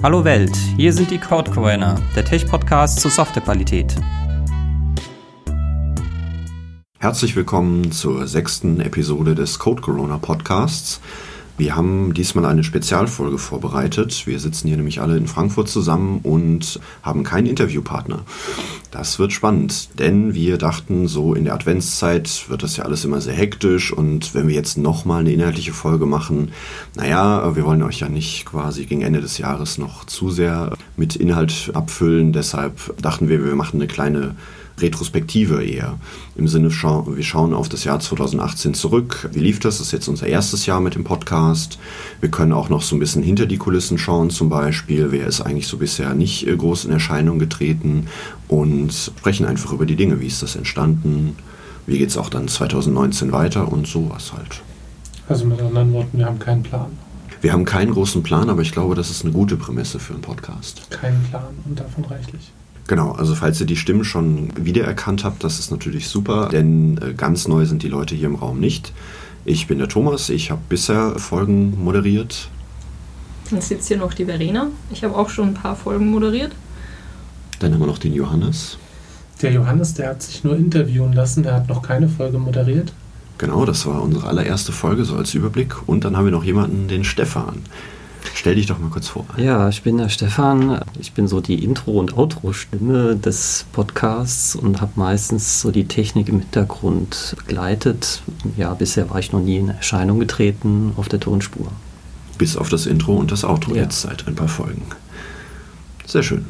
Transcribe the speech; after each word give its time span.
Hallo 0.00 0.24
Welt, 0.24 0.56
hier 0.76 0.92
sind 0.92 1.10
die 1.10 1.18
Code 1.18 1.50
Coroner, 1.50 2.00
der 2.14 2.24
Tech-Podcast 2.24 3.00
zur 3.00 3.10
Softwarequalität. 3.10 3.96
Herzlich 7.00 7.34
willkommen 7.34 7.90
zur 7.90 8.28
sechsten 8.28 8.80
Episode 8.80 9.34
des 9.34 9.58
Code 9.58 9.82
Corona 9.82 10.18
Podcasts. 10.18 11.00
Wir 11.58 11.74
haben 11.74 12.14
diesmal 12.14 12.44
eine 12.44 12.62
Spezialfolge 12.62 13.36
vorbereitet. 13.36 14.28
Wir 14.28 14.38
sitzen 14.38 14.68
hier 14.68 14.76
nämlich 14.76 15.00
alle 15.00 15.16
in 15.16 15.26
Frankfurt 15.26 15.68
zusammen 15.68 16.20
und 16.22 16.78
haben 17.02 17.24
keinen 17.24 17.48
Interviewpartner. 17.48 18.20
Das 18.92 19.18
wird 19.18 19.32
spannend, 19.32 19.98
denn 19.98 20.34
wir 20.34 20.56
dachten, 20.56 21.08
so 21.08 21.34
in 21.34 21.44
der 21.44 21.54
Adventszeit 21.54 22.48
wird 22.48 22.62
das 22.62 22.76
ja 22.76 22.84
alles 22.84 23.04
immer 23.04 23.20
sehr 23.20 23.34
hektisch 23.34 23.92
und 23.92 24.34
wenn 24.34 24.46
wir 24.46 24.54
jetzt 24.54 24.78
nochmal 24.78 25.20
eine 25.20 25.32
inhaltliche 25.32 25.72
Folge 25.72 26.06
machen, 26.06 26.52
naja, 26.94 27.56
wir 27.56 27.64
wollen 27.64 27.82
euch 27.82 28.00
ja 28.00 28.08
nicht 28.08 28.46
quasi 28.46 28.86
gegen 28.86 29.02
Ende 29.02 29.20
des 29.20 29.38
Jahres 29.38 29.78
noch 29.78 30.04
zu 30.04 30.30
sehr 30.30 30.72
mit 30.96 31.16
Inhalt 31.16 31.72
abfüllen. 31.74 32.32
Deshalb 32.32 32.94
dachten 33.02 33.28
wir, 33.28 33.44
wir 33.44 33.56
machen 33.56 33.80
eine 33.80 33.88
kleine 33.88 34.36
Retrospektive 34.80 35.64
eher. 35.64 35.98
Im 36.36 36.48
Sinne, 36.48 36.70
wir 36.70 37.22
schauen 37.22 37.54
auf 37.54 37.68
das 37.68 37.84
Jahr 37.84 38.00
2018 38.00 38.74
zurück. 38.74 39.28
Wie 39.32 39.40
lief 39.40 39.60
das? 39.60 39.78
Das 39.78 39.86
ist 39.86 39.92
jetzt 39.92 40.08
unser 40.08 40.26
erstes 40.26 40.66
Jahr 40.66 40.80
mit 40.80 40.94
dem 40.94 41.04
Podcast. 41.04 41.78
Wir 42.20 42.30
können 42.30 42.52
auch 42.52 42.68
noch 42.68 42.82
so 42.82 42.96
ein 42.96 42.98
bisschen 42.98 43.22
hinter 43.22 43.46
die 43.46 43.58
Kulissen 43.58 43.98
schauen, 43.98 44.30
zum 44.30 44.48
Beispiel. 44.48 45.12
Wer 45.12 45.26
ist 45.26 45.40
eigentlich 45.40 45.66
so 45.66 45.76
bisher 45.76 46.14
nicht 46.14 46.46
äh, 46.46 46.56
groß 46.56 46.86
in 46.86 46.92
Erscheinung 46.92 47.38
getreten? 47.38 48.06
Und 48.48 48.92
sprechen 48.92 49.46
einfach 49.46 49.72
über 49.72 49.86
die 49.86 49.96
Dinge. 49.96 50.20
Wie 50.20 50.26
ist 50.26 50.42
das 50.42 50.56
entstanden? 50.56 51.36
Wie 51.86 51.96
geht 51.96 52.10
es 52.10 52.18
auch 52.18 52.28
dann 52.28 52.48
2019 52.48 53.32
weiter 53.32 53.72
und 53.72 53.86
sowas 53.86 54.32
halt. 54.34 54.62
Also 55.26 55.46
mit 55.46 55.60
anderen 55.60 55.92
Worten, 55.94 56.18
wir 56.18 56.26
haben 56.26 56.38
keinen 56.38 56.62
Plan. 56.62 56.90
Wir 57.40 57.52
haben 57.52 57.64
keinen 57.64 57.92
großen 57.92 58.22
Plan, 58.22 58.50
aber 58.50 58.62
ich 58.62 58.72
glaube, 58.72 58.94
das 58.94 59.10
ist 59.10 59.24
eine 59.24 59.32
gute 59.32 59.56
Prämisse 59.56 59.98
für 59.98 60.12
einen 60.12 60.22
Podcast. 60.22 60.90
Keinen 60.90 61.22
Plan 61.24 61.54
und 61.64 61.78
davon 61.80 62.04
reichlich. 62.04 62.50
Genau, 62.88 63.12
also 63.12 63.34
falls 63.34 63.60
ihr 63.60 63.66
die 63.66 63.76
Stimmen 63.76 64.02
schon 64.02 64.48
wiedererkannt 64.56 65.22
habt, 65.22 65.44
das 65.44 65.58
ist 65.58 65.70
natürlich 65.70 66.08
super, 66.08 66.48
denn 66.48 66.98
äh, 66.98 67.12
ganz 67.12 67.46
neu 67.46 67.66
sind 67.66 67.82
die 67.82 67.88
Leute 67.88 68.14
hier 68.14 68.26
im 68.26 68.34
Raum 68.34 68.58
nicht. 68.58 68.94
Ich 69.44 69.66
bin 69.66 69.78
der 69.78 69.88
Thomas, 69.88 70.30
ich 70.30 70.50
habe 70.50 70.62
bisher 70.70 71.18
Folgen 71.18 71.82
moderiert. 71.84 72.48
Dann 73.50 73.60
sitzt 73.60 73.88
hier 73.88 73.98
noch 73.98 74.14
die 74.14 74.24
Verena. 74.24 74.68
Ich 74.90 75.04
habe 75.04 75.14
auch 75.16 75.28
schon 75.28 75.48
ein 75.48 75.54
paar 75.54 75.76
Folgen 75.76 76.10
moderiert. 76.10 76.52
Dann 77.58 77.74
haben 77.74 77.80
wir 77.80 77.86
noch 77.86 77.98
den 77.98 78.14
Johannes. 78.14 78.78
Der 79.42 79.52
Johannes, 79.52 79.92
der 79.92 80.08
hat 80.08 80.22
sich 80.22 80.42
nur 80.42 80.56
interviewen 80.56 81.12
lassen, 81.12 81.42
der 81.42 81.54
hat 81.54 81.68
noch 81.68 81.82
keine 81.82 82.08
Folge 82.08 82.38
moderiert. 82.38 82.92
Genau, 83.36 83.66
das 83.66 83.84
war 83.86 84.02
unsere 84.02 84.26
allererste 84.26 84.72
Folge, 84.72 85.04
so 85.04 85.14
als 85.14 85.34
Überblick. 85.34 85.86
Und 85.86 86.04
dann 86.04 86.16
haben 86.16 86.24
wir 86.24 86.32
noch 86.32 86.44
jemanden, 86.44 86.88
den 86.88 87.04
Stefan. 87.04 87.62
Stell 88.38 88.54
dich 88.54 88.66
doch 88.66 88.78
mal 88.78 88.88
kurz 88.88 89.08
vor. 89.08 89.26
Ja, 89.36 89.68
ich 89.68 89.82
bin 89.82 89.98
der 89.98 90.08
Stefan. 90.08 90.80
Ich 91.00 91.10
bin 91.10 91.26
so 91.26 91.40
die 91.40 91.64
Intro- 91.64 91.98
und 91.98 92.16
Outro-Stimme 92.16 93.16
des 93.16 93.66
Podcasts 93.72 94.54
und 94.54 94.80
habe 94.80 94.92
meistens 94.94 95.60
so 95.60 95.72
die 95.72 95.86
Technik 95.86 96.28
im 96.28 96.38
Hintergrund 96.38 97.34
begleitet. 97.36 98.22
Ja, 98.56 98.74
bisher 98.74 99.10
war 99.10 99.18
ich 99.18 99.32
noch 99.32 99.40
nie 99.40 99.56
in 99.56 99.70
Erscheinung 99.70 100.20
getreten 100.20 100.92
auf 100.96 101.08
der 101.08 101.18
Tonspur. 101.18 101.72
Bis 102.38 102.56
auf 102.56 102.68
das 102.68 102.86
Intro 102.86 103.16
und 103.16 103.32
das 103.32 103.42
Outro 103.42 103.74
ja. 103.74 103.82
jetzt 103.82 104.02
seit 104.02 104.28
ein 104.28 104.36
paar 104.36 104.46
Folgen. 104.46 104.82
Sehr 106.06 106.22
schön. 106.22 106.46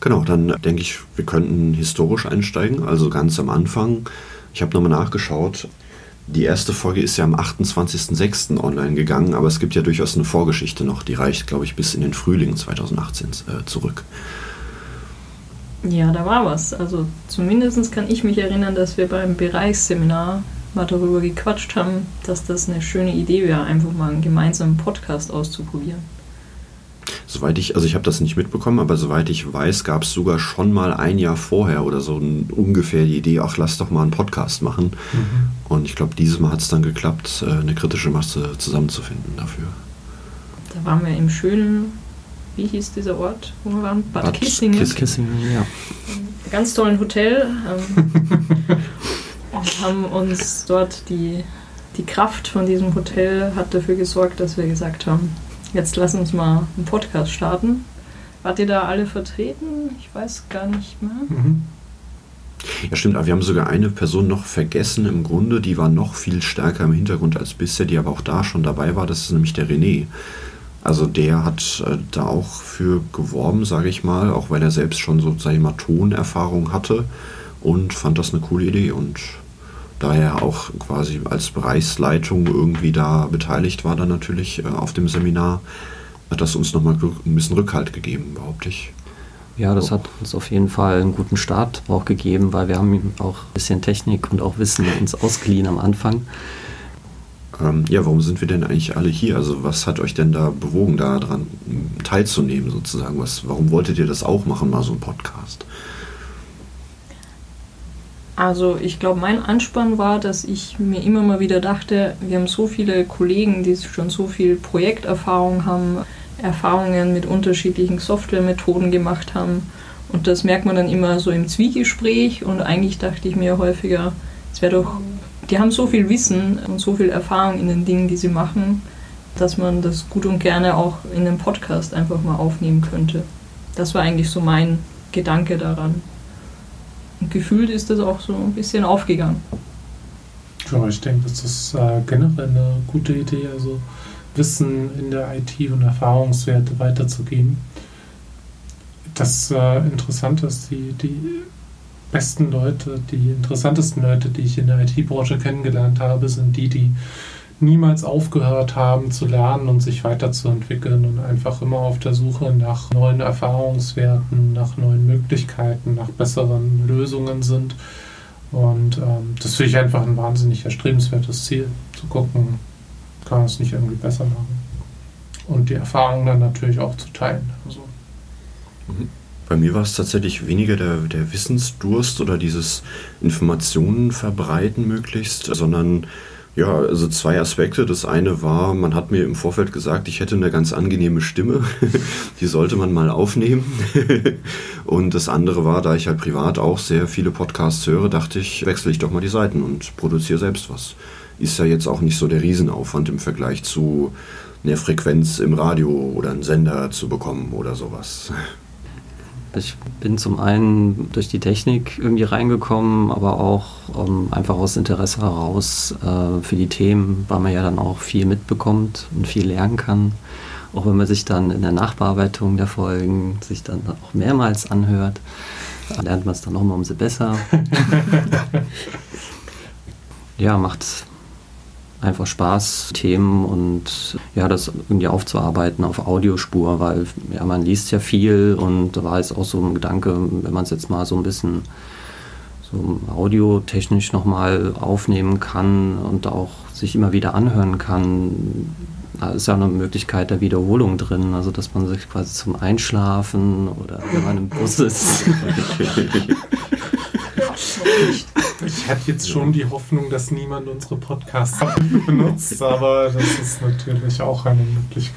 Genau, 0.00 0.22
dann 0.22 0.48
denke 0.62 0.82
ich, 0.82 0.98
wir 1.14 1.24
könnten 1.24 1.72
historisch 1.72 2.26
einsteigen, 2.26 2.82
also 2.82 3.08
ganz 3.08 3.40
am 3.40 3.48
Anfang. 3.48 4.06
Ich 4.52 4.60
habe 4.60 4.74
nochmal 4.74 4.90
nachgeschaut. 4.90 5.66
Die 6.28 6.42
erste 6.42 6.72
Folge 6.72 7.00
ist 7.00 7.16
ja 7.16 7.24
am 7.24 7.36
28.06. 7.36 8.58
online 8.58 8.94
gegangen, 8.94 9.34
aber 9.34 9.46
es 9.46 9.60
gibt 9.60 9.74
ja 9.74 9.82
durchaus 9.82 10.16
eine 10.16 10.24
Vorgeschichte 10.24 10.82
noch, 10.84 11.04
die 11.04 11.14
reicht, 11.14 11.46
glaube 11.46 11.64
ich, 11.64 11.76
bis 11.76 11.94
in 11.94 12.00
den 12.00 12.14
Frühling 12.14 12.56
2018 12.56 13.28
äh, 13.28 13.64
zurück. 13.64 14.04
Ja, 15.84 16.10
da 16.12 16.26
war 16.26 16.44
was. 16.44 16.74
Also 16.74 17.06
zumindest 17.28 17.92
kann 17.92 18.10
ich 18.10 18.24
mich 18.24 18.38
erinnern, 18.38 18.74
dass 18.74 18.96
wir 18.96 19.08
beim 19.08 19.36
Bereichsseminar 19.36 20.42
mal 20.74 20.84
darüber 20.84 21.20
gequatscht 21.20 21.76
haben, 21.76 22.06
dass 22.24 22.44
das 22.44 22.68
eine 22.68 22.82
schöne 22.82 23.14
Idee 23.14 23.46
wäre, 23.46 23.62
einfach 23.62 23.92
mal 23.92 24.10
einen 24.12 24.22
gemeinsamen 24.22 24.76
Podcast 24.76 25.30
auszuprobieren. 25.30 26.15
Soweit 27.26 27.58
ich, 27.58 27.74
also 27.74 27.86
ich 27.86 27.94
habe 27.94 28.04
das 28.04 28.20
nicht 28.20 28.36
mitbekommen, 28.36 28.78
aber 28.78 28.96
soweit 28.96 29.28
ich 29.30 29.52
weiß, 29.52 29.84
gab 29.84 30.02
es 30.02 30.12
sogar 30.12 30.38
schon 30.38 30.72
mal 30.72 30.92
ein 30.94 31.18
Jahr 31.18 31.36
vorher 31.36 31.84
oder 31.84 32.00
so 32.00 32.18
ein, 32.18 32.48
ungefähr 32.54 33.04
die 33.04 33.16
Idee, 33.16 33.40
ach, 33.40 33.56
lass 33.56 33.78
doch 33.78 33.90
mal 33.90 34.02
einen 34.02 34.10
Podcast 34.10 34.62
machen. 34.62 34.92
Mhm. 35.12 35.68
Und 35.68 35.84
ich 35.84 35.96
glaube, 35.96 36.14
dieses 36.14 36.38
Mal 36.38 36.52
hat 36.52 36.60
es 36.60 36.68
dann 36.68 36.82
geklappt, 36.82 37.44
äh, 37.46 37.50
eine 37.50 37.74
kritische 37.74 38.10
Masse 38.10 38.52
zusammenzufinden 38.58 39.34
dafür. 39.36 39.66
Da 40.74 40.84
waren 40.84 41.04
wir 41.04 41.16
im 41.16 41.30
schönen, 41.30 41.92
wie 42.56 42.66
hieß 42.66 42.92
dieser 42.92 43.18
Ort, 43.18 43.52
wo 43.64 43.70
wir 43.70 43.82
waren? 43.82 44.02
Bad, 44.12 44.24
Bad 44.24 44.34
Kissingen. 44.34 44.78
Kiss 44.78 44.94
Kissingen, 44.94 45.52
ja. 45.52 45.66
Ganz 46.50 46.74
tollen 46.74 46.98
Hotel. 47.00 47.46
Ähm, 47.68 48.10
und 49.52 49.80
haben 49.82 50.04
uns 50.04 50.64
dort 50.66 51.02
die, 51.08 51.42
die 51.96 52.04
Kraft 52.04 52.48
von 52.48 52.66
diesem 52.66 52.94
Hotel 52.94 53.52
hat 53.56 53.74
dafür 53.74 53.96
gesorgt, 53.96 54.40
dass 54.40 54.56
wir 54.56 54.66
gesagt 54.66 55.06
haben, 55.06 55.30
Jetzt 55.76 55.96
lass 55.96 56.14
uns 56.14 56.32
mal 56.32 56.66
einen 56.74 56.86
Podcast 56.86 57.30
starten. 57.30 57.84
Wart 58.42 58.58
ihr 58.58 58.66
da 58.66 58.84
alle 58.84 59.04
vertreten? 59.04 59.90
Ich 59.98 60.08
weiß 60.14 60.44
gar 60.48 60.66
nicht 60.66 61.02
mehr. 61.02 61.10
Mhm. 61.28 61.64
Ja, 62.88 62.96
stimmt, 62.96 63.14
aber 63.14 63.26
wir 63.26 63.34
haben 63.34 63.42
sogar 63.42 63.66
eine 63.66 63.90
Person 63.90 64.26
noch 64.26 64.46
vergessen 64.46 65.04
im 65.04 65.22
Grunde, 65.22 65.60
die 65.60 65.76
war 65.76 65.90
noch 65.90 66.14
viel 66.14 66.40
stärker 66.40 66.84
im 66.84 66.94
Hintergrund 66.94 67.36
als 67.36 67.52
bisher, 67.52 67.84
die 67.84 67.98
aber 67.98 68.10
auch 68.10 68.22
da 68.22 68.42
schon 68.42 68.62
dabei 68.62 68.96
war, 68.96 69.06
das 69.06 69.20
ist 69.20 69.32
nämlich 69.32 69.52
der 69.52 69.68
René. 69.68 70.06
Also 70.82 71.04
der 71.04 71.44
hat 71.44 71.84
äh, 71.86 71.98
da 72.10 72.22
auch 72.22 72.48
für 72.48 73.02
geworben, 73.12 73.66
sage 73.66 73.90
ich 73.90 74.02
mal, 74.02 74.30
auch 74.30 74.48
weil 74.48 74.62
er 74.62 74.70
selbst 74.70 74.98
schon 74.98 75.20
so, 75.20 75.36
sag 75.38 75.52
ich 75.52 75.60
mal, 75.60 75.72
Tonerfahrung 75.72 76.72
hatte 76.72 77.04
und 77.60 77.92
fand 77.92 78.16
das 78.16 78.32
eine 78.32 78.40
coole 78.40 78.64
Idee 78.64 78.92
und 78.92 79.20
da 79.98 80.14
er 80.14 80.42
auch 80.42 80.70
quasi 80.78 81.20
als 81.24 81.50
Bereichsleitung 81.50 82.46
irgendwie 82.46 82.92
da 82.92 83.26
beteiligt 83.30 83.84
war, 83.84 83.96
dann 83.96 84.08
natürlich 84.08 84.64
äh, 84.64 84.68
auf 84.68 84.92
dem 84.92 85.08
Seminar, 85.08 85.60
hat 86.30 86.40
das 86.40 86.56
uns 86.56 86.72
nochmal 86.72 86.94
ein 86.94 87.34
bisschen 87.34 87.56
Rückhalt 87.56 87.92
gegeben, 87.92 88.34
behaupte 88.34 88.68
ich. 88.68 88.92
Ja, 89.56 89.74
das 89.74 89.90
hat 89.90 90.08
uns 90.20 90.34
auf 90.34 90.50
jeden 90.50 90.68
Fall 90.68 91.00
einen 91.00 91.14
guten 91.14 91.36
Start 91.36 91.82
auch 91.88 92.04
gegeben, 92.04 92.52
weil 92.52 92.68
wir 92.68 92.76
haben 92.76 92.92
ihm 92.92 93.12
auch 93.18 93.38
ein 93.38 93.54
bisschen 93.54 93.80
Technik 93.80 94.30
und 94.30 94.42
auch 94.42 94.58
Wissen 94.58 94.86
uns 95.00 95.14
ausgeliehen 95.14 95.66
am 95.66 95.78
Anfang. 95.78 96.26
Ähm, 97.60 97.86
ja, 97.88 98.04
warum 98.04 98.20
sind 98.20 98.40
wir 98.42 98.48
denn 98.48 98.64
eigentlich 98.64 98.98
alle 98.98 99.08
hier? 99.08 99.36
Also 99.36 99.64
was 99.64 99.86
hat 99.86 99.98
euch 99.98 100.12
denn 100.12 100.32
da 100.32 100.50
bewogen, 100.50 100.98
daran 100.98 101.46
teilzunehmen 102.04 102.70
sozusagen? 102.70 103.18
Was, 103.18 103.48
warum 103.48 103.70
wolltet 103.70 103.98
ihr 103.98 104.06
das 104.06 104.22
auch 104.22 104.44
machen, 104.44 104.68
mal 104.68 104.82
so 104.82 104.92
ein 104.92 105.00
Podcast? 105.00 105.64
Also 108.36 108.76
ich 108.76 108.98
glaube, 108.98 109.18
mein 109.18 109.42
Anspann 109.42 109.96
war, 109.96 110.20
dass 110.20 110.44
ich 110.44 110.78
mir 110.78 111.02
immer 111.02 111.22
mal 111.22 111.40
wieder 111.40 111.58
dachte, 111.58 112.14
wir 112.20 112.36
haben 112.36 112.46
so 112.46 112.66
viele 112.66 113.04
Kollegen, 113.04 113.62
die 113.62 113.76
schon 113.76 114.10
so 114.10 114.26
viel 114.26 114.56
Projekterfahrung 114.56 115.64
haben, 115.64 115.98
Erfahrungen 116.42 117.14
mit 117.14 117.24
unterschiedlichen 117.24 117.98
Softwaremethoden 117.98 118.90
gemacht 118.90 119.34
haben. 119.34 119.62
Und 120.10 120.26
das 120.26 120.44
merkt 120.44 120.66
man 120.66 120.76
dann 120.76 120.90
immer 120.90 121.18
so 121.18 121.30
im 121.30 121.48
Zwiegespräch. 121.48 122.44
Und 122.44 122.60
eigentlich 122.60 122.98
dachte 122.98 123.26
ich 123.26 123.36
mir 123.36 123.56
häufiger, 123.56 124.12
es 124.52 124.60
wäre 124.60 124.82
doch, 124.82 125.00
die 125.48 125.58
haben 125.58 125.70
so 125.70 125.86
viel 125.86 126.10
Wissen 126.10 126.58
und 126.66 126.78
so 126.78 126.94
viel 126.94 127.08
Erfahrung 127.08 127.58
in 127.58 127.68
den 127.68 127.86
Dingen, 127.86 128.06
die 128.06 128.18
sie 128.18 128.28
machen, 128.28 128.82
dass 129.38 129.56
man 129.56 129.80
das 129.80 130.10
gut 130.10 130.26
und 130.26 130.40
gerne 130.40 130.76
auch 130.76 130.98
in 131.14 131.26
einem 131.26 131.38
Podcast 131.38 131.94
einfach 131.94 132.22
mal 132.22 132.36
aufnehmen 132.36 132.82
könnte. 132.82 133.22
Das 133.76 133.94
war 133.94 134.02
eigentlich 134.02 134.28
so 134.28 134.42
mein 134.42 134.78
Gedanke 135.12 135.56
daran. 135.56 136.02
Und 137.20 137.30
gefühlt 137.30 137.70
ist 137.70 137.90
das 137.90 138.00
auch 138.00 138.20
so 138.20 138.34
ein 138.34 138.52
bisschen 138.52 138.84
aufgegangen. 138.84 139.40
Ja, 140.70 140.86
ich 140.88 141.00
denke, 141.00 141.28
das 141.28 141.44
ist 141.44 141.74
äh, 141.74 142.00
generell 142.06 142.48
eine 142.48 142.76
gute 142.86 143.12
Idee, 143.12 143.48
also 143.52 143.80
Wissen 144.34 144.90
in 144.98 145.10
der 145.10 145.34
IT 145.36 145.70
und 145.70 145.82
Erfahrungswerte 145.82 146.78
weiterzugeben. 146.78 147.56
Das 149.14 149.50
äh, 149.50 149.78
Interessante 149.78 150.46
ist, 150.46 150.70
die, 150.70 150.92
die 150.92 151.42
besten 152.12 152.50
Leute, 152.50 153.00
die 153.10 153.30
interessantesten 153.30 154.02
Leute, 154.02 154.28
die 154.28 154.42
ich 154.42 154.58
in 154.58 154.66
der 154.66 154.80
IT-Branche 154.80 155.38
kennengelernt 155.38 156.00
habe, 156.00 156.28
sind 156.28 156.56
die, 156.56 156.68
die 156.68 156.90
niemals 157.60 158.04
aufgehört 158.04 158.76
haben 158.76 159.10
zu 159.10 159.26
lernen 159.26 159.68
und 159.68 159.80
sich 159.80 160.04
weiterzuentwickeln 160.04 161.04
und 161.04 161.18
einfach 161.20 161.62
immer 161.62 161.78
auf 161.78 161.98
der 161.98 162.12
Suche 162.12 162.52
nach 162.52 162.90
neuen 162.90 163.20
Erfahrungswerten, 163.20 164.52
nach 164.52 164.76
neuen 164.76 165.06
Möglichkeiten, 165.06 165.94
nach 165.94 166.10
besseren 166.10 166.86
Lösungen 166.86 167.42
sind. 167.42 167.74
Und 168.52 168.98
ähm, 168.98 169.34
das 169.42 169.54
finde 169.56 169.70
ich 169.70 169.76
einfach 169.78 170.02
ein 170.02 170.16
wahnsinnig 170.16 170.64
erstrebenswertes 170.64 171.46
Ziel, 171.46 171.68
zu 171.98 172.06
gucken, 172.06 172.58
kann 173.24 173.38
man 173.38 173.46
es 173.46 173.58
nicht 173.58 173.72
irgendwie 173.72 173.96
besser 173.96 174.24
machen. 174.24 174.60
Und 175.48 175.70
die 175.70 175.74
Erfahrungen 175.74 176.26
dann 176.26 176.40
natürlich 176.40 176.78
auch 176.78 176.96
zu 176.96 177.08
teilen. 177.12 177.50
Also. 177.64 177.80
Mhm. 178.88 179.08
Bei 179.48 179.56
mir 179.56 179.74
war 179.74 179.82
es 179.82 179.94
tatsächlich 179.94 180.46
weniger 180.46 180.76
der, 180.76 180.96
der 180.96 181.32
Wissensdurst 181.32 182.20
oder 182.20 182.36
dieses 182.36 182.82
Informationen 183.20 184.10
verbreiten 184.10 184.88
möglichst, 184.88 185.44
sondern 185.54 186.06
Ja, 186.56 186.74
also 186.74 187.06
zwei 187.08 187.38
Aspekte. 187.38 187.84
Das 187.84 188.06
eine 188.06 188.40
war, 188.40 188.72
man 188.72 188.94
hat 188.94 189.10
mir 189.10 189.24
im 189.24 189.34
Vorfeld 189.34 189.74
gesagt, 189.74 190.08
ich 190.08 190.20
hätte 190.20 190.36
eine 190.36 190.50
ganz 190.50 190.72
angenehme 190.72 191.20
Stimme. 191.20 191.62
Die 192.40 192.46
sollte 192.46 192.76
man 192.76 192.94
mal 192.94 193.10
aufnehmen. 193.10 193.64
und 194.86 195.14
das 195.14 195.28
andere 195.28 195.66
war, 195.66 195.82
da 195.82 195.94
ich 195.94 196.08
halt 196.08 196.16
privat 196.16 196.58
auch 196.58 196.78
sehr 196.78 197.08
viele 197.08 197.30
Podcasts 197.30 197.86
höre, 197.86 198.08
dachte 198.08 198.38
ich, 198.38 198.64
wechsle 198.64 198.90
ich 198.90 198.98
doch 198.98 199.10
mal 199.10 199.20
die 199.20 199.28
Seiten 199.28 199.62
und 199.62 199.96
produziere 199.98 200.38
selbst 200.38 200.70
was. 200.70 200.94
Ist 201.38 201.58
ja 201.58 201.66
jetzt 201.66 201.86
auch 201.86 202.00
nicht 202.00 202.16
so 202.16 202.26
der 202.26 202.40
Riesenaufwand 202.40 203.10
im 203.10 203.18
Vergleich 203.18 203.62
zu 203.62 204.12
eine 204.64 204.78
Frequenz 204.78 205.38
im 205.38 205.52
Radio 205.52 205.90
oder 205.90 206.30
einen 206.30 206.42
Sender 206.42 206.90
zu 206.90 207.10
bekommen 207.10 207.52
oder 207.52 207.74
sowas. 207.74 208.32
Ich 209.56 209.74
bin 210.00 210.18
zum 210.18 210.38
einen 210.38 211.10
durch 211.12 211.28
die 211.28 211.40
Technik 211.40 211.98
irgendwie 211.98 212.24
reingekommen, 212.24 213.10
aber 213.10 213.40
auch 213.40 213.64
ähm, 213.96 214.28
einfach 214.30 214.56
aus 214.56 214.76
Interesse 214.76 215.22
heraus 215.22 215.94
äh, 216.02 216.42
für 216.42 216.56
die 216.56 216.66
Themen, 216.66 217.24
weil 217.28 217.40
man 217.40 217.52
ja 217.52 217.62
dann 217.62 217.78
auch 217.78 217.98
viel 217.98 218.26
mitbekommt 218.26 219.06
und 219.16 219.26
viel 219.26 219.46
lernen 219.46 219.76
kann. 219.76 220.12
Auch 220.74 220.84
wenn 220.84 220.96
man 220.96 221.06
sich 221.06 221.24
dann 221.24 221.50
in 221.50 221.62
der 221.62 221.72
Nachbearbeitung 221.72 222.58
der 222.58 222.66
Folgen 222.66 223.38
sich 223.40 223.62
dann 223.62 223.80
auch 223.86 224.12
mehrmals 224.12 224.70
anhört, 224.70 225.20
lernt 226.02 226.26
man 226.26 226.34
es 226.34 226.42
dann 226.42 226.52
nochmal 226.52 226.76
umso 226.76 226.94
besser. 226.94 227.38
ja, 230.36 230.58
macht 230.58 230.84
einfach 232.00 232.26
Spaß, 232.26 232.90
Themen 232.92 233.44
und 233.44 234.18
ja, 234.34 234.48
das 234.48 234.68
irgendwie 234.88 235.08
aufzuarbeiten 235.08 235.84
auf 235.84 236.06
Audiospur, 236.06 236.80
weil 236.80 237.06
ja, 237.32 237.44
man 237.44 237.62
liest 237.62 237.90
ja 237.90 237.98
viel 237.98 238.56
und 238.58 238.92
da 238.92 239.04
war 239.04 239.18
jetzt 239.18 239.36
auch 239.36 239.44
so 239.44 239.60
ein 239.64 239.74
Gedanke, 239.74 240.16
wenn 240.42 240.52
man 240.52 240.64
es 240.64 240.70
jetzt 240.70 240.90
mal 240.90 241.06
so 241.06 241.16
ein 241.16 241.22
bisschen 241.22 241.62
so 242.70 243.00
audiotechnisch 243.14 244.12
nochmal 244.12 244.74
aufnehmen 244.78 245.40
kann 245.40 245.98
und 245.98 246.26
auch 246.26 246.50
sich 246.72 246.94
immer 246.94 247.12
wieder 247.12 247.34
anhören 247.34 247.78
kann, 247.78 248.74
da 249.20 249.30
ist 249.30 249.46
ja 249.46 249.54
eine 249.54 249.68
Möglichkeit 249.68 250.30
der 250.30 250.40
Wiederholung 250.42 250.98
drin, 250.98 251.32
also 251.32 251.50
dass 251.50 251.72
man 251.74 251.88
sich 251.88 252.08
quasi 252.10 252.34
zum 252.34 252.56
Einschlafen 252.56 253.68
oder 253.68 254.02
wenn 254.12 254.24
man 254.24 254.36
im 254.36 254.48
Bus 254.48 254.78
ist. 254.78 255.24
Ich 258.86 258.90
hatte 258.92 259.10
jetzt 259.10 259.28
schon 259.28 259.52
die 259.52 259.68
Hoffnung, 259.68 260.10
dass 260.10 260.30
niemand 260.30 260.68
unsere 260.68 260.94
Podcasts 260.94 261.58
benutzt, 262.06 262.62
aber 262.62 263.10
das 263.10 263.40
ist 263.40 263.60
natürlich 263.60 264.22
auch 264.22 264.46
eine 264.46 264.62
Möglichkeit. 264.62 265.16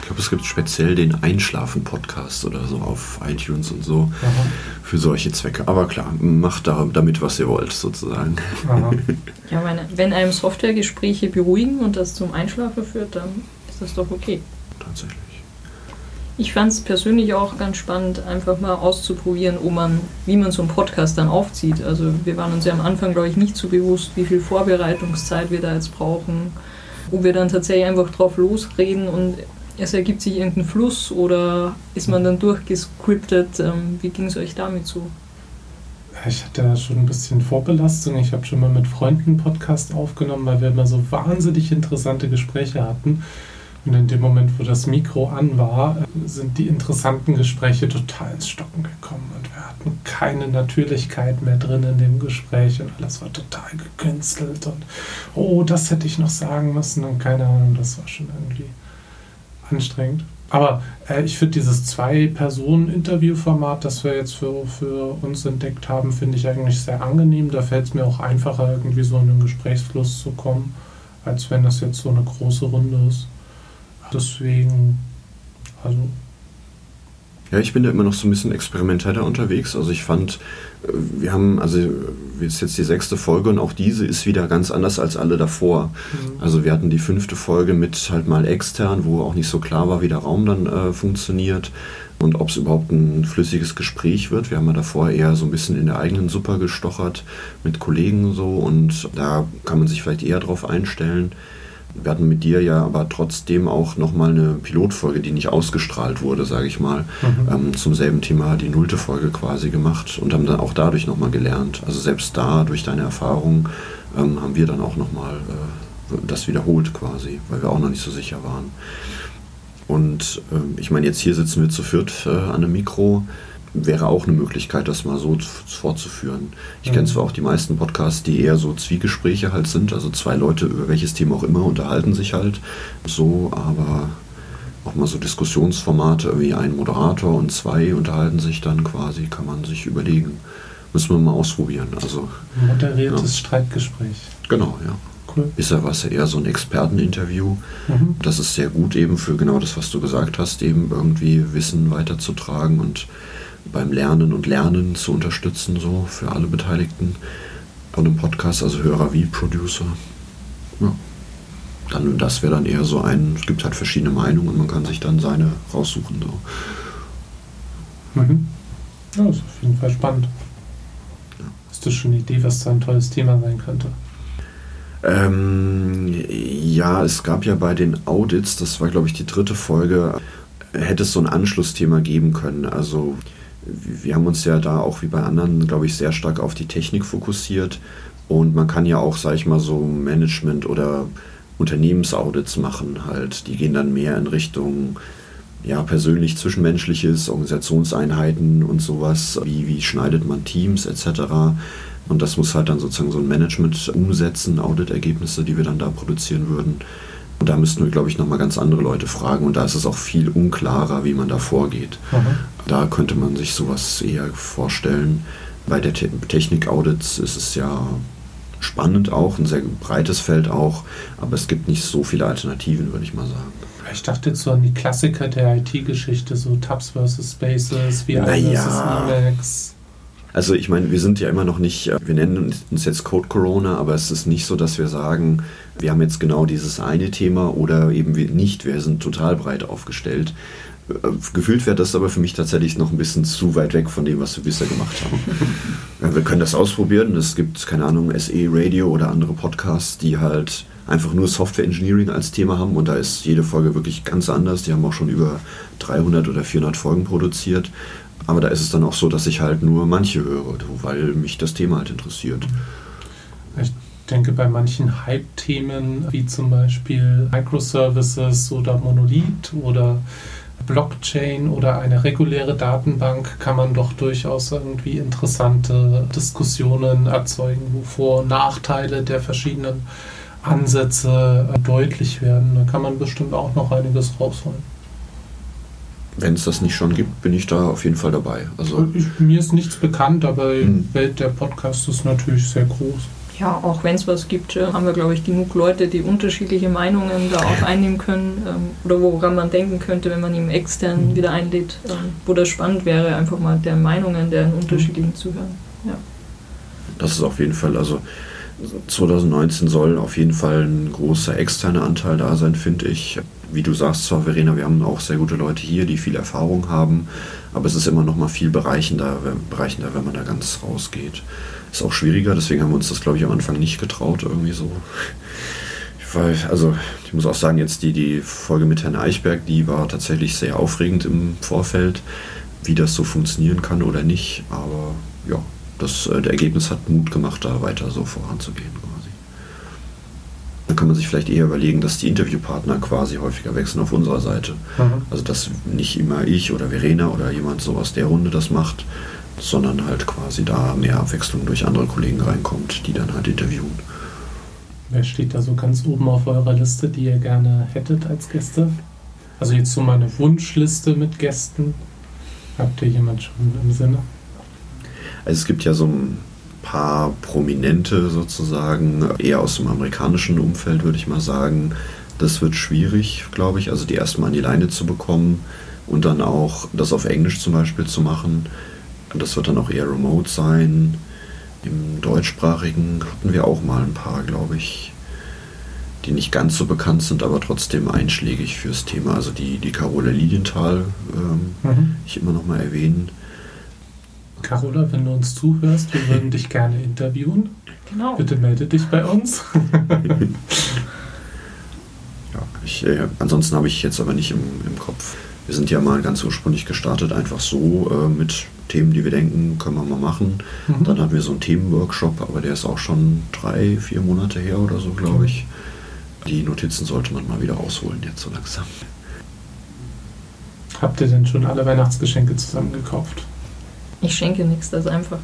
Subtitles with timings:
[0.00, 4.46] Ich glaube, es gibt speziell den Einschlafen-Podcast oder so auf iTunes und so Aha.
[4.84, 5.66] für solche Zwecke.
[5.66, 8.36] Aber klar, macht damit, was ihr wollt, sozusagen.
[8.68, 8.92] Aha.
[9.50, 14.12] Ja, meine, wenn einem Softwaregespräche beruhigen und das zum Einschlafen führt, dann ist das doch
[14.12, 14.42] okay.
[14.78, 15.27] Tatsächlich.
[16.40, 20.62] Ich fand es persönlich auch ganz spannend, einfach mal auszuprobieren, ob man, wie man so
[20.62, 21.82] einen Podcast dann aufzieht.
[21.82, 25.50] Also wir waren uns ja am Anfang, glaube ich, nicht so bewusst, wie viel Vorbereitungszeit
[25.50, 26.52] wir da jetzt brauchen.
[27.10, 29.34] Ob wir dann tatsächlich einfach drauf losreden und
[29.78, 33.58] es ergibt sich irgendein Fluss oder ist man dann durchgescriptet?
[33.58, 35.02] Ähm, wie ging es euch damit so?
[36.28, 38.16] Ich hatte ja schon ein bisschen Vorbelastung.
[38.16, 42.28] Ich habe schon mal mit Freunden einen Podcast aufgenommen, weil wir immer so wahnsinnig interessante
[42.28, 43.24] Gespräche hatten.
[43.88, 45.96] Und in dem Moment, wo das Mikro an war,
[46.26, 49.30] sind die interessanten Gespräche total ins Stocken gekommen.
[49.34, 52.82] Und wir hatten keine Natürlichkeit mehr drin in dem Gespräch.
[52.82, 54.66] Und alles war total gekünstelt.
[54.66, 54.84] Und
[55.34, 57.02] oh, das hätte ich noch sagen müssen.
[57.02, 58.66] Und keine Ahnung, das war schon irgendwie
[59.70, 60.22] anstrengend.
[60.50, 66.36] Aber äh, ich finde dieses Zwei-Personen-Interview-Format, das wir jetzt für, für uns entdeckt haben, finde
[66.36, 67.50] ich eigentlich sehr angenehm.
[67.50, 70.74] Da fällt es mir auch einfacher, irgendwie so in den Gesprächsfluss zu kommen,
[71.24, 73.28] als wenn das jetzt so eine große Runde ist.
[74.12, 74.98] Deswegen,
[75.84, 76.08] also.
[77.50, 79.74] Ja, ich bin da immer noch so ein bisschen experimenteller unterwegs.
[79.74, 80.38] Also ich fand,
[80.82, 81.78] äh, wir haben, also
[82.40, 85.90] ist jetzt die sechste Folge und auch diese ist wieder ganz anders als alle davor.
[86.12, 86.42] Mhm.
[86.42, 89.88] Also wir hatten die fünfte Folge mit halt mal extern, wo auch nicht so klar
[89.88, 91.72] war, wie der Raum dann äh, funktioniert
[92.18, 94.50] und ob es überhaupt ein flüssiges Gespräch wird.
[94.50, 97.24] Wir haben ja davor eher so ein bisschen in der eigenen Suppe gestochert
[97.64, 101.32] mit Kollegen so und da kann man sich vielleicht eher drauf einstellen.
[101.94, 106.44] Wir hatten mit dir ja aber trotzdem auch nochmal eine Pilotfolge, die nicht ausgestrahlt wurde,
[106.44, 107.48] sage ich mal, mhm.
[107.52, 111.30] ähm, zum selben Thema die nullte Folge quasi gemacht und haben dann auch dadurch nochmal
[111.30, 111.82] gelernt.
[111.86, 113.68] Also selbst da, durch deine Erfahrung,
[114.16, 118.02] ähm, haben wir dann auch nochmal äh, das wiederholt quasi, weil wir auch noch nicht
[118.02, 118.70] so sicher waren.
[119.88, 123.24] Und äh, ich meine, jetzt hier sitzen wir zu viert äh, an einem Mikro
[123.86, 125.36] wäre auch eine Möglichkeit, das mal so
[125.66, 126.52] fortzuführen.
[126.82, 126.94] Ich mhm.
[126.94, 130.66] kenne zwar auch die meisten Podcasts, die eher so Zwiegespräche halt sind, also zwei Leute
[130.66, 132.60] über welches Thema auch immer unterhalten sich halt
[133.06, 134.08] so, aber
[134.84, 139.64] auch mal so Diskussionsformate, wie ein Moderator und zwei unterhalten sich dann quasi, kann man
[139.64, 140.38] sich überlegen.
[140.92, 141.88] Müssen wir mal ausprobieren.
[142.00, 142.28] Also,
[142.66, 143.46] Moderiertes ja.
[143.46, 144.16] Streitgespräch.
[144.48, 144.94] Genau, ja.
[145.36, 145.52] Cool.
[145.56, 147.56] Ist ja was eher so ein Experteninterview.
[147.88, 148.16] Mhm.
[148.22, 151.90] Das ist sehr gut eben für genau das, was du gesagt hast, eben irgendwie Wissen
[151.90, 153.06] weiterzutragen und
[153.66, 157.16] beim Lernen und Lernen zu unterstützen, so für alle Beteiligten
[157.92, 159.84] von dem Podcast, also Hörer wie Producer.
[160.80, 160.94] Ja.
[161.90, 164.84] Dann, das wäre dann eher so ein, es gibt halt verschiedene Meinungen und man kann
[164.84, 166.20] sich dann seine raussuchen.
[166.20, 168.20] So.
[168.20, 168.46] Mhm.
[169.16, 170.28] Ja, ist auf jeden Fall spannend.
[171.38, 171.46] Ja.
[171.70, 173.88] Hast du schon eine Idee, was da ein tolles Thema sein könnte?
[175.02, 180.20] Ähm, ja, es gab ja bei den Audits, das war glaube ich die dritte Folge,
[180.72, 182.66] hätte es so ein Anschlussthema geben können.
[182.66, 183.16] Also
[183.68, 186.66] wir haben uns ja da auch wie bei anderen, glaube ich, sehr stark auf die
[186.66, 187.78] Technik fokussiert.
[188.28, 191.06] Und man kann ja auch, sage ich mal, so Management- oder
[191.58, 193.46] Unternehmensaudits machen halt.
[193.46, 194.98] Die gehen dann mehr in Richtung
[195.64, 201.20] ja, persönlich zwischenmenschliches, Organisationseinheiten und sowas, wie, wie schneidet man Teams etc.
[202.08, 205.90] Und das muss halt dann sozusagen so ein Management umsetzen, Auditergebnisse, die wir dann da
[205.90, 206.76] produzieren würden.
[207.40, 209.46] Und da müssten wir, glaube ich, nochmal ganz andere Leute fragen.
[209.46, 211.98] Und da ist es auch viel unklarer, wie man da vorgeht.
[212.10, 212.38] Mhm.
[212.66, 215.24] Da könnte man sich sowas eher vorstellen.
[215.66, 217.86] Bei der Te Technik-Audits ist es ja
[218.60, 220.82] spannend auch, ein sehr breites Feld auch,
[221.18, 223.52] aber es gibt nicht so viele Alternativen, würde ich mal sagen.
[223.92, 227.32] Ich dachte jetzt so an die Klassiker der IT-Geschichte, so Tabs vs.
[227.32, 228.60] Spaces, VR Naja.
[228.60, 229.12] vs.
[229.12, 229.74] Emacs.
[230.32, 233.28] Also ich meine, wir sind ja immer noch nicht, äh, wir nennen uns jetzt Code
[233.28, 235.42] Corona, aber es ist nicht so, dass wir sagen,
[235.78, 239.64] wir haben jetzt genau dieses eine Thema oder eben wir nicht, wir sind total breit
[239.64, 240.34] aufgestellt.
[240.88, 240.94] Äh,
[241.32, 244.20] Gefühlt wäre das aber für mich tatsächlich noch ein bisschen zu weit weg von dem,
[244.20, 245.18] was wir bisher gemacht haben.
[246.14, 247.16] Wir können das ausprobieren.
[247.16, 252.08] Es gibt, keine Ahnung, SE Radio oder andere Podcasts, die halt einfach nur Software Engineering
[252.08, 254.62] als Thema haben und da ist jede Folge wirklich ganz anders.
[254.62, 255.40] Die haben auch schon über
[255.80, 257.70] 300 oder 400 Folgen produziert.
[258.28, 261.38] Aber da ist es dann auch so, dass ich halt nur manche höre, weil mich
[261.38, 262.46] das Thema halt interessiert.
[263.60, 263.72] Ich
[264.10, 269.96] denke, bei manchen Hype-Themen, wie zum Beispiel Microservices oder Monolith oder
[270.66, 278.20] Blockchain oder eine reguläre Datenbank, kann man doch durchaus irgendwie interessante Diskussionen erzeugen, wo Vor-
[278.20, 279.86] und Nachteile der verschiedenen
[280.42, 282.56] Ansätze äh, deutlich werden.
[282.56, 284.62] Da kann man bestimmt auch noch einiges rausholen.
[286.20, 288.46] Wenn es das nicht schon gibt, bin ich da auf jeden Fall dabei.
[288.56, 290.88] Also Ich, mir ist nichts bekannt, aber die Hm.
[290.92, 293.02] Welt der Podcasts ist natürlich sehr groß.
[293.38, 296.68] Ja, auch wenn es was gibt, äh, haben wir, glaube ich, genug Leute, die unterschiedliche
[296.68, 301.10] Meinungen da auch einnehmen können ähm, oder woran man denken könnte, wenn man ihn extern
[301.10, 301.16] Mhm.
[301.16, 301.94] wieder einlädt, ähm,
[302.26, 305.54] wo das spannend wäre, einfach mal der Meinungen der unterschiedlichen zu hören.
[305.84, 305.94] Ja.
[306.98, 308.00] das ist auf jeden Fall, also
[308.88, 313.20] 2019 soll auf jeden Fall ein großer externer Anteil da sein, finde ich.
[313.50, 316.68] Wie du sagst zwar, Verena, wir haben auch sehr gute Leute hier, die viel Erfahrung
[316.68, 317.08] haben,
[317.54, 321.22] aber es ist immer noch mal viel bereichender, wenn- bereichender wenn man da ganz rausgeht.
[321.72, 324.52] Ist auch schwieriger, deswegen haben wir uns das, glaube ich, am Anfang nicht getraut, irgendwie
[324.52, 324.70] so.
[326.12, 326.74] War, also,
[327.06, 330.58] ich muss auch sagen, jetzt die, die Folge mit Herrn Eichberg, die war tatsächlich sehr
[330.58, 332.02] aufregend im Vorfeld,
[332.64, 334.42] wie das so funktionieren kann oder nicht.
[334.50, 334.94] Aber
[335.28, 335.38] ja,
[335.78, 338.72] das äh, der Ergebnis hat Mut gemacht, da weiter so voranzugehen
[340.68, 344.20] Dann kann man sich vielleicht eher überlegen, dass die Interviewpartner quasi häufiger wechseln auf unserer
[344.20, 344.54] Seite.
[345.10, 348.84] Also dass nicht immer ich oder Verena oder jemand so aus der Runde das macht,
[349.40, 353.72] sondern halt quasi da mehr Abwechslung durch andere Kollegen reinkommt, die dann halt interviewen.
[354.90, 358.70] Wer steht da so ganz oben auf eurer Liste, die ihr gerne hättet als Gäste?
[359.40, 361.74] Also jetzt so meine Wunschliste mit Gästen.
[362.58, 363.98] Habt ihr jemand schon im Sinne?
[365.24, 366.18] Also es gibt ja so ein
[366.62, 371.72] paar Prominente sozusagen, eher aus dem amerikanischen Umfeld würde ich mal sagen.
[372.18, 375.44] Das wird schwierig, glaube ich, also die erstmal an die Leine zu bekommen
[375.86, 378.46] und dann auch das auf Englisch zum Beispiel zu machen.
[379.14, 380.94] Das wird dann auch eher remote sein.
[381.64, 384.92] Im deutschsprachigen hatten wir auch mal ein paar, glaube ich,
[386.04, 389.14] die nicht ganz so bekannt sind, aber trotzdem einschlägig fürs Thema.
[389.14, 390.84] Also die, die Carola Lilienthal
[391.14, 391.96] ähm, Mhm.
[392.06, 393.10] ich immer noch mal erwähnen.
[394.42, 397.50] Carola, wenn du uns zuhörst, wir würden dich gerne interviewen.
[397.90, 398.16] Genau.
[398.16, 399.44] Bitte melde dich bei uns.
[402.34, 405.16] Ja, ich, äh, ansonsten habe ich jetzt aber nicht im, im Kopf.
[405.46, 409.56] Wir sind ja mal ganz ursprünglich gestartet, einfach so äh, mit Themen, die wir denken,
[409.58, 410.42] können wir mal machen.
[410.66, 410.84] Mhm.
[410.84, 414.58] Dann hatten wir so einen Themenworkshop, aber der ist auch schon drei, vier Monate her
[414.58, 415.46] oder so, glaube ich.
[416.26, 418.64] Die Notizen sollte man mal wieder rausholen jetzt so langsam.
[420.82, 423.24] Habt ihr denn schon alle Weihnachtsgeschenke zusammengekauft?
[424.00, 425.18] Ich schenke nichts, das ist einfach.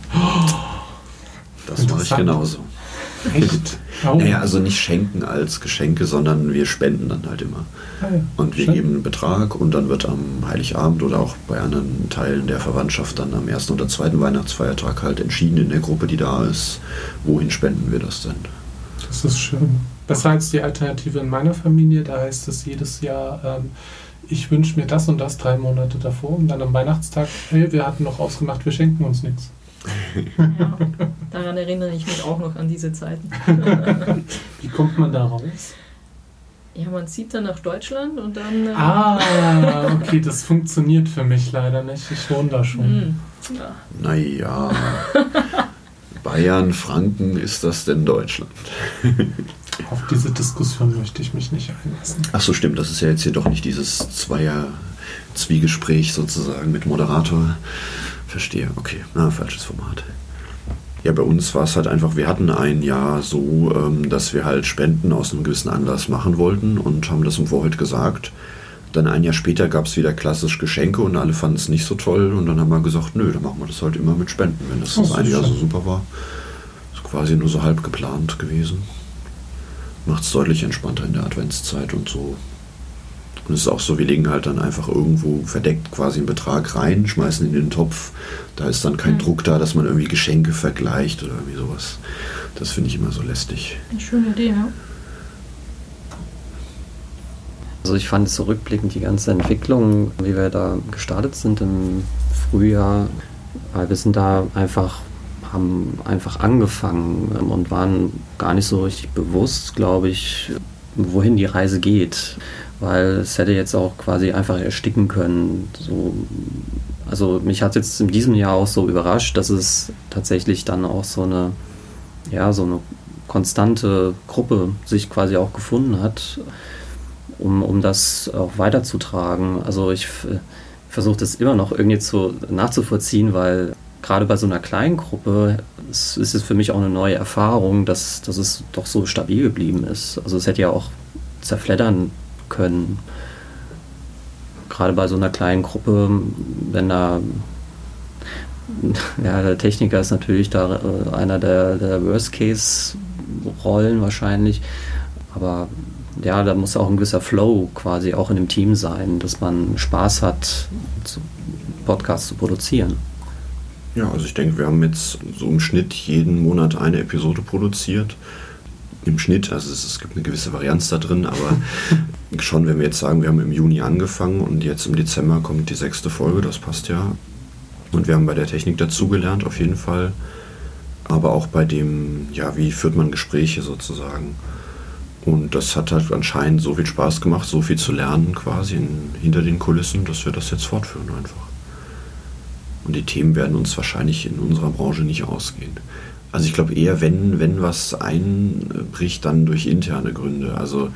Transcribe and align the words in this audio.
Das 1.67 1.87
mache 1.89 2.03
ich 2.03 2.17
genauso. 2.17 2.59
Echt? 3.33 3.79
Naja, 4.03 4.41
also 4.41 4.59
nicht 4.59 4.79
schenken 4.79 5.25
als 5.25 5.61
Geschenke, 5.61 6.05
sondern 6.05 6.53
wir 6.53 6.67
spenden 6.67 7.09
dann 7.09 7.25
halt 7.27 7.41
immer. 7.41 7.65
Ah, 8.03 8.09
ja. 8.13 8.21
Und 8.37 8.57
wir 8.57 8.67
Schön. 8.67 8.75
geben 8.75 8.89
einen 8.89 9.03
Betrag 9.03 9.55
und 9.55 9.73
dann 9.73 9.89
wird 9.89 10.07
am 10.07 10.47
Heiligabend 10.47 11.03
oder 11.03 11.21
auch 11.21 11.35
bei 11.49 11.59
anderen 11.59 12.09
Teilen 12.11 12.47
der 12.47 12.61
Verwandtschaft 12.61 13.19
dann 13.19 13.33
am 13.33 13.49
ersten 13.49 13.73
oder 13.73 13.89
zweiten 13.89 14.21
Weihnachtsfeiertag 14.21 15.03
halt 15.03 15.21
entschieden 15.21 15.57
in 15.57 15.69
der 15.71 15.81
Gruppe, 15.81 16.07
die 16.07 16.19
da 16.19 16.45
ist, 16.45 16.81
wohin 17.25 17.51
spenden 17.51 17.91
wir 17.91 17.99
das 17.99 18.23
denn. 18.23 18.35
Das 19.09 19.25
ist 19.25 19.39
schön. 19.39 19.81
Besser 20.07 20.31
als 20.31 20.51
die 20.51 20.61
Alternative 20.61 21.21
in 21.21 21.31
meiner 21.31 21.55
Familie, 21.55 22.03
da 22.03 22.19
heißt 22.21 22.49
es 22.49 22.67
jedes 22.67 23.01
Jahr, 23.01 23.41
ähm, 23.43 23.71
ich 24.35 24.51
wünsche 24.51 24.79
mir 24.79 24.87
das 24.87 25.09
und 25.09 25.19
das 25.19 25.37
drei 25.39 25.57
Monate 25.57 25.99
davor 25.99 26.37
und 26.39 26.49
dann 26.49 26.61
am 26.61 26.73
Weihnachtstag, 26.75 27.29
hey, 27.51 27.71
wir 27.73 27.87
hatten 27.87 28.05
noch 28.05 28.19
ausgemacht, 28.19 28.65
wir 28.65 28.73
schenken 28.73 29.05
uns 29.05 29.23
nichts. 29.23 29.51
Ja, 30.59 30.77
daran 31.31 31.57
erinnere 31.57 31.91
ich 31.95 32.05
mich 32.07 32.23
auch 32.25 32.39
noch 32.39 32.57
an 32.57 32.69
diese 32.69 32.93
Zeiten. 32.93 33.31
Wie 34.61 34.69
kommt 34.69 34.99
man 34.99 35.13
da 35.13 35.25
raus? 35.25 35.75
Ja, 36.75 36.91
man 36.91 37.07
zieht 37.07 37.33
dann 37.33 37.45
nach 37.45 37.61
Deutschland 37.61 38.19
und 38.19 38.37
dann. 38.37 38.67
äh, 38.67 38.73
Ah, 38.75 39.19
okay, 40.03 40.21
das 40.21 40.43
funktioniert 40.43 41.09
für 41.09 41.23
mich 41.23 41.53
leider 41.53 41.85
nicht. 41.85 42.11
Ich 42.11 42.29
wohne 42.31 42.49
da 42.49 42.65
schon. 42.65 42.85
hm, 42.85 43.21
ja. 43.57 43.75
Naja, 44.03 44.71
Bayern, 46.25 46.73
Franken, 46.73 47.37
ist 47.37 47.63
das 47.63 47.85
denn 47.85 48.05
Deutschland? 48.05 48.51
Auf 49.91 50.03
diese 50.11 50.31
Diskussion 50.31 50.97
möchte 50.97 51.23
ich 51.23 51.35
mich 51.35 51.53
nicht 51.53 51.73
einlassen. 51.85 52.23
Ach 52.33 52.41
so, 52.41 52.53
stimmt, 52.53 52.79
das 52.79 52.91
ist 52.91 53.01
ja 53.01 53.09
jetzt 53.09 53.23
hier 53.23 53.33
doch 53.33 53.49
nicht 53.49 53.65
dieses 53.65 53.99
Zweier-Zwiegespräch 53.99 56.13
sozusagen 56.13 56.73
mit 56.73 56.87
Moderator. 56.87 57.57
Verstehe, 58.27 58.71
okay, 58.77 59.05
na, 59.15 59.31
falsches 59.31 59.65
Format. 59.65 60.05
Ja, 61.05 61.13
bei 61.13 61.23
uns 61.23 61.55
war 61.55 61.65
es 61.65 61.77
halt 61.77 61.87
einfach, 61.87 62.17
wir 62.17 62.27
hatten 62.27 62.51
ein 62.51 62.83
Jahr 62.83 63.23
so, 63.23 63.73
ähm, 63.77 64.09
dass 64.09 64.33
wir 64.33 64.47
halt 64.47 64.65
Spenden 64.65 65.13
aus 65.13 65.33
einem 65.33 65.45
gewissen 65.45 65.69
Anlass 65.69 66.09
machen 66.09 66.39
wollten 66.39 66.79
und 66.79 67.11
haben 67.11 67.25
das 67.25 67.39
im 67.39 67.47
Vorfeld 67.47 67.77
gesagt. 67.77 68.33
Dann 68.93 69.07
ein 69.07 69.23
Jahr 69.23 69.35
später 69.35 69.69
gab 69.69 69.87
es 69.87 69.97
wieder 69.97 70.13
klassisch 70.13 70.59
Geschenke 70.59 71.03
und 71.03 71.17
alle 71.17 71.35
fanden 71.35 71.57
es 71.57 71.69
nicht 71.69 71.85
so 71.85 71.95
toll 71.95 72.33
und 72.33 72.47
dann 72.47 72.59
haben 72.59 72.71
wir 72.71 72.81
gesagt, 72.81 73.17
nö, 73.17 73.31
dann 73.33 73.43
machen 73.43 73.59
wir 73.59 73.67
das 73.67 73.83
halt 73.83 73.97
immer 73.97 74.15
mit 74.15 74.31
Spenden, 74.31 74.65
wenn 74.71 74.81
das 74.81 74.95
das 74.95 75.11
ist 75.11 75.29
Jahr 75.29 75.43
so 75.43 75.53
super 75.53 75.85
war. 75.85 76.07
Ist 76.95 77.05
quasi 77.05 77.37
nur 77.37 77.49
so 77.49 77.63
halb 77.63 77.83
geplant 77.83 78.39
gewesen. 78.39 78.83
Macht 80.07 80.23
es 80.25 80.33
deutlich 80.33 80.63
entspannter 80.63 81.05
in 81.05 81.15
der 81.15 81.25
Adventszeit 81.25 81.95
und 81.95 82.09
so. 82.09 82.37
Und 83.47 83.55
es 83.55 83.63
ist 83.63 83.69
auch 83.69 83.81
so, 83.81 83.99
wir 83.99 84.07
legen 84.07 84.31
halt 84.31 84.47
dann 84.47 84.59
einfach 84.59 84.89
irgendwo 84.89 85.43
verdeckt 85.45 85.91
quasi 85.91 86.19
einen 86.19 86.27
Betrag 86.27 86.77
rein, 86.77 87.07
schmeißen 87.07 87.47
ihn 87.47 87.55
in 87.55 87.61
den 87.65 87.71
Topf. 87.71 88.13
Da 88.57 88.69
ist 88.69 88.85
dann 88.85 88.97
kein 88.97 89.15
mhm. 89.15 89.19
Druck 89.19 89.45
da, 89.45 89.59
dass 89.59 89.75
man 89.75 89.85
irgendwie 89.85 90.07
Geschenke 90.07 90.53
vergleicht 90.53 91.23
oder 91.23 91.35
irgendwie 91.35 91.57
sowas. 91.57 91.99
Das 92.55 92.71
finde 92.71 92.89
ich 92.89 92.97
immer 92.97 93.13
so 93.13 93.23
lästig. 93.23 93.77
Eine 93.91 94.01
schöne 94.01 94.29
Idee, 94.29 94.51
ja. 94.51 94.69
Also 97.83 97.97
ich 97.97 98.09
fand 98.09 98.31
zurückblickend 98.31 98.95
die 98.95 99.01
ganze 99.01 99.31
Entwicklung, 99.31 100.13
wie 100.23 100.35
wir 100.35 100.49
da 100.49 100.79
gestartet 100.91 101.35
sind 101.35 101.61
im 101.61 102.05
Frühjahr, 102.51 103.09
weil 103.75 103.91
wir 103.91 103.97
sind 103.97 104.17
da 104.17 104.47
einfach, 104.55 105.03
haben 105.55 105.99
einfach 106.05 106.41
angefangen 106.41 107.29
und 107.29 107.71
waren 107.71 108.13
gar 108.37 108.55
nicht 108.55 108.67
so 108.67 108.85
richtig 108.85 109.11
bewusst, 109.11 109.75
glaube 109.75 110.09
ich, 110.09 110.53
wohin 110.97 111.37
die 111.37 111.47
Reise 111.47 111.81
geht. 111.81 112.37
Weil 112.81 113.21
es 113.21 113.39
hätte 113.39 113.53
jetzt 113.53 113.75
auch 113.75 113.97
quasi 113.97 114.33
einfach 114.33 114.59
ersticken 114.59 115.09
können. 115.09 115.71
So, 115.79 116.15
also 117.09 117.41
mich 117.43 117.63
hat 117.63 117.77
jetzt 117.77 118.01
in 118.01 118.09
diesem 118.09 118.35
Jahr 118.35 118.55
auch 118.55 118.67
so 118.67 118.89
überrascht, 118.89 119.37
dass 119.37 119.49
es 119.49 119.93
tatsächlich 120.11 120.65
dann 120.65 120.85
auch 120.85 121.05
so 121.05 121.23
eine, 121.23 121.53
ja, 122.31 122.53
so 122.53 122.65
eine 122.65 122.81
konstante 123.29 124.15
Gruppe 124.27 124.71
sich 124.85 125.09
quasi 125.09 125.37
auch 125.37 125.53
gefunden 125.53 126.03
hat 126.03 126.39
um, 127.39 127.63
um 127.63 127.81
das 127.81 128.31
auch 128.33 128.53
weiterzutragen. 128.59 129.63
Also 129.65 129.91
ich 129.91 130.09
versuche 130.89 131.17
das 131.17 131.37
immer 131.37 131.55
noch 131.55 131.73
irgendwie 131.73 131.99
zu, 131.99 132.35
nachzuvollziehen, 132.49 133.33
weil 133.33 133.75
gerade 134.05 134.27
bei 134.27 134.37
so 134.37 134.45
einer 134.47 134.59
kleinen 134.59 134.99
Gruppe 134.99 135.57
ist, 135.91 136.19
es 136.19 136.43
für 136.43 136.53
mich 136.53 136.71
auch 136.71 136.77
eine 136.77 136.91
neue 136.91 137.15
Erfahrung, 137.15 137.87
dass, 137.87 138.21
dass 138.21 138.37
es 138.37 138.63
doch 138.73 138.85
so 138.85 139.07
stabil 139.07 139.43
geblieben 139.43 139.85
ist. 139.85 140.21
Also 140.23 140.37
es 140.37 140.47
hätte 140.47 140.61
ja 140.61 140.69
auch 140.69 140.91
zerfleddern 141.41 142.11
können. 142.51 142.99
Gerade 144.69 144.93
bei 144.93 145.09
so 145.09 145.17
einer 145.17 145.31
kleinen 145.31 145.63
Gruppe, 145.63 146.11
wenn 146.71 146.91
da 146.91 147.21
ja, 149.25 149.41
der 149.43 149.57
Techniker 149.57 150.01
ist 150.01 150.11
natürlich 150.11 150.51
da 150.51 150.81
äh, 150.81 151.15
einer 151.15 151.39
der, 151.39 151.77
der 151.77 152.05
Worst-Case-Rollen 152.05 154.03
wahrscheinlich. 154.03 154.61
Aber 155.35 155.69
ja, 156.23 156.43
da 156.43 156.55
muss 156.55 156.77
auch 156.77 156.91
ein 156.91 156.97
gewisser 156.97 157.23
Flow 157.23 157.71
quasi 157.75 158.13
auch 158.13 158.29
in 158.29 158.37
dem 158.37 158.49
Team 158.49 158.75
sein, 158.75 159.19
dass 159.19 159.41
man 159.41 159.79
Spaß 159.79 160.21
hat, 160.21 160.69
Podcasts 161.87 162.29
zu 162.29 162.35
produzieren. 162.35 162.99
Ja, 163.95 164.11
also 164.11 164.27
ich 164.27 164.35
denke, 164.35 164.59
wir 164.59 164.67
haben 164.67 164.83
jetzt 164.83 165.19
so 165.39 165.47
im 165.47 165.61
Schnitt 165.61 165.95
jeden 165.95 166.43
Monat 166.43 166.77
eine 166.77 166.99
Episode 166.99 167.43
produziert. 167.43 168.17
Im 169.05 169.19
Schnitt, 169.19 169.53
also 169.53 169.71
es, 169.71 169.85
es 169.85 170.01
gibt 170.01 170.15
eine 170.15 170.23
gewisse 170.23 170.53
Varianz 170.53 170.89
da 170.89 170.99
drin, 170.99 171.27
aber 171.27 171.57
schon, 172.41 172.67
wenn 172.67 172.79
wir 172.79 172.87
jetzt 172.87 172.99
sagen, 172.99 173.23
wir 173.23 173.29
haben 173.29 173.41
im 173.41 173.53
Juni 173.53 173.83
angefangen 173.83 174.41
und 174.41 174.65
jetzt 174.65 174.87
im 174.87 174.97
Dezember 174.97 175.41
kommt 175.41 175.71
die 175.71 175.75
sechste 175.75 176.11
Folge, 176.11 176.41
das 176.41 176.59
passt 176.59 176.89
ja. 176.89 177.13
Und 177.93 178.09
wir 178.09 178.17
haben 178.17 178.27
bei 178.27 178.35
der 178.35 178.47
Technik 178.47 178.79
dazugelernt, 178.79 179.47
auf 179.47 179.61
jeden 179.61 179.77
Fall. 179.77 180.13
Aber 181.05 181.33
auch 181.33 181.47
bei 181.47 181.65
dem, 181.65 182.29
ja, 182.33 182.57
wie 182.57 182.73
führt 182.73 182.97
man 182.97 183.13
Gespräche 183.13 183.63
sozusagen. 183.63 184.35
Und 185.25 185.55
das 185.55 185.77
hat 185.77 185.93
halt 185.93 186.13
anscheinend 186.13 186.61
so 186.61 186.75
viel 186.75 186.87
Spaß 186.87 187.21
gemacht, 187.21 187.49
so 187.49 187.63
viel 187.63 187.79
zu 187.79 187.93
lernen 187.93 188.35
quasi 188.35 188.77
in, 188.77 189.11
hinter 189.23 189.43
den 189.43 189.59
Kulissen, 189.59 190.05
dass 190.05 190.25
wir 190.25 190.33
das 190.33 190.51
jetzt 190.51 190.67
fortführen 190.67 191.09
einfach. 191.17 191.44
Und 192.85 192.95
die 192.95 193.03
Themen 193.03 193.35
werden 193.35 193.57
uns 193.57 193.77
wahrscheinlich 193.77 194.27
in 194.27 194.39
unserer 194.39 194.71
Branche 194.71 195.03
nicht 195.03 195.25
ausgehen. 195.25 195.73
Also 196.33 196.47
ich 196.47 196.53
glaube 196.53 196.75
eher, 196.75 197.01
wenn, 197.01 197.39
wenn 197.39 197.63
was 197.63 197.95
einbricht, 197.95 199.25
dann 199.25 199.47
durch 199.47 199.67
interne 199.67 200.13
Gründe. 200.13 200.55
Also 200.57 200.91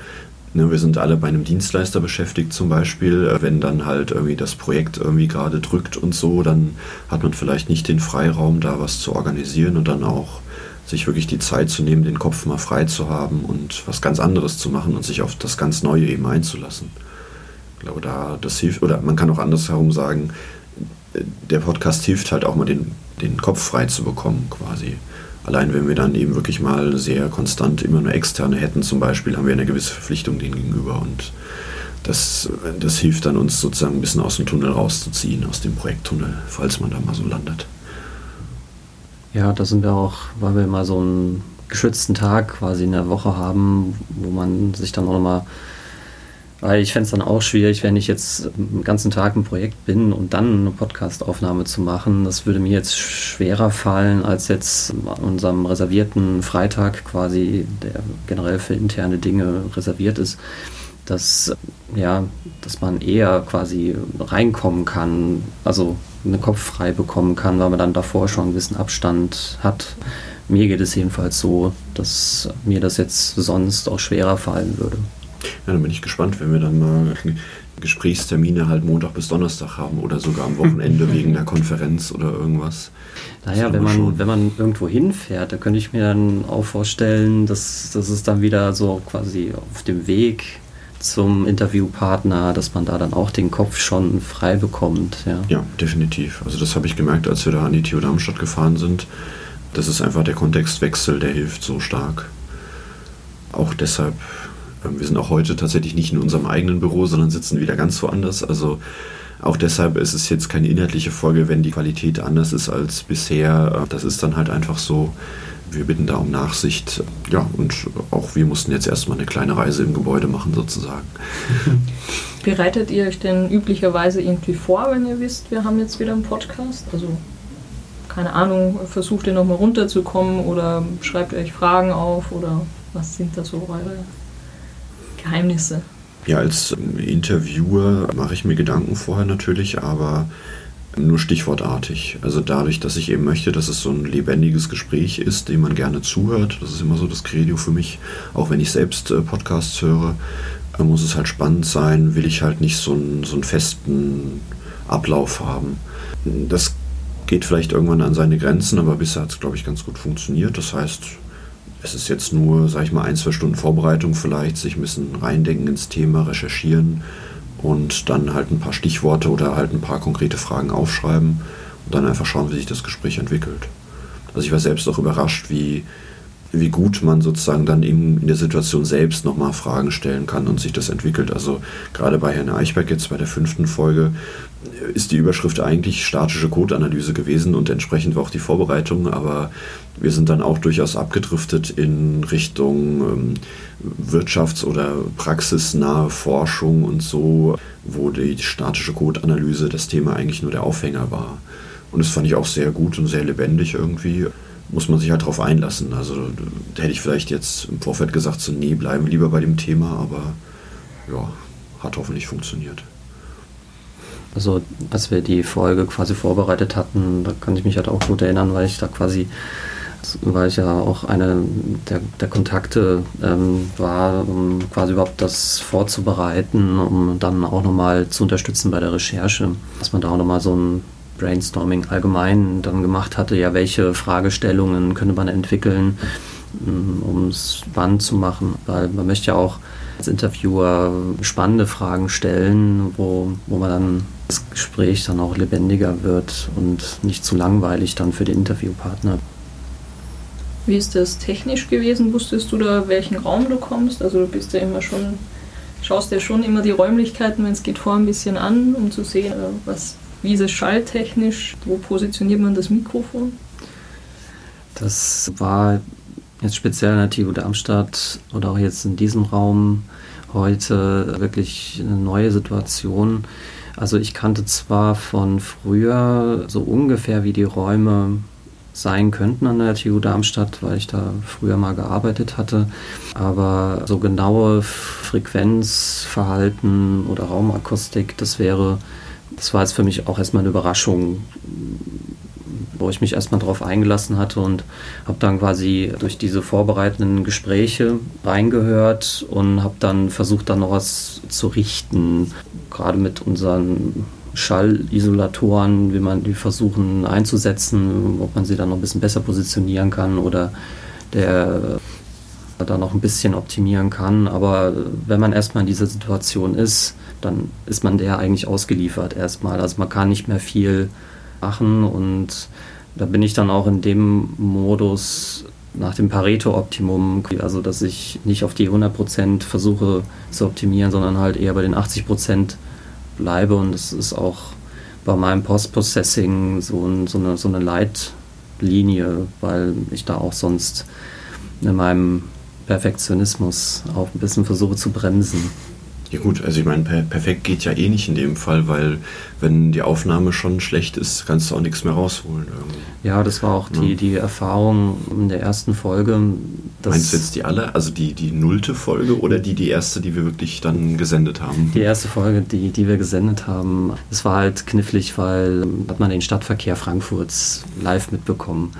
ne, 0.52 0.70
wir 0.70 0.78
sind 0.78 0.98
alle 0.98 1.16
bei 1.16 1.28
einem 1.28 1.44
Dienstleister 1.44 2.00
beschäftigt 2.00 2.52
zum 2.52 2.68
Beispiel. 2.68 3.36
Wenn 3.40 3.60
dann 3.60 3.86
halt 3.86 4.10
irgendwie 4.10 4.36
das 4.36 4.54
Projekt 4.54 4.98
irgendwie 4.98 5.28
gerade 5.28 5.60
drückt 5.60 5.96
und 5.96 6.14
so, 6.14 6.42
dann 6.42 6.72
hat 7.08 7.22
man 7.22 7.34
vielleicht 7.34 7.68
nicht 7.68 7.88
den 7.88 8.00
Freiraum, 8.00 8.60
da 8.60 8.80
was 8.80 9.00
zu 9.00 9.14
organisieren 9.14 9.76
und 9.76 9.88
dann 9.88 10.02
auch 10.04 10.40
sich 10.86 11.06
wirklich 11.06 11.26
die 11.26 11.38
Zeit 11.38 11.70
zu 11.70 11.82
nehmen, 11.82 12.02
den 12.02 12.18
Kopf 12.18 12.46
mal 12.46 12.58
frei 12.58 12.86
zu 12.86 13.08
haben 13.08 13.40
und 13.40 13.86
was 13.86 14.00
ganz 14.00 14.18
anderes 14.20 14.58
zu 14.58 14.70
machen 14.70 14.96
und 14.96 15.04
sich 15.04 15.22
auf 15.22 15.36
das 15.36 15.56
ganz 15.56 15.82
Neue 15.82 16.06
eben 16.06 16.26
einzulassen. 16.26 16.90
Ich 17.78 17.84
glaube, 17.84 18.00
da 18.00 18.38
das 18.40 18.58
hilft, 18.58 18.82
oder 18.82 19.00
man 19.02 19.14
kann 19.14 19.30
auch 19.30 19.38
andersherum 19.38 19.92
sagen, 19.92 20.30
der 21.14 21.60
Podcast 21.60 22.04
hilft 22.04 22.32
halt 22.32 22.44
auch 22.44 22.54
mal 22.54 22.64
den, 22.64 22.92
den 23.22 23.40
Kopf 23.40 23.62
frei 23.62 23.86
zu 23.86 24.04
bekommen, 24.04 24.48
quasi. 24.50 24.96
Allein 25.44 25.72
wenn 25.72 25.88
wir 25.88 25.94
dann 25.94 26.14
eben 26.14 26.34
wirklich 26.34 26.60
mal 26.60 26.98
sehr 26.98 27.28
konstant 27.28 27.82
immer 27.82 28.00
nur 28.00 28.12
externe 28.12 28.56
hätten, 28.56 28.82
zum 28.82 29.00
Beispiel, 29.00 29.36
haben 29.36 29.46
wir 29.46 29.54
eine 29.54 29.66
gewisse 29.66 29.92
Verpflichtung 29.92 30.38
denen 30.38 30.54
gegenüber 30.54 31.00
und 31.00 31.32
das, 32.02 32.48
das 32.78 32.98
hilft 32.98 33.26
dann 33.26 33.36
uns 33.36 33.60
sozusagen 33.60 33.96
ein 33.96 34.00
bisschen 34.00 34.22
aus 34.22 34.36
dem 34.36 34.46
Tunnel 34.46 34.70
rauszuziehen, 34.70 35.46
aus 35.46 35.60
dem 35.60 35.74
Projekttunnel, 35.74 36.34
falls 36.46 36.80
man 36.80 36.90
da 36.90 37.00
mal 37.00 37.14
so 37.14 37.24
landet. 37.24 37.66
Ja, 39.34 39.52
da 39.52 39.64
sind 39.64 39.82
wir 39.82 39.92
auch, 39.92 40.16
weil 40.40 40.56
wir 40.56 40.66
mal 40.66 40.84
so 40.84 41.00
einen 41.00 41.42
geschützten 41.68 42.14
Tag 42.14 42.58
quasi 42.58 42.84
in 42.84 42.92
der 42.92 43.08
Woche 43.08 43.36
haben, 43.36 43.94
wo 44.08 44.30
man 44.30 44.74
sich 44.74 44.92
dann 44.92 45.06
auch 45.06 45.12
nochmal, 45.12 45.42
weil 46.60 46.82
ich 46.82 46.92
fände 46.92 47.04
es 47.04 47.10
dann 47.10 47.22
auch 47.22 47.42
schwierig, 47.42 47.82
wenn 47.82 47.96
ich 47.96 48.06
jetzt 48.06 48.50
den 48.56 48.82
ganzen 48.82 49.10
Tag 49.10 49.36
im 49.36 49.44
Projekt 49.44 49.86
bin 49.86 50.12
und 50.12 50.34
dann 50.34 50.60
eine 50.60 50.70
Podcastaufnahme 50.70 51.64
zu 51.64 51.80
machen. 51.80 52.24
Das 52.24 52.46
würde 52.46 52.58
mir 52.58 52.72
jetzt 52.72 52.98
schwerer 52.98 53.70
fallen, 53.70 54.24
als 54.24 54.48
jetzt 54.48 54.90
an 54.90 55.24
unserem 55.24 55.66
reservierten 55.66 56.42
Freitag 56.42 57.04
quasi, 57.04 57.66
der 57.82 58.02
generell 58.26 58.58
für 58.58 58.74
interne 58.74 59.18
Dinge 59.18 59.62
reserviert 59.76 60.18
ist 60.18 60.38
dass, 61.08 61.52
ja, 61.94 62.24
dass 62.60 62.80
man 62.80 63.00
eher 63.00 63.40
quasi 63.48 63.96
reinkommen 64.20 64.84
kann, 64.84 65.42
also 65.64 65.96
einen 66.24 66.40
Kopf 66.40 66.58
frei 66.58 66.92
bekommen 66.92 67.34
kann, 67.34 67.58
weil 67.58 67.70
man 67.70 67.78
dann 67.78 67.92
davor 67.92 68.28
schon 68.28 68.44
einen 68.44 68.52
gewissen 68.52 68.76
Abstand 68.76 69.58
hat. 69.62 69.96
Mir 70.48 70.68
geht 70.68 70.80
es 70.80 70.94
jedenfalls 70.94 71.40
so, 71.40 71.72
dass 71.94 72.48
mir 72.64 72.80
das 72.80 72.96
jetzt 72.96 73.36
sonst 73.36 73.88
auch 73.88 73.98
schwerer 73.98 74.36
fallen 74.36 74.78
würde. 74.78 74.98
Ja, 75.66 75.72
dann 75.72 75.82
bin 75.82 75.90
ich 75.90 76.02
gespannt, 76.02 76.40
wenn 76.40 76.52
wir 76.52 76.60
dann 76.60 76.78
mal 76.78 77.14
Gesprächstermine 77.80 78.68
halt 78.68 78.84
Montag 78.84 79.14
bis 79.14 79.28
Donnerstag 79.28 79.78
haben 79.78 79.98
oder 79.98 80.18
sogar 80.18 80.46
am 80.46 80.58
Wochenende 80.58 81.12
wegen 81.12 81.36
einer 81.36 81.44
Konferenz 81.44 82.12
oder 82.12 82.32
irgendwas. 82.32 82.90
Naja, 83.46 83.72
wenn 83.72 83.82
man, 83.82 84.18
wenn 84.18 84.26
man 84.26 84.50
irgendwo 84.58 84.88
hinfährt, 84.88 85.52
da 85.52 85.56
könnte 85.56 85.78
ich 85.78 85.92
mir 85.92 86.02
dann 86.02 86.44
auch 86.46 86.64
vorstellen, 86.64 87.46
dass, 87.46 87.90
dass 87.92 88.08
es 88.08 88.22
dann 88.22 88.40
wieder 88.40 88.72
so 88.72 89.00
quasi 89.06 89.52
auf 89.54 89.82
dem 89.84 90.06
Weg 90.06 90.60
zum 90.98 91.46
Interviewpartner, 91.46 92.52
dass 92.52 92.74
man 92.74 92.84
da 92.84 92.98
dann 92.98 93.12
auch 93.12 93.30
den 93.30 93.50
Kopf 93.50 93.78
schon 93.78 94.20
frei 94.20 94.56
bekommt. 94.56 95.18
Ja, 95.26 95.42
ja 95.48 95.66
definitiv. 95.80 96.42
Also 96.44 96.58
das 96.58 96.74
habe 96.74 96.86
ich 96.86 96.96
gemerkt, 96.96 97.28
als 97.28 97.44
wir 97.44 97.52
da 97.52 97.64
an 97.64 97.72
die 97.72 97.82
TU 97.82 98.00
Darmstadt 98.00 98.38
gefahren 98.38 98.76
sind. 98.76 99.06
Das 99.74 99.86
ist 99.86 100.00
einfach 100.00 100.24
der 100.24 100.34
Kontextwechsel, 100.34 101.20
der 101.20 101.30
hilft 101.30 101.62
so 101.62 101.78
stark. 101.78 102.28
Auch 103.52 103.74
deshalb, 103.74 104.14
wir 104.96 105.06
sind 105.06 105.16
auch 105.16 105.30
heute 105.30 105.56
tatsächlich 105.56 105.94
nicht 105.94 106.12
in 106.12 106.18
unserem 106.18 106.46
eigenen 106.46 106.80
Büro, 106.80 107.06
sondern 107.06 107.30
sitzen 107.30 107.60
wieder 107.60 107.76
ganz 107.76 108.02
woanders. 108.02 108.42
Also 108.42 108.78
auch 109.40 109.56
deshalb 109.56 109.96
ist 109.96 110.14
es 110.14 110.28
jetzt 110.28 110.48
keine 110.48 110.68
inhaltliche 110.68 111.10
Folge, 111.10 111.48
wenn 111.48 111.62
die 111.62 111.70
Qualität 111.70 112.20
anders 112.20 112.52
ist 112.52 112.68
als 112.68 113.02
bisher. 113.02 113.86
Das 113.88 114.04
ist 114.04 114.22
dann 114.22 114.36
halt 114.36 114.50
einfach 114.50 114.78
so 114.78 115.12
wir 115.70 115.84
bitten 115.84 116.06
da 116.06 116.16
um 116.16 116.30
Nachsicht. 116.30 117.02
Ja, 117.30 117.46
und 117.56 117.74
auch 118.10 118.34
wir 118.34 118.46
mussten 118.46 118.72
jetzt 118.72 118.86
erstmal 118.86 119.18
eine 119.18 119.26
kleine 119.26 119.56
Reise 119.56 119.82
im 119.82 119.94
Gebäude 119.94 120.26
machen, 120.26 120.54
sozusagen. 120.54 121.06
Bereitet 122.44 122.90
ihr 122.90 123.06
euch 123.06 123.18
denn 123.18 123.50
üblicherweise 123.50 124.22
irgendwie 124.22 124.54
vor, 124.54 124.88
wenn 124.90 125.06
ihr 125.06 125.20
wisst, 125.20 125.50
wir 125.50 125.64
haben 125.64 125.78
jetzt 125.78 126.00
wieder 126.00 126.12
einen 126.12 126.22
Podcast? 126.22 126.86
Also, 126.92 127.08
keine 128.08 128.32
Ahnung, 128.32 128.78
versucht 128.86 129.26
ihr 129.26 129.34
nochmal 129.34 129.56
runterzukommen 129.56 130.40
oder 130.40 130.84
schreibt 131.02 131.32
ihr 131.32 131.38
euch 131.38 131.52
Fragen 131.52 131.92
auf 131.92 132.32
oder 132.32 132.62
was 132.92 133.16
sind 133.16 133.36
da 133.36 133.44
so 133.44 133.68
eure 133.68 134.04
Geheimnisse? 135.28 135.82
Ja, 136.26 136.38
als 136.38 136.74
Interviewer 136.98 138.08
mache 138.14 138.34
ich 138.34 138.44
mir 138.44 138.54
Gedanken 138.54 138.96
vorher 138.96 139.24
natürlich, 139.24 139.82
aber 139.82 140.28
nur 140.96 141.18
stichwortartig. 141.18 142.18
Also 142.22 142.40
dadurch, 142.40 142.80
dass 142.80 142.96
ich 142.96 143.10
eben 143.10 143.24
möchte, 143.24 143.52
dass 143.52 143.68
es 143.68 143.80
so 143.80 143.90
ein 143.90 144.04
lebendiges 144.04 144.68
Gespräch 144.68 145.18
ist, 145.18 145.48
dem 145.48 145.60
man 145.60 145.74
gerne 145.74 146.02
zuhört. 146.02 146.58
Das 146.60 146.70
ist 146.70 146.80
immer 146.80 146.96
so 146.96 147.06
das 147.06 147.24
Credo 147.24 147.56
für 147.56 147.70
mich. 147.70 147.98
Auch 148.34 148.50
wenn 148.50 148.60
ich 148.60 148.70
selbst 148.70 149.10
äh, 149.10 149.20
Podcasts 149.20 149.80
höre, 149.80 150.16
äh, 150.78 150.82
muss 150.82 151.02
es 151.02 151.14
halt 151.14 151.28
spannend 151.28 151.66
sein. 151.66 152.14
Will 152.14 152.26
ich 152.26 152.42
halt 152.42 152.60
nicht 152.60 152.76
so 152.76 152.92
einen, 152.92 153.24
so 153.24 153.34
einen 153.34 153.44
festen 153.44 154.40
Ablauf 154.88 155.40
haben. 155.40 155.76
Das 156.24 156.74
geht 157.26 157.44
vielleicht 157.44 157.72
irgendwann 157.72 158.00
an 158.00 158.14
seine 158.14 158.38
Grenzen, 158.38 158.78
aber 158.78 158.96
bisher 158.96 159.22
hat 159.22 159.30
es, 159.30 159.40
glaube 159.40 159.56
ich, 159.56 159.64
ganz 159.64 159.84
gut 159.84 159.98
funktioniert. 159.98 160.58
Das 160.58 160.72
heißt, 160.72 161.02
es 161.82 161.94
ist 161.94 162.08
jetzt 162.08 162.32
nur, 162.32 162.68
sage 162.68 162.86
ich 162.86 162.92
mal, 162.92 163.02
ein, 163.02 163.16
zwei 163.16 163.32
Stunden 163.32 163.54
Vorbereitung 163.54 164.14
vielleicht, 164.14 164.56
sich 164.56 164.76
ein 164.76 164.80
bisschen 164.80 165.14
reindenken 165.16 165.68
ins 165.68 165.88
Thema, 165.88 166.22
recherchieren 166.22 167.02
und 167.62 168.08
dann 168.08 168.34
halt 168.34 168.50
ein 168.50 168.60
paar 168.60 168.72
Stichworte 168.72 169.30
oder 169.30 169.56
halt 169.56 169.72
ein 169.72 169.80
paar 169.80 170.00
konkrete 170.00 170.36
Fragen 170.36 170.70
aufschreiben 170.70 171.40
und 171.86 171.94
dann 171.94 172.06
einfach 172.06 172.26
schauen, 172.26 172.50
wie 172.50 172.56
sich 172.56 172.66
das 172.66 172.82
Gespräch 172.82 173.18
entwickelt. 173.18 173.68
Also 174.34 174.46
ich 174.46 174.52
war 174.52 174.60
selbst 174.60 174.88
auch 174.88 174.98
überrascht, 174.98 175.50
wie, 175.50 175.84
wie 176.52 176.68
gut 176.68 177.02
man 177.02 177.20
sozusagen 177.20 177.66
dann 177.66 177.82
in, 177.82 178.20
in 178.20 178.26
der 178.26 178.36
Situation 178.36 178.84
selbst 178.84 179.24
nochmal 179.24 179.52
Fragen 179.52 179.90
stellen 179.90 180.26
kann 180.26 180.48
und 180.48 180.60
sich 180.60 180.72
das 180.72 180.88
entwickelt. 180.88 181.32
Also 181.32 181.60
gerade 181.92 182.18
bei 182.18 182.32
Herrn 182.32 182.50
Eichberg 182.50 182.90
jetzt 182.90 183.10
bei 183.10 183.16
der 183.16 183.26
fünften 183.26 183.66
Folge 183.66 184.12
ist 184.94 185.12
die 185.12 185.16
Überschrift 185.16 185.60
eigentlich 185.60 186.04
statische 186.04 186.48
Codeanalyse 186.48 187.12
gewesen 187.12 187.54
und 187.54 187.70
entsprechend 187.70 188.16
war 188.16 188.24
auch 188.24 188.30
die 188.30 188.38
Vorbereitung, 188.38 189.06
aber 189.08 189.50
wir 190.00 190.10
sind 190.10 190.28
dann 190.28 190.42
auch 190.42 190.58
durchaus 190.58 190.96
abgedriftet 190.96 191.70
in 191.70 192.24
Richtung 192.24 193.00
ähm, 193.00 193.34
wirtschafts- 194.10 194.64
oder 194.64 194.94
praxisnahe 195.16 196.10
Forschung 196.10 196.84
und 196.84 197.02
so, 197.02 197.56
wo 197.84 198.10
die 198.10 198.38
statische 198.38 198.92
Codeanalyse 198.92 199.68
das 199.68 199.88
Thema 199.88 200.14
eigentlich 200.14 200.42
nur 200.42 200.52
der 200.52 200.64
Aufhänger 200.64 201.10
war. 201.10 201.38
Und 201.90 202.00
das 202.00 202.10
fand 202.10 202.26
ich 202.26 202.34
auch 202.34 202.46
sehr 202.46 202.70
gut 202.70 202.98
und 202.98 203.06
sehr 203.06 203.24
lebendig 203.24 203.74
irgendwie. 203.74 204.26
Muss 204.70 204.88
man 204.88 204.98
sich 204.98 205.10
halt 205.10 205.22
darauf 205.22 205.40
einlassen. 205.40 205.94
Also 205.94 206.28
hätte 206.76 206.90
ich 206.90 207.00
vielleicht 207.00 207.30
jetzt 207.30 207.68
im 207.70 207.80
Vorfeld 207.80 208.12
gesagt, 208.12 208.40
so 208.40 208.52
nee, 208.52 208.74
bleiben 208.74 209.04
wir 209.04 209.10
lieber 209.10 209.30
bei 209.30 209.40
dem 209.40 209.56
Thema, 209.56 209.92
aber 209.92 210.34
ja, 211.10 211.30
hat 211.82 211.96
hoffentlich 211.96 212.26
funktioniert. 212.26 212.82
Also 214.38 214.62
als 214.92 215.10
wir 215.10 215.20
die 215.20 215.42
Folge 215.42 215.84
quasi 215.84 216.14
vorbereitet 216.14 216.76
hatten, 216.76 217.24
da 217.24 217.32
kann 217.40 217.56
ich 217.56 217.64
mich 217.64 217.76
halt 217.76 217.88
auch 217.88 217.98
gut 218.06 218.22
erinnern, 218.22 218.54
weil 218.54 218.66
ich 218.66 218.78
da 218.78 218.86
quasi, 218.86 219.26
weil 220.20 220.46
ich 220.46 220.54
ja 220.58 220.78
auch 220.78 221.02
eine 221.02 221.42
der, 221.90 221.98
der 222.20 222.28
Kontakte 222.28 223.02
ähm, 223.20 223.68
war, 223.78 224.28
um 224.28 224.60
quasi 224.72 224.92
überhaupt 224.92 225.20
das 225.20 225.58
vorzubereiten, 225.58 226.78
um 226.78 227.18
dann 227.18 227.44
auch 227.44 227.64
nochmal 227.64 228.08
zu 228.10 228.22
unterstützen 228.22 228.70
bei 228.70 228.78
der 228.78 228.92
Recherche, 228.92 229.48
dass 229.80 229.92
man 229.92 230.02
da 230.02 230.10
auch 230.10 230.16
nochmal 230.16 230.40
so 230.40 230.54
ein 230.54 230.84
Brainstorming 231.18 231.86
allgemein 231.88 232.62
dann 232.62 232.82
gemacht 232.82 233.18
hatte, 233.18 233.34
ja, 233.34 233.54
welche 233.54 233.92
Fragestellungen 233.92 234.94
könnte 234.94 235.14
man 235.14 235.26
entwickeln, 235.26 235.98
mm, 236.64 237.02
um 237.02 237.28
es 237.30 237.64
spannend 237.68 238.02
zu 238.02 238.14
machen, 238.14 238.54
weil 238.66 238.86
man 238.86 239.08
möchte 239.08 239.26
ja 239.26 239.34
auch 239.34 239.58
als 239.98 240.06
Interviewer 240.06 240.92
spannende 241.22 241.66
Fragen 241.66 242.08
stellen, 242.08 242.94
wo, 242.96 243.32
wo 243.48 243.58
man 243.58 243.70
dann 243.70 244.06
das 244.28 244.48
Gespräch 244.50 245.04
dann 245.04 245.20
auch 245.20 245.36
lebendiger 245.36 246.02
wird 246.02 246.50
und 246.54 247.00
nicht 247.02 247.24
zu 247.24 247.34
langweilig 247.34 247.94
dann 247.94 248.12
für 248.12 248.24
den 248.24 248.36
Interviewpartner. 248.36 249.18
Wie 250.66 250.76
ist 250.76 250.94
das 250.94 251.16
technisch 251.16 251.68
gewesen? 251.68 252.12
Wusstest 252.12 252.52
du 252.52 252.58
da, 252.58 252.88
welchen 252.88 253.16
Raum 253.16 253.48
du 253.48 253.56
kommst? 253.56 254.02
Also 254.02 254.20
du 254.20 254.26
bist 254.26 254.52
ja 254.52 254.60
immer 254.60 254.82
schon, 254.82 255.14
schaust 255.80 256.12
dir 256.12 256.20
schon 256.20 256.42
immer 256.42 256.60
die 256.60 256.70
Räumlichkeiten, 256.70 257.42
wenn 257.44 257.52
es 257.52 257.62
geht, 257.62 257.78
vor 257.78 257.94
ein 257.94 258.04
bisschen 258.04 258.36
an, 258.36 258.74
um 258.74 258.90
zu 258.90 259.02
sehen, 259.02 259.32
äh, 259.32 259.46
was, 259.64 259.96
wie 260.22 260.34
ist 260.34 260.40
es 260.40 260.50
schalltechnisch? 260.50 261.56
Wo 261.64 261.78
positioniert 261.78 262.40
man 262.40 262.54
das 262.54 262.68
Mikrofon? 262.68 263.32
Das 264.74 265.32
war 265.38 265.80
jetzt 266.42 266.56
speziell 266.56 266.92
in 266.92 266.98
der 266.98 267.10
TU 267.10 267.32
Darmstadt 267.32 268.20
oder 268.34 268.50
auch 268.50 268.58
jetzt 268.58 268.84
in 268.84 268.96
diesem 268.96 269.24
Raum 269.24 269.84
heute 270.34 271.16
wirklich 271.18 271.80
eine 271.80 271.96
neue 271.96 272.30
Situation. 272.30 273.24
Also 273.78 273.96
ich 273.96 274.12
kannte 274.12 274.44
zwar 274.44 274.96
von 274.96 275.38
früher 275.38 276.46
so 276.48 276.60
ungefähr, 276.60 277.22
wie 277.22 277.32
die 277.32 277.44
Räume 277.44 278.18
sein 278.72 279.12
könnten 279.12 279.46
an 279.46 279.60
der 279.60 279.74
TU 279.74 280.00
Darmstadt, 280.00 280.58
weil 280.62 280.76
ich 280.76 280.88
da 280.88 281.12
früher 281.24 281.56
mal 281.56 281.74
gearbeitet 281.74 282.36
hatte. 282.36 282.68
Aber 283.14 283.84
so 283.86 283.98
genaue 283.98 284.60
Frequenzverhalten 284.62 287.06
oder 287.06 287.24
Raumakustik, 287.24 288.18
das 288.18 288.38
wäre 288.38 288.78
das 289.38 289.54
war 289.54 289.62
jetzt 289.62 289.72
für 289.72 289.84
mich 289.84 290.08
auch 290.08 290.18
erstmal 290.18 290.40
eine 290.40 290.50
Überraschung, 290.50 291.22
wo 292.78 292.90
ich 292.90 293.00
mich 293.00 293.14
erstmal 293.14 293.40
darauf 293.40 293.62
eingelassen 293.62 294.18
hatte 294.18 294.40
und 294.40 294.64
habe 295.06 295.18
dann 295.18 295.38
quasi 295.38 295.92
durch 295.98 296.18
diese 296.18 296.42
vorbereitenden 296.42 297.24
Gespräche 297.24 297.94
reingehört 298.24 299.26
und 299.28 299.62
habe 299.62 299.74
dann 299.80 300.10
versucht, 300.10 300.48
dann 300.48 300.60
noch 300.60 300.70
was 300.70 301.20
zu 301.28 301.48
richten, 301.48 302.32
gerade 302.70 302.98
mit 302.98 303.22
unseren 303.22 304.04
Schallisolatoren, 304.34 305.92
wie 305.92 306.00
man 306.00 306.22
die 306.22 306.34
versuchen 306.34 307.04
einzusetzen, 307.06 308.18
ob 308.20 308.34
man 308.34 308.44
sie 308.44 308.56
dann 308.56 308.68
noch 308.68 308.76
ein 308.76 308.80
bisschen 308.80 309.00
besser 309.00 309.20
positionieren 309.20 309.90
kann 309.90 310.18
oder 310.18 310.52
der 311.12 311.80
da 312.66 312.76
noch 312.76 312.92
ein 312.92 313.00
bisschen 313.00 313.34
optimieren 313.34 313.90
kann. 313.90 314.28
Aber 314.28 314.72
wenn 315.06 315.20
man 315.20 315.32
erstmal 315.32 315.62
in 315.62 315.66
dieser 315.68 315.86
Situation 315.86 316.54
ist, 316.54 316.94
dann 317.20 317.50
ist 317.66 317.84
man 317.84 317.98
der 317.98 318.18
eigentlich 318.18 318.46
ausgeliefert 318.46 319.16
erstmal. 319.16 319.60
Also 319.60 319.76
man 319.78 319.88
kann 319.88 320.08
nicht 320.08 320.28
mehr 320.28 320.40
viel 320.40 320.90
machen 321.40 321.84
und 321.84 322.48
da 322.96 323.06
bin 323.06 323.22
ich 323.22 323.34
dann 323.34 323.50
auch 323.50 323.66
in 323.66 323.80
dem 323.80 324.30
Modus 324.38 325.44
nach 325.74 325.94
dem 325.94 326.08
Pareto-Optimum, 326.08 327.22
also 327.40 327.62
dass 327.62 327.82
ich 327.82 328.18
nicht 328.24 328.44
auf 328.44 328.54
die 328.54 328.68
100% 328.68 329.42
versuche 329.42 330.02
zu 330.30 330.46
optimieren, 330.46 330.90
sondern 330.90 331.18
halt 331.18 331.36
eher 331.36 331.54
bei 331.54 331.62
den 331.62 331.74
80% 331.74 332.56
bleibe 333.16 333.54
und 333.54 333.72
das 333.72 333.92
ist 333.92 334.12
auch 334.12 334.52
bei 335.04 335.14
meinem 335.16 335.42
Post-Processing 335.42 336.60
so, 336.60 336.86
ein, 336.86 337.06
so, 337.06 337.18
eine, 337.18 337.36
so 337.36 337.48
eine 337.48 337.60
Leitlinie, 337.60 339.26
weil 339.40 339.74
ich 339.90 340.04
da 340.04 340.16
auch 340.16 340.32
sonst 340.32 340.84
in 341.60 341.74
meinem 341.74 342.24
Perfektionismus 342.66 343.84
auch 343.96 344.08
ein 344.14 344.18
bisschen 344.18 344.44
versuche 344.44 344.76
zu 344.76 344.90
bremsen. 344.90 345.50
Ja 346.10 346.18
gut, 346.20 346.42
also 346.42 346.58
ich 346.60 346.64
meine, 346.64 346.84
per 346.84 347.02
perfekt 347.02 347.44
geht 347.44 347.64
ja 347.64 347.72
eh 347.72 347.88
nicht 347.88 348.08
in 348.08 348.14
dem 348.14 348.34
Fall, 348.34 348.66
weil 348.66 348.98
wenn 349.40 349.72
die 349.72 349.82
Aufnahme 349.82 350.32
schon 350.32 350.60
schlecht 350.60 350.96
ist, 350.96 351.26
kannst 351.26 351.50
du 351.50 351.56
auch 351.56 351.60
nichts 351.60 351.84
mehr 351.84 351.92
rausholen. 351.92 352.46
Irgendwie. 352.46 352.78
Ja, 353.02 353.22
das 353.22 353.42
war 353.42 353.54
auch 353.54 353.68
die, 353.68 353.94
die 353.94 354.16
Erfahrung 354.16 354.98
in 355.10 355.28
der 355.28 355.40
ersten 355.40 355.74
Folge. 355.74 356.18
Meinst 356.84 357.12
du 357.12 357.16
jetzt 357.16 357.34
die 357.34 357.44
alle, 357.44 357.74
also 357.74 357.90
die, 357.90 358.14
die 358.14 358.30
nullte 358.30 358.74
Folge 358.74 359.20
oder 359.20 359.38
die, 359.38 359.54
die 359.54 359.68
erste, 359.68 360.00
die 360.00 360.16
wir 360.16 360.24
wirklich 360.24 360.60
dann 360.62 360.96
gesendet 360.96 361.42
haben? 361.42 361.72
Die 361.74 361.80
erste 361.80 362.08
Folge, 362.08 362.40
die, 362.40 362.70
die 362.70 362.88
wir 362.88 362.96
gesendet 362.96 363.46
haben, 363.46 363.92
es 364.10 364.24
war 364.24 364.36
halt 364.36 364.66
knifflig, 364.66 365.18
weil 365.18 365.66
hat 365.88 366.00
man 366.00 366.10
den 366.10 366.22
Stadtverkehr 366.22 366.76
Frankfurts 366.76 367.64
live 367.82 368.10
mitbekommen. 368.12 368.72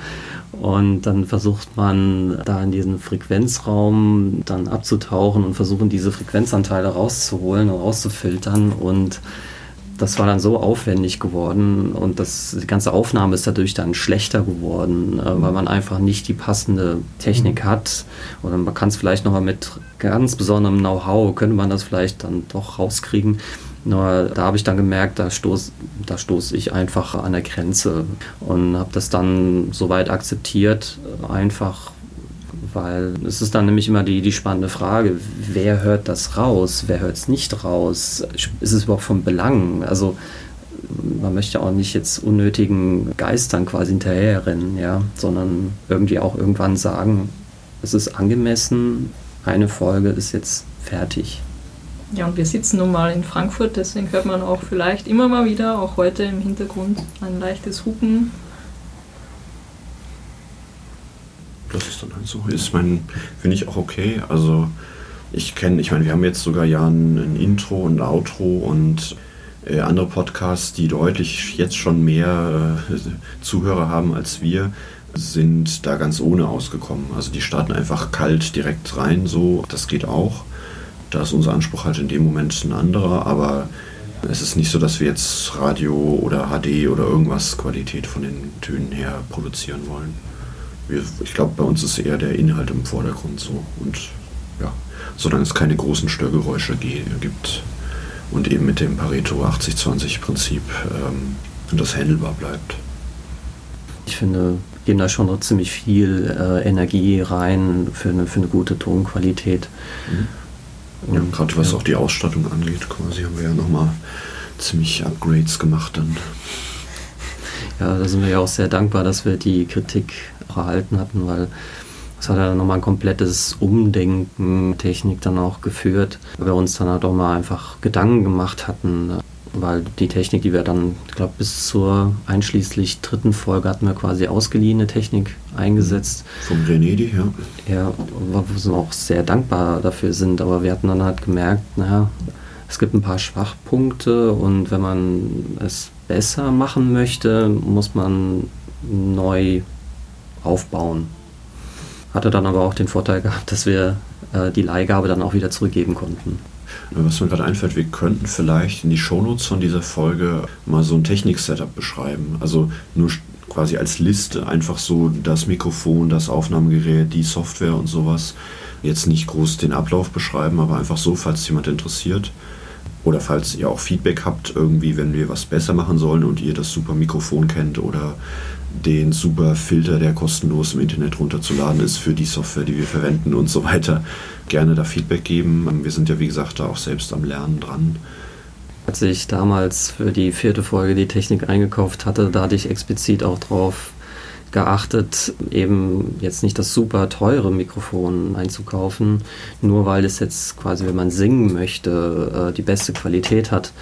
Und 0.53 1.03
dann 1.03 1.27
versucht 1.27 1.77
man 1.77 2.41
da 2.45 2.63
in 2.63 2.73
diesen 2.73 2.99
Frequenzraum 2.99 4.43
dann 4.45 4.67
abzutauchen 4.67 5.45
und 5.45 5.55
versuchen, 5.55 5.89
diese 5.89 6.11
Frequenzanteile 6.11 6.89
rauszuholen 6.89 7.71
und 7.71 7.81
rauszufiltern. 7.81 8.73
Und 8.73 9.21
das 9.99 10.19
war 10.19 10.27
dann 10.27 10.41
so 10.41 10.59
aufwendig 10.59 11.19
geworden 11.19 11.93
und 11.93 12.21
das, 12.21 12.57
die 12.59 12.67
ganze 12.67 12.93
Aufnahme 12.93 13.35
ist 13.35 13.47
dadurch 13.47 13.75
dann 13.75 13.95
schlechter 13.95 14.43
geworden, 14.43 15.19
äh, 15.19 15.43
weil 15.43 15.53
man 15.53 15.69
einfach 15.69 15.99
nicht 15.99 16.29
die 16.29 16.35
passende 16.35 16.99
Technik 17.19 17.65
mhm. 17.65 17.69
hat. 17.69 18.05
Oder 18.43 18.57
man 18.57 18.75
kann 18.75 18.89
es 18.89 18.97
vielleicht 18.97 19.25
nochmal 19.25 19.41
mit 19.41 19.73
ganz 19.99 20.37
besonderem 20.37 20.79
Know-how, 20.79 21.35
könnte 21.35 21.57
man 21.57 21.69
das 21.69 21.83
vielleicht 21.83 22.25
dann 22.25 22.45
doch 22.49 22.79
rauskriegen. 22.79 23.41
Nur 23.89 24.31
da 24.35 24.43
habe 24.43 24.59
ich 24.59 24.65
dann 24.65 24.77
gemerkt, 24.77 25.19
da 25.19 25.31
stoße 25.31 25.73
da 26.05 26.19
stoß 26.19 26.53
ich 26.53 26.75
einfach 26.75 27.15
an 27.15 27.33
der 27.33 27.41
Grenze 27.41 28.05
und 28.39 28.77
habe 28.77 28.91
das 28.93 29.09
dann 29.09 29.73
soweit 29.73 30.11
akzeptiert, 30.11 30.99
einfach 31.27 31.93
weil 32.75 33.15
es 33.27 33.41
ist 33.41 33.55
dann 33.55 33.65
nämlich 33.65 33.89
immer 33.89 34.03
die, 34.03 34.21
die 34.21 34.33
spannende 34.33 34.69
Frage, 34.69 35.19
wer 35.53 35.83
hört 35.83 36.07
das 36.07 36.37
raus, 36.37 36.85
wer 36.87 37.01
hört 37.01 37.17
es 37.17 37.29
nicht 37.29 37.65
raus, 37.65 38.27
ist 38.61 38.73
es 38.73 38.85
überhaupt 38.85 39.05
von 39.05 39.25
Belang? 39.25 39.83
Also 39.83 40.19
man 41.23 41.33
möchte 41.33 41.63
auch 41.63 41.71
nicht 41.71 41.95
jetzt 41.95 42.19
unnötigen 42.19 43.17
Geistern 43.17 43.65
quasi 43.65 43.93
hinterherrennen, 43.93 44.77
ja, 44.77 45.01
sondern 45.15 45.73
irgendwie 45.89 46.19
auch 46.19 46.37
irgendwann 46.37 46.77
sagen, 46.77 47.31
es 47.83 47.95
ist 47.95 48.09
angemessen, 48.09 49.15
eine 49.47 49.69
Folge 49.69 50.11
ist 50.11 50.33
jetzt 50.33 50.67
fertig. 50.85 51.41
Ja, 52.13 52.27
und 52.27 52.37
wir 52.37 52.47
sitzen 52.47 52.79
nun 52.79 52.91
mal 52.91 53.13
in 53.13 53.23
Frankfurt, 53.23 53.77
deswegen 53.77 54.11
hört 54.13 54.25
man 54.25 54.41
auch 54.41 54.63
vielleicht 54.63 55.07
immer 55.07 55.29
mal 55.29 55.45
wieder, 55.45 55.79
auch 55.79 55.99
heute 55.99 56.23
im 56.23 56.41
Hintergrund, 56.41 57.03
ein 57.21 57.39
leichtes 57.39 57.85
Hupen. 57.85 58.31
Das 61.71 61.87
ist 61.87 62.03
dann 62.03 62.15
halt 62.15 62.27
so. 62.27 62.43
Ist 62.49 62.69
finde 62.69 63.55
ich 63.55 63.69
auch 63.69 63.77
okay. 63.77 64.23
Also 64.29 64.69
ich 65.33 65.55
kenne, 65.55 65.81
ich 65.83 65.91
meine, 65.93 66.07
wir 66.07 66.13
haben 66.13 66.25
jetzt 66.25 66.43
sogar 66.43 66.65
ja 66.65 66.87
ein, 66.87 67.19
ein 67.19 67.37
Intro 67.37 67.83
und 67.83 68.01
ein 68.01 68.03
Outro 68.03 68.59
und 68.59 69.17
äh, 69.67 69.81
andere 69.81 70.07
Podcasts, 70.07 70.73
die 70.73 70.89
deutlich 70.89 71.59
jetzt 71.59 71.77
schon 71.77 72.05
mehr 72.05 72.79
äh, 72.89 73.45
Zuhörer 73.45 73.91
haben 73.91 74.15
als 74.15 74.41
wir, 74.41 74.73
sind 75.15 75.85
da 75.85 75.97
ganz 75.97 76.21
ohne 76.21 76.49
ausgekommen. 76.49 77.07
Also 77.15 77.31
die 77.31 77.43
starten 77.43 77.73
einfach 77.73 78.13
kalt 78.13 78.57
direkt 78.57 78.97
rein, 78.97 79.27
so, 79.27 79.65
das 79.69 79.89
geht 79.89 80.07
auch. 80.07 80.45
Da 81.11 81.23
ist 81.23 81.33
unser 81.33 81.53
Anspruch 81.53 81.85
halt 81.85 81.99
in 81.99 82.09
dem 82.09 82.25
Moment 82.25 82.65
ein 82.65 82.73
anderer, 82.73 83.27
aber 83.27 83.69
es 84.29 84.43
ist 84.43 84.57
nicht 84.57 84.71
so, 84.71 84.79
dass 84.79 85.01
wir 85.01 85.07
jetzt 85.07 85.57
Radio 85.57 85.95
oder 85.95 86.49
HD 86.49 86.89
oder 86.89 87.05
irgendwas 87.05 87.57
Qualität 87.57 88.07
von 88.07 88.23
den 88.23 88.53
Tönen 88.61 88.93
her 88.93 89.21
produzieren 89.31 89.81
wollen. 89.89 90.15
Wir, 90.89 91.03
ich 91.23 91.35
glaube, 91.35 91.53
bei 91.57 91.65
uns 91.65 91.83
ist 91.83 91.99
eher 91.99 92.19
der 92.19 92.35
Inhalt 92.35 92.71
im 92.71 92.85
Vordergrund 92.85 93.41
so. 93.41 93.63
Und 93.81 93.97
ja, 94.61 94.73
solange 95.17 95.43
es 95.43 95.55
keine 95.55 95.77
großen 95.77 96.09
Störgeräusche 96.09 96.77
gibt 96.77 97.63
und 98.31 98.51
eben 98.51 98.67
mit 98.67 98.81
dem 98.81 98.97
Pareto 98.97 99.45
80-20-Prinzip 99.45 100.63
ähm, 100.91 101.37
das 101.73 101.97
handelbar 101.97 102.33
bleibt. 102.33 102.75
Ich 104.07 104.17
finde, 104.17 104.57
geben 104.85 104.99
da 104.99 105.09
schon 105.09 105.41
ziemlich 105.43 105.71
viel 105.71 106.35
äh, 106.39 106.67
Energie 106.67 107.21
rein 107.21 107.89
für 107.93 108.09
eine, 108.09 108.27
für 108.27 108.41
eine 108.41 108.49
gute 108.49 108.79
Tonqualität. 108.79 109.69
Mhm. 110.11 110.29
Ja, 111.13 111.21
gerade 111.31 111.57
was 111.57 111.73
ja. 111.73 111.79
auch 111.79 111.83
die 111.83 111.95
Ausstattung 111.95 112.51
angeht, 112.51 112.89
quasi 112.89 113.23
haben 113.23 113.37
wir 113.37 113.45
ja 113.45 113.55
nochmal 113.55 113.89
ziemlich 114.59 115.05
Upgrades 115.05 115.59
gemacht 115.59 115.97
dann. 115.97 116.17
Ja, 117.81 117.97
da 117.97 118.09
sind 118.09 118.23
wir 118.23 118.29
ja 118.29 118.39
auch 118.41 118.49
sehr 118.49 118.69
dankbar, 118.69 119.05
dass 119.05 119.25
wir 119.25 119.37
die 119.37 119.67
Kritik 119.67 120.13
erhalten 120.49 120.99
hatten, 120.99 121.27
weil 121.27 121.49
das 122.17 122.29
hat 122.29 122.37
ja 122.37 122.55
nochmal 122.55 122.79
ein 122.79 122.83
komplettes 122.83 123.57
Umdenken 123.61 124.77
Technik 124.79 125.21
dann 125.21 125.39
auch 125.39 125.61
geführt, 125.61 126.19
weil 126.37 126.49
wir 126.49 126.55
uns 126.55 126.77
dann 126.77 126.89
halt 126.89 127.05
auch 127.05 127.13
mal 127.13 127.37
einfach 127.37 127.81
Gedanken 127.81 128.25
gemacht 128.25 128.67
hatten, 128.67 129.13
weil 129.61 129.85
die 129.99 130.09
Technik, 130.09 130.43
die 130.43 130.53
wir 130.53 130.63
dann, 130.63 130.97
ich 131.07 131.15
glaube, 131.15 131.35
bis 131.39 131.67
zur 131.67 132.15
einschließlich 132.27 133.01
dritten 133.01 133.33
Folge 133.33 133.69
hatten 133.69 133.87
wir 133.87 133.95
quasi 133.95 134.27
ausgeliehene 134.27 134.87
Technik 134.87 135.37
eingesetzt. 135.57 136.25
Vom 136.47 136.65
Grenedi, 136.65 137.13
ja. 137.17 137.75
Ja, 137.75 137.93
wo 137.97 138.45
wir 138.47 138.73
auch 138.75 138.93
sehr 138.93 139.23
dankbar 139.23 139.81
dafür 139.81 140.13
sind, 140.13 140.41
aber 140.41 140.63
wir 140.63 140.73
hatten 140.73 140.89
dann 140.89 141.03
halt 141.03 141.23
gemerkt, 141.23 141.77
naja, 141.77 142.11
es 142.69 142.79
gibt 142.79 142.95
ein 142.95 143.03
paar 143.03 143.19
Schwachpunkte 143.19 144.33
und 144.33 144.71
wenn 144.71 144.81
man 144.81 145.57
es 145.61 145.91
besser 146.07 146.51
machen 146.51 146.93
möchte, 146.93 147.49
muss 147.49 147.95
man 147.95 148.49
neu 148.83 149.63
aufbauen. 150.45 151.07
Hatte 152.15 152.31
dann 152.31 152.47
aber 152.47 152.61
auch 152.61 152.75
den 152.75 152.89
Vorteil 152.89 153.21
gehabt, 153.21 153.53
dass 153.53 153.67
wir 153.67 153.97
äh, 154.33 154.51
die 154.51 154.63
Leihgabe 154.63 155.09
dann 155.09 155.23
auch 155.23 155.35
wieder 155.35 155.51
zurückgeben 155.51 155.95
konnten. 155.95 156.39
Was 156.91 157.21
mir 157.21 157.29
gerade 157.29 157.45
einfällt, 157.45 157.77
wir 157.77 157.85
könnten 157.85 158.27
vielleicht 158.27 158.85
in 158.85 158.91
die 158.91 158.99
Shownotes 158.99 159.47
von 159.47 159.61
dieser 159.61 159.83
Folge 159.83 160.45
mal 160.67 160.83
so 160.83 160.95
ein 160.95 161.05
Technik-Setup 161.05 161.75
beschreiben. 161.75 162.37
Also 162.41 162.71
nur 162.95 163.11
quasi 163.49 163.77
als 163.77 163.99
Liste 163.99 164.47
einfach 164.47 164.79
so 164.79 165.11
das 165.23 165.47
Mikrofon, 165.47 166.09
das 166.09 166.29
Aufnahmegerät, 166.29 167.13
die 167.13 167.23
Software 167.23 167.75
und 167.75 167.87
sowas. 167.87 168.35
Jetzt 168.83 169.07
nicht 169.07 169.27
groß 169.27 169.57
den 169.57 169.73
Ablauf 169.73 170.11
beschreiben, 170.11 170.61
aber 170.61 170.79
einfach 170.79 170.99
so, 170.99 171.17
falls 171.17 171.49
jemand 171.49 171.67
interessiert. 171.67 172.33
Oder 173.05 173.21
falls 173.21 173.55
ihr 173.55 173.69
auch 173.69 173.81
Feedback 173.81 174.25
habt, 174.25 174.55
irgendwie, 174.55 174.97
wenn 174.97 175.13
wir 175.13 175.29
was 175.29 175.47
besser 175.47 175.73
machen 175.73 175.99
sollen 175.99 176.25
und 176.25 176.41
ihr 176.41 176.55
das 176.55 176.71
super 176.71 176.95
Mikrofon 176.95 177.49
kennt 177.49 177.79
oder 177.79 178.15
den 178.85 179.13
super 179.13 179.55
Filter, 179.55 179.99
der 179.99 180.13
kostenlos 180.13 180.75
im 180.75 180.81
Internet 180.81 181.19
runterzuladen 181.19 181.81
ist 181.81 181.97
für 181.97 182.15
die 182.15 182.25
Software, 182.25 182.65
die 182.65 182.77
wir 182.77 182.87
verwenden 182.87 183.35
und 183.35 183.49
so 183.49 183.65
weiter, 183.65 184.05
gerne 184.49 184.75
da 184.75 184.85
Feedback 184.85 185.25
geben. 185.25 185.83
Wir 185.83 185.91
sind 185.91 186.09
ja, 186.09 186.19
wie 186.19 186.27
gesagt, 186.27 186.61
da 186.61 186.67
auch 186.67 186.77
selbst 186.77 187.13
am 187.13 187.25
Lernen 187.25 187.61
dran. 187.61 187.97
Als 188.87 189.03
ich 189.03 189.27
damals 189.27 189.91
für 189.91 190.13
die 190.13 190.33
vierte 190.33 190.63
Folge 190.63 190.95
die 190.95 191.09
Technik 191.09 191.49
eingekauft 191.49 192.07
hatte, 192.07 192.31
da 192.31 192.43
hatte 192.43 192.55
ich 192.55 192.71
explizit 192.71 193.23
auch 193.23 193.39
drauf 193.39 193.91
geachtet, 194.51 195.35
eben 195.51 196.17
jetzt 196.21 196.43
nicht 196.43 196.59
das 196.59 196.73
super 196.73 197.09
teure 197.11 197.53
Mikrofon 197.53 198.35
einzukaufen, 198.35 199.23
nur 199.61 199.85
weil 199.85 200.05
es 200.05 200.21
jetzt 200.21 200.57
quasi, 200.57 200.87
wenn 200.87 200.97
man 200.97 201.11
singen 201.11 201.53
möchte, 201.53 202.49
äh, 202.51 202.55
die 202.55 202.63
beste 202.63 202.93
Qualität 202.95 203.51
hat. 203.53 203.73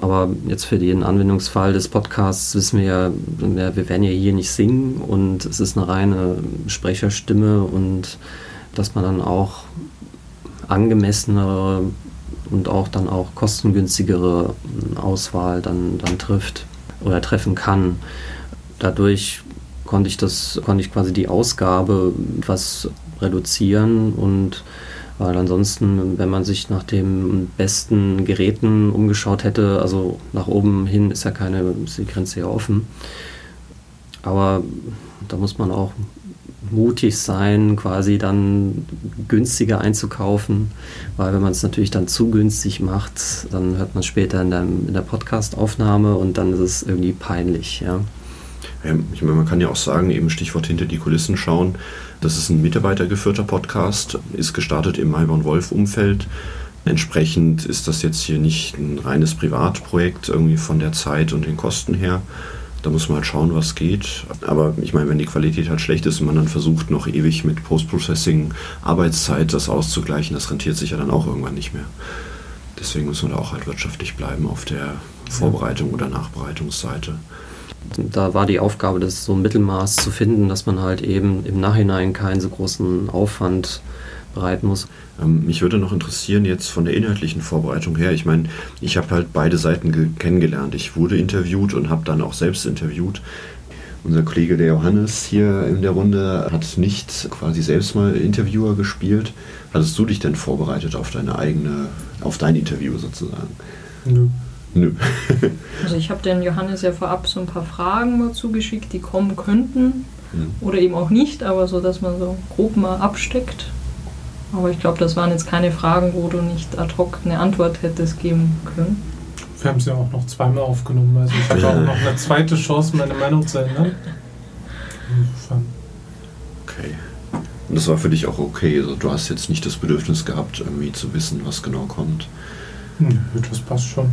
Aber 0.00 0.28
jetzt 0.48 0.64
für 0.64 0.78
den 0.78 1.02
Anwendungsfall 1.02 1.72
des 1.72 1.88
Podcasts 1.88 2.54
wissen 2.54 2.80
wir 2.80 2.86
ja, 2.86 3.10
wir 3.38 3.88
werden 3.88 4.02
ja 4.02 4.10
hier 4.10 4.32
nicht 4.32 4.50
singen 4.50 4.96
und 4.96 5.44
es 5.44 5.60
ist 5.60 5.76
eine 5.76 5.86
reine 5.86 6.38
Sprecherstimme 6.66 7.62
und 7.62 8.18
dass 8.74 8.94
man 8.94 9.04
dann 9.04 9.20
auch 9.20 9.64
angemessenere 10.68 11.82
und 12.50 12.68
auch 12.68 12.88
dann 12.88 13.08
auch 13.08 13.34
kostengünstigere 13.34 14.54
Auswahl 14.96 15.62
dann, 15.62 15.98
dann 15.98 16.18
trifft 16.18 16.66
oder 17.00 17.20
treffen 17.20 17.54
kann. 17.54 17.96
Dadurch 18.78 19.42
konnte 19.84 20.08
ich 20.08 20.16
das, 20.16 20.60
konnte 20.64 20.82
ich 20.82 20.92
quasi 20.92 21.12
die 21.12 21.28
Ausgabe 21.28 22.12
etwas 22.38 22.88
reduzieren 23.20 24.12
und 24.12 24.64
weil 25.18 25.36
ansonsten, 25.36 26.18
wenn 26.18 26.28
man 26.28 26.44
sich 26.44 26.70
nach 26.70 26.82
den 26.82 27.48
besten 27.56 28.24
Geräten 28.24 28.90
umgeschaut 28.90 29.44
hätte, 29.44 29.80
also 29.80 30.18
nach 30.32 30.48
oben 30.48 30.86
hin 30.86 31.10
ist 31.10 31.24
ja 31.24 31.30
keine, 31.30 31.74
ist 31.84 31.98
die 31.98 32.06
Grenze 32.06 32.40
ja 32.40 32.46
offen. 32.46 32.86
Aber 34.22 34.62
da 35.28 35.36
muss 35.36 35.58
man 35.58 35.70
auch 35.70 35.92
mutig 36.70 37.18
sein, 37.18 37.76
quasi 37.76 38.18
dann 38.18 38.86
günstiger 39.28 39.80
einzukaufen, 39.80 40.70
weil 41.16 41.32
wenn 41.32 41.42
man 41.42 41.52
es 41.52 41.62
natürlich 41.62 41.90
dann 41.90 42.08
zu 42.08 42.30
günstig 42.30 42.80
macht, 42.80 43.20
dann 43.52 43.76
hört 43.76 43.94
man 43.94 44.02
später 44.02 44.42
in 44.42 44.50
der, 44.50 44.62
in 44.62 44.94
der 44.94 45.02
Podcast-Aufnahme 45.02 46.16
und 46.16 46.38
dann 46.38 46.52
ist 46.52 46.60
es 46.60 46.82
irgendwie 46.82 47.12
peinlich. 47.12 47.80
Ja. 47.80 48.00
Ich 49.12 49.22
meine, 49.22 49.36
man 49.36 49.46
kann 49.46 49.60
ja 49.60 49.68
auch 49.68 49.76
sagen, 49.76 50.10
eben 50.10 50.28
Stichwort 50.28 50.66
hinter 50.66 50.84
die 50.84 50.98
Kulissen 50.98 51.38
schauen. 51.38 51.76
Das 52.20 52.36
ist 52.36 52.50
ein 52.50 52.60
mitarbeitergeführter 52.60 53.42
Podcast, 53.42 54.18
ist 54.34 54.52
gestartet 54.52 54.98
im 54.98 55.10
Maiborn-Wolf-Umfeld. 55.10 56.26
Entsprechend 56.84 57.64
ist 57.64 57.88
das 57.88 58.02
jetzt 58.02 58.20
hier 58.20 58.38
nicht 58.38 58.76
ein 58.76 58.98
reines 58.98 59.34
Privatprojekt 59.34 60.28
irgendwie 60.28 60.58
von 60.58 60.80
der 60.80 60.92
Zeit 60.92 61.32
und 61.32 61.46
den 61.46 61.56
Kosten 61.56 61.94
her. 61.94 62.20
Da 62.82 62.90
muss 62.90 63.08
man 63.08 63.16
halt 63.16 63.26
schauen, 63.26 63.54
was 63.54 63.74
geht. 63.74 64.24
Aber 64.46 64.74
ich 64.82 64.92
meine, 64.92 65.08
wenn 65.08 65.16
die 65.16 65.24
Qualität 65.24 65.70
halt 65.70 65.80
schlecht 65.80 66.04
ist 66.04 66.20
und 66.20 66.26
man 66.26 66.36
dann 66.36 66.48
versucht, 66.48 66.90
noch 66.90 67.06
ewig 67.06 67.42
mit 67.42 67.64
Post-Processing 67.64 68.52
Arbeitszeit 68.82 69.54
das 69.54 69.70
auszugleichen, 69.70 70.34
das 70.34 70.50
rentiert 70.50 70.76
sich 70.76 70.90
ja 70.90 70.98
dann 70.98 71.10
auch 71.10 71.26
irgendwann 71.26 71.54
nicht 71.54 71.72
mehr. 71.72 71.86
Deswegen 72.78 73.06
muss 73.06 73.22
man 73.22 73.32
da 73.32 73.38
auch 73.38 73.54
halt 73.54 73.66
wirtschaftlich 73.66 74.14
bleiben 74.16 74.46
auf 74.46 74.66
der 74.66 74.96
Vorbereitung 75.30 75.94
oder 75.94 76.08
Nachbereitungsseite 76.10 77.14
da 77.96 78.34
war 78.34 78.46
die 78.46 78.60
Aufgabe, 78.60 79.00
das 79.00 79.24
so 79.24 79.34
ein 79.34 79.42
Mittelmaß 79.42 79.96
zu 79.96 80.10
finden, 80.10 80.48
dass 80.48 80.66
man 80.66 80.80
halt 80.80 81.02
eben 81.02 81.44
im 81.44 81.60
Nachhinein 81.60 82.12
keinen 82.12 82.40
so 82.40 82.48
großen 82.48 83.08
Aufwand 83.10 83.80
bereiten 84.34 84.66
muss. 84.66 84.88
Ähm, 85.22 85.46
mich 85.46 85.62
würde 85.62 85.78
noch 85.78 85.92
interessieren, 85.92 86.44
jetzt 86.44 86.68
von 86.68 86.84
der 86.84 86.94
inhaltlichen 86.94 87.40
Vorbereitung 87.40 87.96
her. 87.96 88.12
Ich 88.12 88.24
meine, 88.24 88.44
ich 88.80 88.96
habe 88.96 89.10
halt 89.10 89.32
beide 89.32 89.58
Seiten 89.58 90.16
kennengelernt. 90.18 90.74
Ich 90.74 90.96
wurde 90.96 91.16
interviewt 91.16 91.74
und 91.74 91.88
habe 91.88 92.04
dann 92.04 92.20
auch 92.20 92.32
selbst 92.32 92.66
interviewt. 92.66 93.22
Unser 94.02 94.22
Kollege 94.22 94.58
der 94.58 94.66
Johannes 94.66 95.24
hier 95.24 95.66
in 95.66 95.80
der 95.80 95.92
Runde 95.92 96.48
hat 96.52 96.76
nicht 96.76 97.28
quasi 97.30 97.62
selbst 97.62 97.94
mal 97.94 98.14
Interviewer 98.14 98.76
gespielt. 98.76 99.32
Hattest 99.72 99.98
du 99.98 100.04
dich 100.04 100.18
denn 100.18 100.34
vorbereitet 100.34 100.94
auf 100.94 101.10
deine 101.10 101.38
eigene, 101.38 101.86
auf 102.20 102.36
dein 102.36 102.54
Interview 102.54 102.98
sozusagen? 102.98 103.56
Nö. 104.04 104.28
Nö. 104.74 104.92
also 105.82 105.96
ich 105.96 106.10
habe 106.10 106.22
den 106.22 106.42
Johannes 106.42 106.82
ja 106.82 106.92
vorab 106.92 107.26
so 107.28 107.40
ein 107.40 107.46
paar 107.46 107.64
Fragen 107.64 108.18
mal 108.18 108.32
zugeschickt, 108.32 108.92
die 108.92 108.98
kommen 108.98 109.36
könnten 109.36 110.04
mhm. 110.32 110.50
oder 110.60 110.78
eben 110.78 110.94
auch 110.94 111.10
nicht, 111.10 111.42
aber 111.42 111.68
so, 111.68 111.80
dass 111.80 112.00
man 112.00 112.18
so 112.18 112.36
grob 112.54 112.76
mal 112.76 112.96
absteckt. 112.96 113.70
Aber 114.52 114.70
ich 114.70 114.78
glaube, 114.78 114.98
das 114.98 115.16
waren 115.16 115.30
jetzt 115.30 115.46
keine 115.46 115.72
Fragen, 115.72 116.12
wo 116.14 116.28
du 116.28 116.40
nicht 116.40 116.78
ad 116.78 116.94
hoc 116.96 117.18
eine 117.24 117.38
Antwort 117.40 117.82
hättest 117.82 118.20
geben 118.20 118.56
können. 118.76 119.02
Wir 119.60 119.70
haben 119.70 119.78
es 119.78 119.86
ja 119.86 119.94
auch 119.94 120.10
noch 120.12 120.26
zweimal 120.26 120.64
aufgenommen, 120.64 121.16
also 121.16 121.32
ich 121.34 121.64
habe 121.64 121.66
auch 121.68 121.86
noch 121.86 121.96
eine 121.96 122.16
zweite 122.16 122.54
Chance, 122.54 122.96
meine 122.96 123.14
Meinung 123.14 123.46
zu 123.46 123.58
ändern. 123.58 123.92
Okay. 126.66 126.94
Und 127.68 127.76
das 127.76 127.88
war 127.88 127.96
für 127.96 128.10
dich 128.10 128.26
auch 128.26 128.38
okay, 128.38 128.78
also 128.80 128.94
du 128.94 129.10
hast 129.10 129.28
jetzt 129.30 129.48
nicht 129.48 129.64
das 129.64 129.76
Bedürfnis 129.76 130.24
gehabt, 130.24 130.60
irgendwie 130.60 130.92
zu 130.92 131.14
wissen, 131.14 131.40
was 131.44 131.62
genau 131.62 131.86
kommt. 131.86 132.28
Nö, 132.98 133.16
das 133.48 133.60
passt 133.60 133.88
schon. 133.88 134.10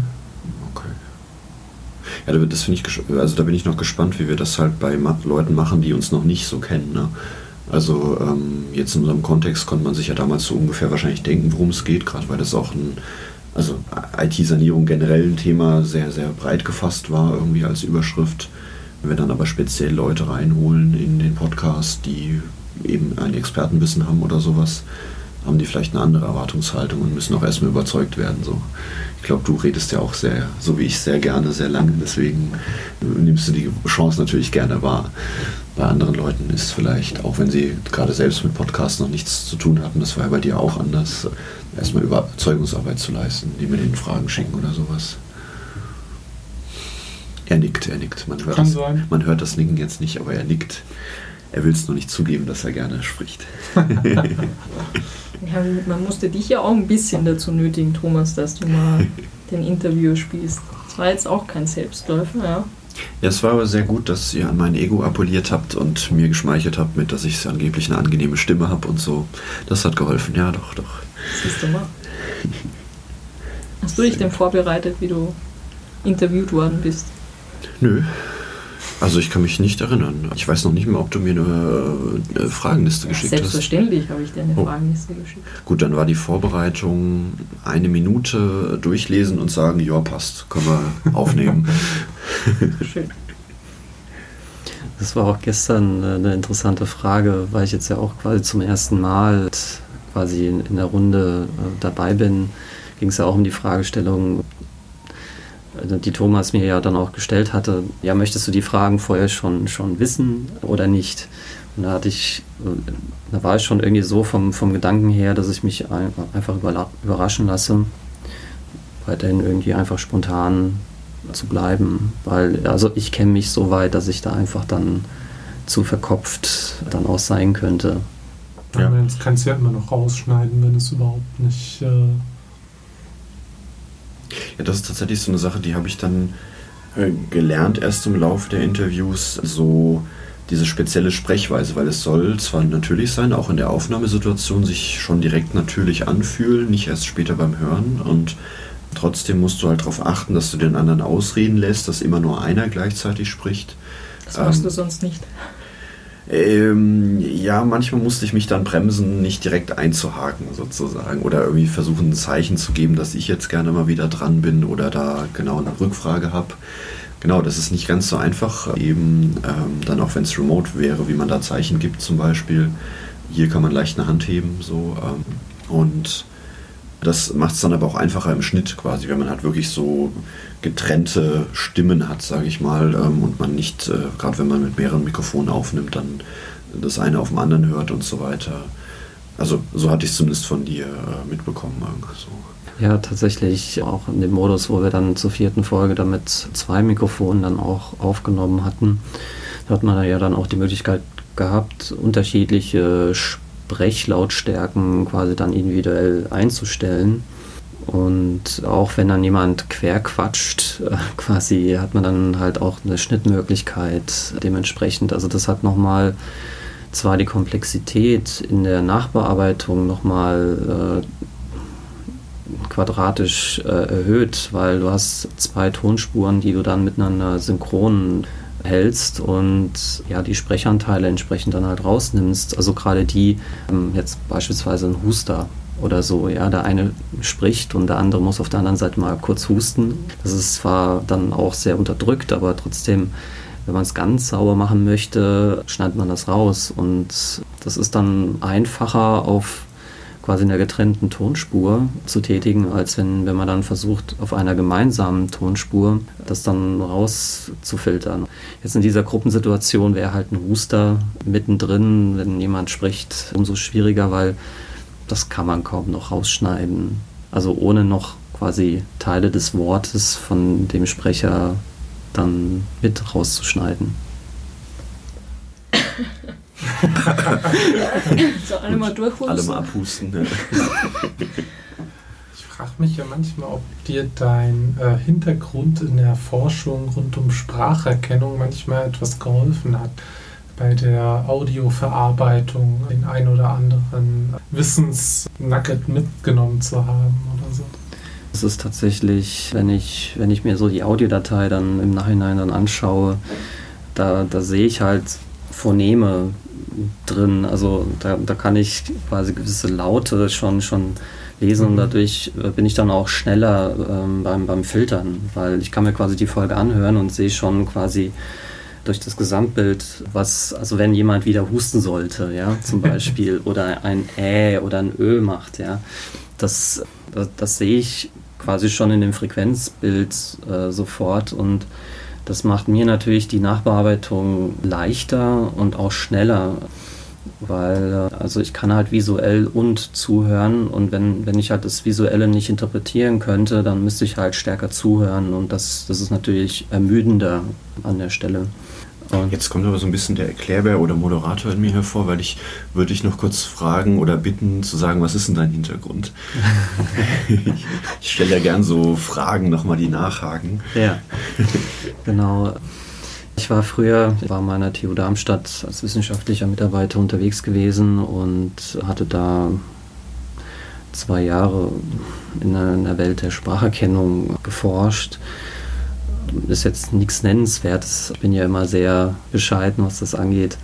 Ja, 2.28 2.34
das 2.34 2.64
finde 2.64 2.80
ich, 2.80 3.18
also 3.18 3.36
da 3.36 3.44
bin 3.44 3.56
ich 3.56 3.66
noch 3.66 3.78
gespannt, 3.78 4.20
wie 4.20 4.28
wir 4.28 4.36
das 4.36 4.60
halt 4.60 4.80
bei 4.80 4.98
Leuten 5.24 5.56
machen, 5.56 5.82
die 5.82 5.94
uns 5.94 6.12
noch 6.12 6.24
nicht 6.24 6.48
so 6.48 6.60
kennen. 6.60 6.92
Ne? 6.94 7.10
Also 7.72 8.18
ähm, 8.20 8.66
jetzt 8.74 8.96
in 8.96 9.02
unserem 9.02 9.22
Kontext 9.22 9.66
konnte 9.66 9.86
man 9.86 9.96
sich 9.96 10.08
ja 10.08 10.14
damals 10.14 10.46
so 10.46 10.56
ungefähr 10.56 10.92
wahrscheinlich 10.92 11.24
denken, 11.24 11.54
worum 11.54 11.70
es 11.70 11.86
geht, 11.86 12.06
gerade 12.06 12.28
weil 12.30 12.38
das 12.38 12.54
auch 12.54 12.74
ein, 12.74 12.98
also 13.56 13.76
IT-Sanierung 14.18 14.86
generell 14.86 15.24
ein 15.24 15.38
Thema 15.38 15.84
sehr, 15.84 16.12
sehr 16.12 16.30
breit 16.30 16.66
gefasst 16.66 17.12
war, 17.12 17.34
irgendwie 17.34 17.64
als 17.64 17.84
Überschrift. 17.84 18.50
Wenn 19.02 19.12
wir 19.12 19.18
dann 19.18 19.32
aber 19.32 19.46
speziell 19.46 19.94
Leute 19.94 20.28
reinholen 20.28 20.94
in 20.94 21.20
den 21.20 21.34
Podcast, 21.34 22.06
die 22.06 22.42
eben 22.84 23.18
ein 23.18 23.34
Expertenwissen 23.34 24.08
haben 24.08 24.22
oder 24.22 24.40
sowas, 24.40 24.84
haben 25.46 25.58
die 25.58 25.66
vielleicht 25.66 25.94
eine 25.94 26.04
andere 26.04 26.26
Erwartungshaltung 26.26 27.02
und 27.02 27.16
müssen 27.16 27.36
auch 27.36 27.44
erstmal 27.44 27.72
überzeugt 27.72 28.18
werden. 28.18 28.44
So. 28.44 28.62
Ich 29.18 29.24
glaube, 29.24 29.44
du 29.46 29.56
redest 29.56 29.92
ja 29.92 30.00
auch 30.00 30.14
sehr, 30.14 30.48
so 30.60 30.78
wie 30.78 30.86
ich 30.86 31.00
sehr 31.00 31.20
gerne, 31.20 31.52
sehr 31.52 31.70
lange. 31.70 31.94
Deswegen 32.00 32.52
nimmst 33.02 33.48
du 33.48 33.52
die 33.52 33.70
Chance 33.88 34.20
natürlich 34.20 34.52
gerne 34.52 34.82
wahr. 34.82 35.10
Bei 35.76 35.86
anderen 35.86 36.16
Leuten 36.16 36.50
ist 36.50 36.72
vielleicht, 36.72 37.24
auch 37.26 37.40
wenn 37.40 37.50
sie 37.50 37.76
gerade 37.92 38.14
selbst 38.14 38.44
mit 38.44 38.54
Podcasts 38.54 39.00
noch 39.00 39.08
nichts 39.08 39.48
zu 39.48 39.56
tun 39.56 39.82
hatten, 39.82 40.00
das 40.00 40.18
war 40.18 40.26
ja 40.26 40.30
bei 40.30 40.40
dir 40.40 40.60
auch 40.60 40.80
anders, 40.80 41.28
erstmal 41.78 42.04
Überzeugungsarbeit 42.04 43.00
zu 43.00 43.12
leisten, 43.12 43.52
die 43.60 43.68
mir 43.68 43.78
den 43.78 43.96
Fragen 43.96 44.28
schicken 44.30 44.54
oder 44.54 44.74
sowas. 44.74 45.18
Er 47.48 47.58
nickt, 47.58 47.88
er 47.88 47.98
nickt. 47.98 48.28
Man 48.28 48.44
hört, 48.46 48.58
Kann 48.58 48.66
das, 48.66 48.74
sein. 48.74 49.08
man 49.10 49.26
hört 49.26 49.42
das 49.42 49.58
Nicken 49.58 49.78
jetzt 49.78 50.02
nicht, 50.02 50.20
aber 50.20 50.34
er 50.34 50.44
nickt. 50.44 50.84
Er 51.52 51.64
will 51.64 51.74
es 51.74 51.88
nur 51.88 51.96
nicht 51.96 52.10
zugeben, 52.10 52.46
dass 52.46 52.64
er 52.64 52.72
gerne 52.72 53.02
spricht. 53.04 53.46
Ja, 55.46 55.64
man 55.88 56.04
musste 56.04 56.30
dich 56.30 56.50
ja 56.50 56.60
auch 56.60 56.72
ein 56.72 56.88
bisschen 56.88 57.26
dazu 57.26 57.52
nötigen, 57.52 57.94
Thomas, 57.94 58.36
dass 58.36 58.56
du 58.56 58.68
mal 58.68 59.08
den 59.52 59.64
Interview 59.64 60.16
spielst. 60.16 60.60
Das 60.88 60.98
war 60.98 61.10
jetzt 61.10 61.28
auch 61.28 61.48
kein 61.48 61.68
Selbstläufer, 61.68 62.44
ja. 62.44 62.64
Ja, 63.22 63.30
es 63.30 63.42
war 63.42 63.54
aber 63.54 63.66
sehr 63.66 63.84
gut, 63.84 64.10
dass 64.10 64.34
ihr 64.34 64.50
an 64.50 64.58
mein 64.58 64.76
Ego 64.76 65.04
appelliert 65.04 65.52
habt 65.52 65.76
und 65.76 66.12
mir 66.12 66.28
geschmeichelt 66.28 66.78
habt, 66.78 66.98
mit, 66.98 67.12
dass 67.12 67.24
ich 67.24 67.48
angeblich 67.48 67.90
eine 67.90 67.98
angenehme 67.98 68.38
Stimme 68.38 68.70
habe 68.70 68.88
und 68.88 69.00
so. 69.00 69.26
Das 69.68 69.86
hat 69.86 69.96
geholfen, 69.96 70.36
ja, 70.36 70.52
doch, 70.52 70.74
doch. 70.74 71.02
Siehst 71.42 71.64
du 71.64 71.68
mal. 71.68 71.86
Hast 73.82 73.98
du 73.98 74.04
dich 74.04 74.18
denn 74.18 74.32
vorbereitet, 74.32 74.98
wie 75.00 75.08
du 75.08 75.34
interviewt 76.04 76.52
worden 76.52 76.80
bist? 76.84 77.08
Nö. 77.80 78.04
Also 79.02 79.20
ich 79.20 79.30
kann 79.32 79.42
mich 79.42 79.60
nicht 79.60 79.82
erinnern. 79.82 80.32
Ich 80.36 80.48
weiß 80.48 80.64
noch 80.64 80.72
nicht 80.72 80.86
mehr, 80.88 81.00
ob 81.00 81.10
du 81.10 81.20
mir 81.20 81.32
eine, 81.32 82.20
eine 82.36 82.50
Fragenliste 82.50 83.08
geschickt 83.08 83.34
hast. 83.34 83.40
Selbstverständlich 83.40 84.10
habe 84.10 84.22
ich 84.22 84.32
dir 84.32 84.44
eine 84.44 84.54
Oh. 84.56 84.66
Fragenliste 84.66 85.14
geschickt. 85.16 85.42
Gut, 85.66 85.82
dann 85.82 85.96
war 85.96 86.06
die 86.06 86.16
Vorbereitung 86.16 87.34
eine 87.66 87.90
Minute 87.90 88.78
durchlesen 88.80 89.40
und 89.40 89.50
sagen, 89.50 89.80
ja, 89.80 90.00
passt, 90.02 90.50
können 90.50 90.66
wir 90.68 91.14
aufnehmen. 91.14 91.68
Schön. 92.94 93.10
Das 95.00 95.16
war 95.16 95.26
auch 95.26 95.40
gestern 95.42 96.04
äh, 96.04 96.16
eine 96.16 96.34
interessante 96.36 96.86
Frage, 96.86 97.48
weil 97.52 97.64
ich 97.64 97.72
jetzt 97.72 97.90
ja 97.90 97.98
auch 97.98 98.20
quasi 98.22 98.44
zum 98.44 98.62
ersten 98.62 99.02
Mal 99.02 99.50
quasi 100.14 100.48
in, 100.48 100.76
der 100.76 100.86
Runde 100.86 101.48
äh, 101.58 101.62
dabei 101.80 102.14
bin. 102.14 102.52
Ging 103.00 103.10
es 103.10 103.18
ja 103.18 103.26
auch 103.26 103.34
um 103.34 103.44
die 103.44 103.50
Fragestellung, 103.50 104.42
äh, 104.42 104.44
die 105.86 106.12
Thomas 106.12 106.54
mir 106.54 106.66
ja 106.66 106.80
dann 106.82 106.96
auch 106.96 107.12
gestellt 107.12 107.54
hatte. 107.54 107.84
Ja, 108.02 108.16
möchtest 108.16 108.48
du 108.48 108.52
die 108.52 108.62
Fragen 108.62 109.00
vorher 109.00 109.28
schon, 109.28 109.68
schon 109.68 110.00
wissen 110.00 110.48
oder 110.62 110.88
nicht? 110.88 111.28
Und 111.78 111.84
da 111.84 111.92
hatte 111.94 112.08
ich, 112.10 112.44
äh, 112.66 112.92
da 113.32 113.44
war 113.44 113.56
ich 113.56 113.64
schon 113.64 113.80
irgendwie 113.80 114.02
so 114.04 114.24
vom, 114.24 114.54
vom 114.54 114.74
Gedanken 114.74 115.10
her, 115.10 115.34
dass 115.34 115.50
ich 115.50 115.64
mich 115.64 115.90
ein- 115.92 116.14
einfach 116.34 116.56
überraschen 117.04 117.48
lasse, 117.48 117.86
weiterhin 119.06 119.40
irgendwie 119.40 119.74
einfach 119.74 119.98
spontan 119.98 120.78
zu 121.34 121.46
bleiben, 121.46 122.14
weil 122.26 122.66
also 122.68 122.92
ich 122.96 123.12
kenne 123.12 123.32
mich 123.32 123.52
so 123.52 123.70
weit, 123.70 123.94
dass 123.94 124.08
ich 124.08 124.22
da 124.22 124.34
einfach 124.34 124.66
dann 124.66 125.06
zu 125.66 125.84
verkopft 125.84 126.76
dann 126.90 127.06
auch 127.06 127.20
sein 127.20 127.54
könnte. 127.54 127.98
Ja. 128.78 128.92
Kannst 129.20 129.46
du 129.46 129.50
ja 129.50 129.56
immer 129.56 129.72
noch 129.72 129.92
rausschneiden, 129.92 130.64
wenn 130.64 130.76
es 130.76 130.92
überhaupt 130.92 131.40
nicht. 131.40 131.82
Äh, 131.82 132.08
Ja, 134.58 134.64
das 134.64 134.78
ist 134.78 134.88
tatsächlich 134.88 135.22
so 135.22 135.32
eine 135.32 135.38
Sache, 135.38 135.60
die 135.60 135.76
habe 135.76 135.88
ich 135.88 135.98
dann 135.98 136.34
äh, 136.96 137.12
gelernt 137.30 137.80
erst 137.80 138.06
im 138.06 138.16
Laufe 138.20 138.50
der 138.50 138.62
Interviews, 138.62 139.36
so 139.42 140.04
diese 140.50 140.66
spezielle 140.66 141.12
Sprechweise, 141.12 141.76
weil 141.76 141.88
es 141.88 142.02
soll 142.04 142.38
zwar 142.40 142.64
natürlich 142.64 143.14
sein, 143.14 143.32
auch 143.32 143.50
in 143.50 143.58
der 143.58 143.70
Aufnahmesituation 143.70 144.66
sich 144.66 145.00
schon 145.00 145.22
direkt 145.22 145.56
natürlich 145.56 146.08
anfühlen, 146.08 146.70
nicht 146.70 146.88
erst 146.88 147.06
später 147.06 147.36
beim 147.36 147.58
Hören 147.58 148.02
und 148.04 148.36
trotzdem 148.94 149.40
musst 149.40 149.64
du 149.64 149.70
halt 149.70 149.82
darauf 149.82 150.06
achten, 150.06 150.34
dass 150.34 150.52
du 150.52 150.58
den 150.58 150.76
anderen 150.76 151.00
ausreden 151.00 151.56
lässt, 151.56 151.88
dass 151.88 152.02
immer 152.02 152.20
nur 152.20 152.42
einer 152.42 152.68
gleichzeitig 152.68 153.30
spricht. 153.30 153.76
Das 154.26 154.38
machst 154.38 154.60
Ähm, 154.60 154.64
du 154.64 154.70
sonst 154.70 155.04
nicht. 155.04 155.22
Ähm, 156.30 157.20
ja, 157.20 157.66
manchmal 157.66 158.02
musste 158.02 158.26
ich 158.26 158.34
mich 158.34 158.48
dann 158.48 158.64
bremsen, 158.64 159.22
nicht 159.22 159.44
direkt 159.44 159.78
einzuhaken 159.78 160.48
sozusagen 160.54 161.22
oder 161.24 161.44
irgendwie 161.44 161.68
versuchen, 161.68 162.10
ein 162.10 162.14
Zeichen 162.14 162.58
zu 162.58 162.74
geben, 162.74 162.96
dass 162.96 163.16
ich 163.16 163.28
jetzt 163.28 163.50
gerne 163.50 163.72
mal 163.72 163.88
wieder 163.88 164.08
dran 164.08 164.42
bin 164.42 164.64
oder 164.64 164.90
da 164.90 165.28
genau 165.34 165.60
eine 165.60 165.72
Rückfrage 165.80 166.32
habe. 166.32 166.54
Genau, 167.22 167.42
das 167.42 167.58
ist 167.58 167.72
nicht 167.72 167.88
ganz 167.88 168.08
so 168.10 168.18
einfach, 168.18 168.76
eben 168.78 169.36
ähm, 169.44 169.82
dann 169.86 170.00
auch 170.00 170.16
wenn 170.16 170.24
es 170.24 170.38
remote 170.38 170.72
wäre, 170.76 171.08
wie 171.08 171.14
man 171.14 171.28
da 171.28 171.42
Zeichen 171.42 171.80
gibt 171.80 172.02
zum 172.02 172.18
Beispiel. 172.18 172.70
Hier 173.32 173.48
kann 173.48 173.62
man 173.62 173.72
leicht 173.72 173.98
eine 174.00 174.08
Hand 174.08 174.28
heben, 174.28 174.58
so. 174.60 174.98
Ähm, 175.02 175.26
und 175.70 176.26
das 177.02 177.34
macht 177.34 177.56
es 177.56 177.62
dann 177.62 177.74
aber 177.74 177.88
auch 177.88 177.96
einfacher 177.96 178.32
im 178.32 178.42
Schnitt 178.44 178.78
quasi, 178.78 179.10
wenn 179.10 179.20
man 179.20 179.30
halt 179.30 179.44
wirklich 179.44 179.70
so 179.70 180.12
getrennte 180.62 181.48
Stimmen 181.52 182.08
hat, 182.08 182.22
sage 182.22 182.46
ich 182.46 182.62
mal, 182.62 182.94
ähm, 182.94 183.24
und 183.24 183.40
man 183.40 183.56
nicht, 183.56 183.90
äh, 183.90 183.98
gerade 184.20 184.38
wenn 184.38 184.48
man 184.48 184.64
mit 184.64 184.78
mehreren 184.78 185.04
Mikrofonen 185.04 185.50
aufnimmt, 185.50 185.96
dann 185.96 186.22
das 186.80 187.00
eine 187.00 187.20
auf 187.20 187.30
dem 187.30 187.40
anderen 187.40 187.68
hört 187.68 187.92
und 187.92 188.04
so 188.04 188.20
weiter. 188.20 188.64
Also 189.38 189.62
so 189.74 189.90
hatte 189.90 190.06
ich 190.06 190.12
es 190.12 190.18
zumindest 190.18 190.46
von 190.46 190.64
dir 190.64 190.86
äh, 190.86 191.30
mitbekommen. 191.30 191.82
So. 192.16 192.28
Ja, 192.80 192.98
tatsächlich 193.00 193.82
auch 193.82 194.08
in 194.08 194.22
dem 194.22 194.32
Modus, 194.32 194.70
wo 194.70 194.84
wir 194.84 194.92
dann 194.92 195.16
zur 195.16 195.32
vierten 195.32 195.64
Folge 195.64 195.96
dann 195.96 196.12
mit 196.12 196.30
zwei 196.30 196.84
Mikrofonen 196.84 197.42
dann 197.42 197.60
auch 197.60 198.00
aufgenommen 198.00 198.64
hatten, 198.64 199.00
da 199.68 199.76
hat 199.76 199.84
man 199.84 200.04
ja 200.08 200.20
dann 200.20 200.36
auch 200.36 200.48
die 200.48 200.56
Möglichkeit 200.56 201.02
gehabt, 201.36 201.92
unterschiedliche 201.92 203.14
Sprechlautstärken 203.72 205.06
quasi 205.06 205.36
dann 205.36 205.54
individuell 205.54 206.28
einzustellen. 206.30 207.24
Und 207.88 208.64
auch 208.66 208.92
wenn 208.98 209.08
dann 209.08 209.24
jemand 209.24 209.70
quer 209.70 210.00
quatscht, 210.00 210.82
äh, 210.82 210.96
quasi 211.18 211.78
hat 211.80 211.94
man 211.94 212.04
dann 212.04 212.40
halt 212.40 212.62
auch 212.62 212.80
eine 212.86 212.98
Schnittmöglichkeit 212.98 214.36
dementsprechend. 214.44 215.14
Also 215.14 215.28
das 215.28 215.48
hat 215.48 215.64
nochmal 215.64 216.16
zwar 216.92 217.18
die 217.18 217.26
Komplexität 217.26 218.42
in 218.42 218.64
der 218.64 218.82
Nachbearbeitung 218.82 219.88
nochmal 219.88 221.02
äh, 221.02 222.68
quadratisch 222.70 223.60
äh, 223.66 223.70
erhöht, 223.70 224.50
weil 224.52 224.82
du 224.82 224.92
hast 224.92 225.30
zwei 225.38 225.70
Tonspuren, 225.70 226.42
die 226.42 226.54
du 226.54 226.62
dann 226.62 226.84
miteinander 226.84 227.40
synchron 227.40 228.28
hältst 228.64 229.20
und 229.20 230.04
ja, 230.10 230.22
die 230.22 230.36
Sprechanteile 230.36 231.08
entsprechend 231.08 231.54
dann 231.54 231.66
halt 231.66 231.84
rausnimmst. 231.84 232.58
Also 232.58 232.74
gerade 232.74 233.06
die, 233.06 233.38
ähm, 233.70 233.92
jetzt 233.94 234.18
beispielsweise 234.28 234.88
ein 234.88 234.98
Huster 235.04 235.48
oder 235.82 236.04
so, 236.04 236.30
ja, 236.30 236.50
der 236.50 236.64
eine 236.64 236.92
spricht 237.22 237.76
und 237.76 237.88
der 237.88 237.98
andere 237.98 238.22
muss 238.22 238.40
auf 238.40 238.50
der 238.50 238.60
anderen 238.60 238.78
Seite 238.78 239.00
mal 239.00 239.18
kurz 239.20 239.50
husten. 239.50 240.06
Das 240.24 240.32
ist 240.32 240.56
zwar 240.56 241.04
dann 241.08 241.34
auch 241.34 241.54
sehr 241.54 241.78
unterdrückt, 241.78 242.34
aber 242.34 242.56
trotzdem, 242.56 243.12
wenn 243.66 243.74
man 243.74 243.84
es 243.84 243.94
ganz 243.94 244.30
sauber 244.30 244.56
machen 244.56 244.86
möchte, 244.86 245.64
schneidet 245.68 245.96
man 245.96 246.10
das 246.10 246.28
raus 246.28 246.74
und 246.76 247.08
das 247.64 247.78
ist 247.78 247.96
dann 247.96 248.36
einfacher 248.42 249.26
auf 249.28 249.66
quasi 250.22 250.44
in 250.44 250.50
der 250.50 250.58
getrennten 250.58 251.10
Tonspur 251.10 251.90
zu 252.06 252.22
tätigen, 252.22 252.72
als 252.72 252.98
wenn, 252.98 253.26
wenn 253.26 253.36
man 253.36 253.48
dann 253.48 253.64
versucht, 253.64 254.16
auf 254.20 254.34
einer 254.34 254.56
gemeinsamen 254.56 255.32
Tonspur 255.32 256.00
das 256.26 256.44
dann 256.44 256.82
rauszufiltern. 256.82 258.28
Jetzt 258.64 258.76
in 258.76 258.82
dieser 258.82 259.04
Gruppensituation 259.04 259.96
wäre 259.96 260.14
halt 260.14 260.32
ein 260.32 260.40
Huster 260.48 261.00
mittendrin, 261.26 262.18
wenn 262.18 262.40
jemand 262.40 262.70
spricht, 262.70 263.34
umso 263.36 263.56
schwieriger, 263.56 264.12
weil 264.12 264.36
das 265.08 265.30
kann 265.30 265.46
man 265.46 265.64
kaum 265.64 265.90
noch 265.92 266.12
rausschneiden. 266.12 267.02
Also 267.32 267.54
ohne 267.54 267.84
noch 267.84 268.16
quasi 268.38 268.84
Teile 269.00 269.32
des 269.32 269.56
Wortes 269.56 270.16
von 270.16 270.68
dem 270.68 270.86
Sprecher 270.86 271.56
dann 272.14 272.64
mit 272.82 273.16
rauszuschneiden. 273.16 273.96
So, 278.48 278.58
alle 278.58 278.78
mal 278.78 278.94
durchhusten. 278.94 279.30
Alle 279.30 279.44
mal 279.44 279.58
abhusten. 279.58 280.12
Ne? 280.12 280.26
ich 282.34 282.46
frage 282.46 282.72
mich 282.78 282.98
ja 282.98 283.06
manchmal, 283.10 283.50
ob 283.50 283.62
dir 283.86 284.10
dein 284.16 284.78
äh, 284.80 284.98
Hintergrund 284.98 285.82
in 285.82 285.98
der 285.98 286.16
Forschung 286.16 286.90
rund 286.96 287.18
um 287.18 287.32
Spracherkennung 287.32 288.38
manchmal 288.38 288.88
etwas 288.88 289.20
geholfen 289.20 289.80
hat. 289.80 289.92
Bei 290.58 290.76
der 290.76 291.26
Audioverarbeitung 291.28 292.82
den 292.90 293.04
ein 293.06 293.28
oder 293.28 293.50
anderen 293.50 294.36
Wissensnugget 294.52 295.88
mitgenommen 295.88 296.62
zu 296.62 296.86
haben 296.86 297.16
oder 297.34 297.52
so. 297.52 297.64
Es 298.34 298.44
ist 298.44 298.62
tatsächlich, 298.62 299.50
wenn 299.54 299.70
ich, 299.70 300.14
wenn 300.18 300.30
ich 300.30 300.44
mir 300.44 300.58
so 300.58 300.70
die 300.70 300.84
Audiodatei 300.84 301.50
dann 301.50 301.82
im 301.82 301.92
Nachhinein 301.92 302.38
dann 302.38 302.52
anschaue, 302.52 303.18
da, 303.96 304.26
da 304.30 304.42
sehe 304.42 304.66
ich 304.66 304.82
halt 304.82 305.04
Phoneme 305.52 306.30
drin. 307.06 307.46
Also 307.46 307.86
da, 308.00 308.18
da 308.24 308.36
kann 308.36 308.56
ich 308.56 308.84
quasi 309.10 309.34
gewisse 309.34 309.68
Laute 309.68 310.30
schon, 310.30 310.62
schon 310.62 310.94
lesen 311.40 311.68
und 311.68 311.74
Mhm. 311.74 311.78
dadurch 311.78 312.32
bin 312.56 312.66
ich 312.66 312.74
dann 312.76 312.92
auch 312.92 313.08
schneller 313.08 313.76
ähm, 313.90 314.24
beim, 314.24 314.46
beim 314.46 314.64
Filtern, 314.64 315.30
weil 315.34 315.62
ich 315.62 315.72
kann 315.72 315.84
mir 315.84 315.94
quasi 315.94 316.16
die 316.16 316.28
Folge 316.28 316.56
anhören 316.56 316.98
und 316.98 317.12
sehe 317.12 317.30
schon 317.30 317.66
quasi 317.66 318.12
durch 318.84 319.00
das 319.00 319.16
Gesamtbild, 319.16 319.84
was, 320.12 320.54
also 320.54 320.78
wenn 320.80 320.94
jemand 320.94 321.26
wieder 321.26 321.50
husten 321.52 321.82
sollte, 321.82 322.32
ja, 322.34 322.58
zum 322.64 322.82
Beispiel, 322.82 323.42
oder 323.44 323.84
ein 323.84 324.08
Ä 324.18 324.60
oder 324.60 324.80
ein 324.80 324.94
Ö 324.98 325.22
macht, 325.22 325.60
ja, 325.60 325.80
das, 326.38 326.84
das, 327.12 327.30
das 327.38 327.58
sehe 327.58 327.78
ich 327.80 328.10
quasi 328.40 328.70
schon 328.70 328.90
in 328.92 329.02
dem 329.02 329.14
Frequenzbild 329.14 330.16
äh, 330.50 330.72
sofort 330.72 331.32
und 331.34 331.66
das 332.26 332.44
macht 332.44 332.68
mir 332.68 332.86
natürlich 332.86 333.28
die 333.28 333.40
Nachbearbeitung 333.40 334.56
leichter 334.64 335.52
und 335.56 335.76
auch 335.76 335.92
schneller, 335.92 336.58
weil 337.40 338.10
äh, 338.12 338.16
also 338.16 338.40
ich 338.40 338.54
kann 338.54 338.74
halt 338.74 338.92
visuell 338.92 339.48
und 339.48 339.96
zuhören 339.96 340.68
und 340.68 340.92
wenn, 340.92 341.26
wenn 341.26 341.40
ich 341.40 341.52
halt 341.52 341.66
das 341.66 341.86
Visuelle 341.86 342.28
nicht 342.28 342.50
interpretieren 342.50 343.20
könnte, 343.20 343.64
dann 343.64 343.84
müsste 343.84 344.06
ich 344.06 344.18
halt 344.18 344.36
stärker 344.36 344.70
zuhören 344.70 345.34
und 345.34 345.52
das, 345.52 345.86
das 345.88 346.02
ist 346.02 346.12
natürlich 346.12 346.68
ermüdender 346.72 347.44
an 347.84 348.00
der 348.00 348.10
Stelle. 348.10 348.48
Und 349.12 349.32
Jetzt 349.32 349.50
kommt 349.50 349.66
aber 349.66 349.78
so 349.78 349.86
ein 349.86 349.92
bisschen 349.92 350.16
der 350.16 350.28
Erklärbär 350.28 350.80
oder 350.80 350.96
Moderator 350.96 351.52
in 351.52 351.62
mir 351.62 351.72
hervor, 351.72 352.08
weil 352.08 352.20
ich 352.20 352.38
würde 352.74 352.94
dich 352.94 353.04
noch 353.04 353.18
kurz 353.18 353.44
fragen 353.44 354.00
oder 354.00 354.18
bitten 354.18 354.64
zu 354.64 354.78
sagen, 354.78 355.02
was 355.02 355.16
ist 355.16 355.28
denn 355.28 355.36
dein 355.36 355.52
Hintergrund? 355.52 356.12
ich, 357.28 357.40
ich 358.02 358.12
stelle 358.12 358.32
ja 358.32 358.40
gern 358.40 358.64
so 358.64 358.96
Fragen 358.96 359.50
nochmal, 359.50 359.78
die 359.78 359.88
nachhaken. 359.88 360.62
Ja, 360.76 361.00
genau. 362.06 362.56
Ich 363.36 363.50
war 363.50 363.64
früher, 363.64 364.16
war 364.28 364.40
an 364.40 364.46
meiner 364.46 364.72
TU 364.72 364.94
Darmstadt 364.94 365.64
als 365.66 365.84
wissenschaftlicher 365.84 366.48
Mitarbeiter 366.48 367.00
unterwegs 367.00 367.44
gewesen 367.44 368.00
und 368.00 368.78
hatte 368.86 369.06
da 369.06 369.50
zwei 370.92 371.24
Jahre 371.24 371.72
in 372.40 372.54
der 372.54 372.98
Welt 372.98 373.22
der 373.22 373.32
Spracherkennung 373.32 374.38
geforscht. 374.44 375.20
Ist 376.48 376.64
jetzt 376.64 376.94
nichts 376.94 377.24
Nennenswertes. 377.24 378.12
Ich 378.14 378.20
bin 378.20 378.34
ja 378.34 378.46
immer 378.46 378.66
sehr 378.66 379.16
bescheiden, 379.32 379.86
was 379.86 380.00
das 380.00 380.16
angeht. 380.16 380.58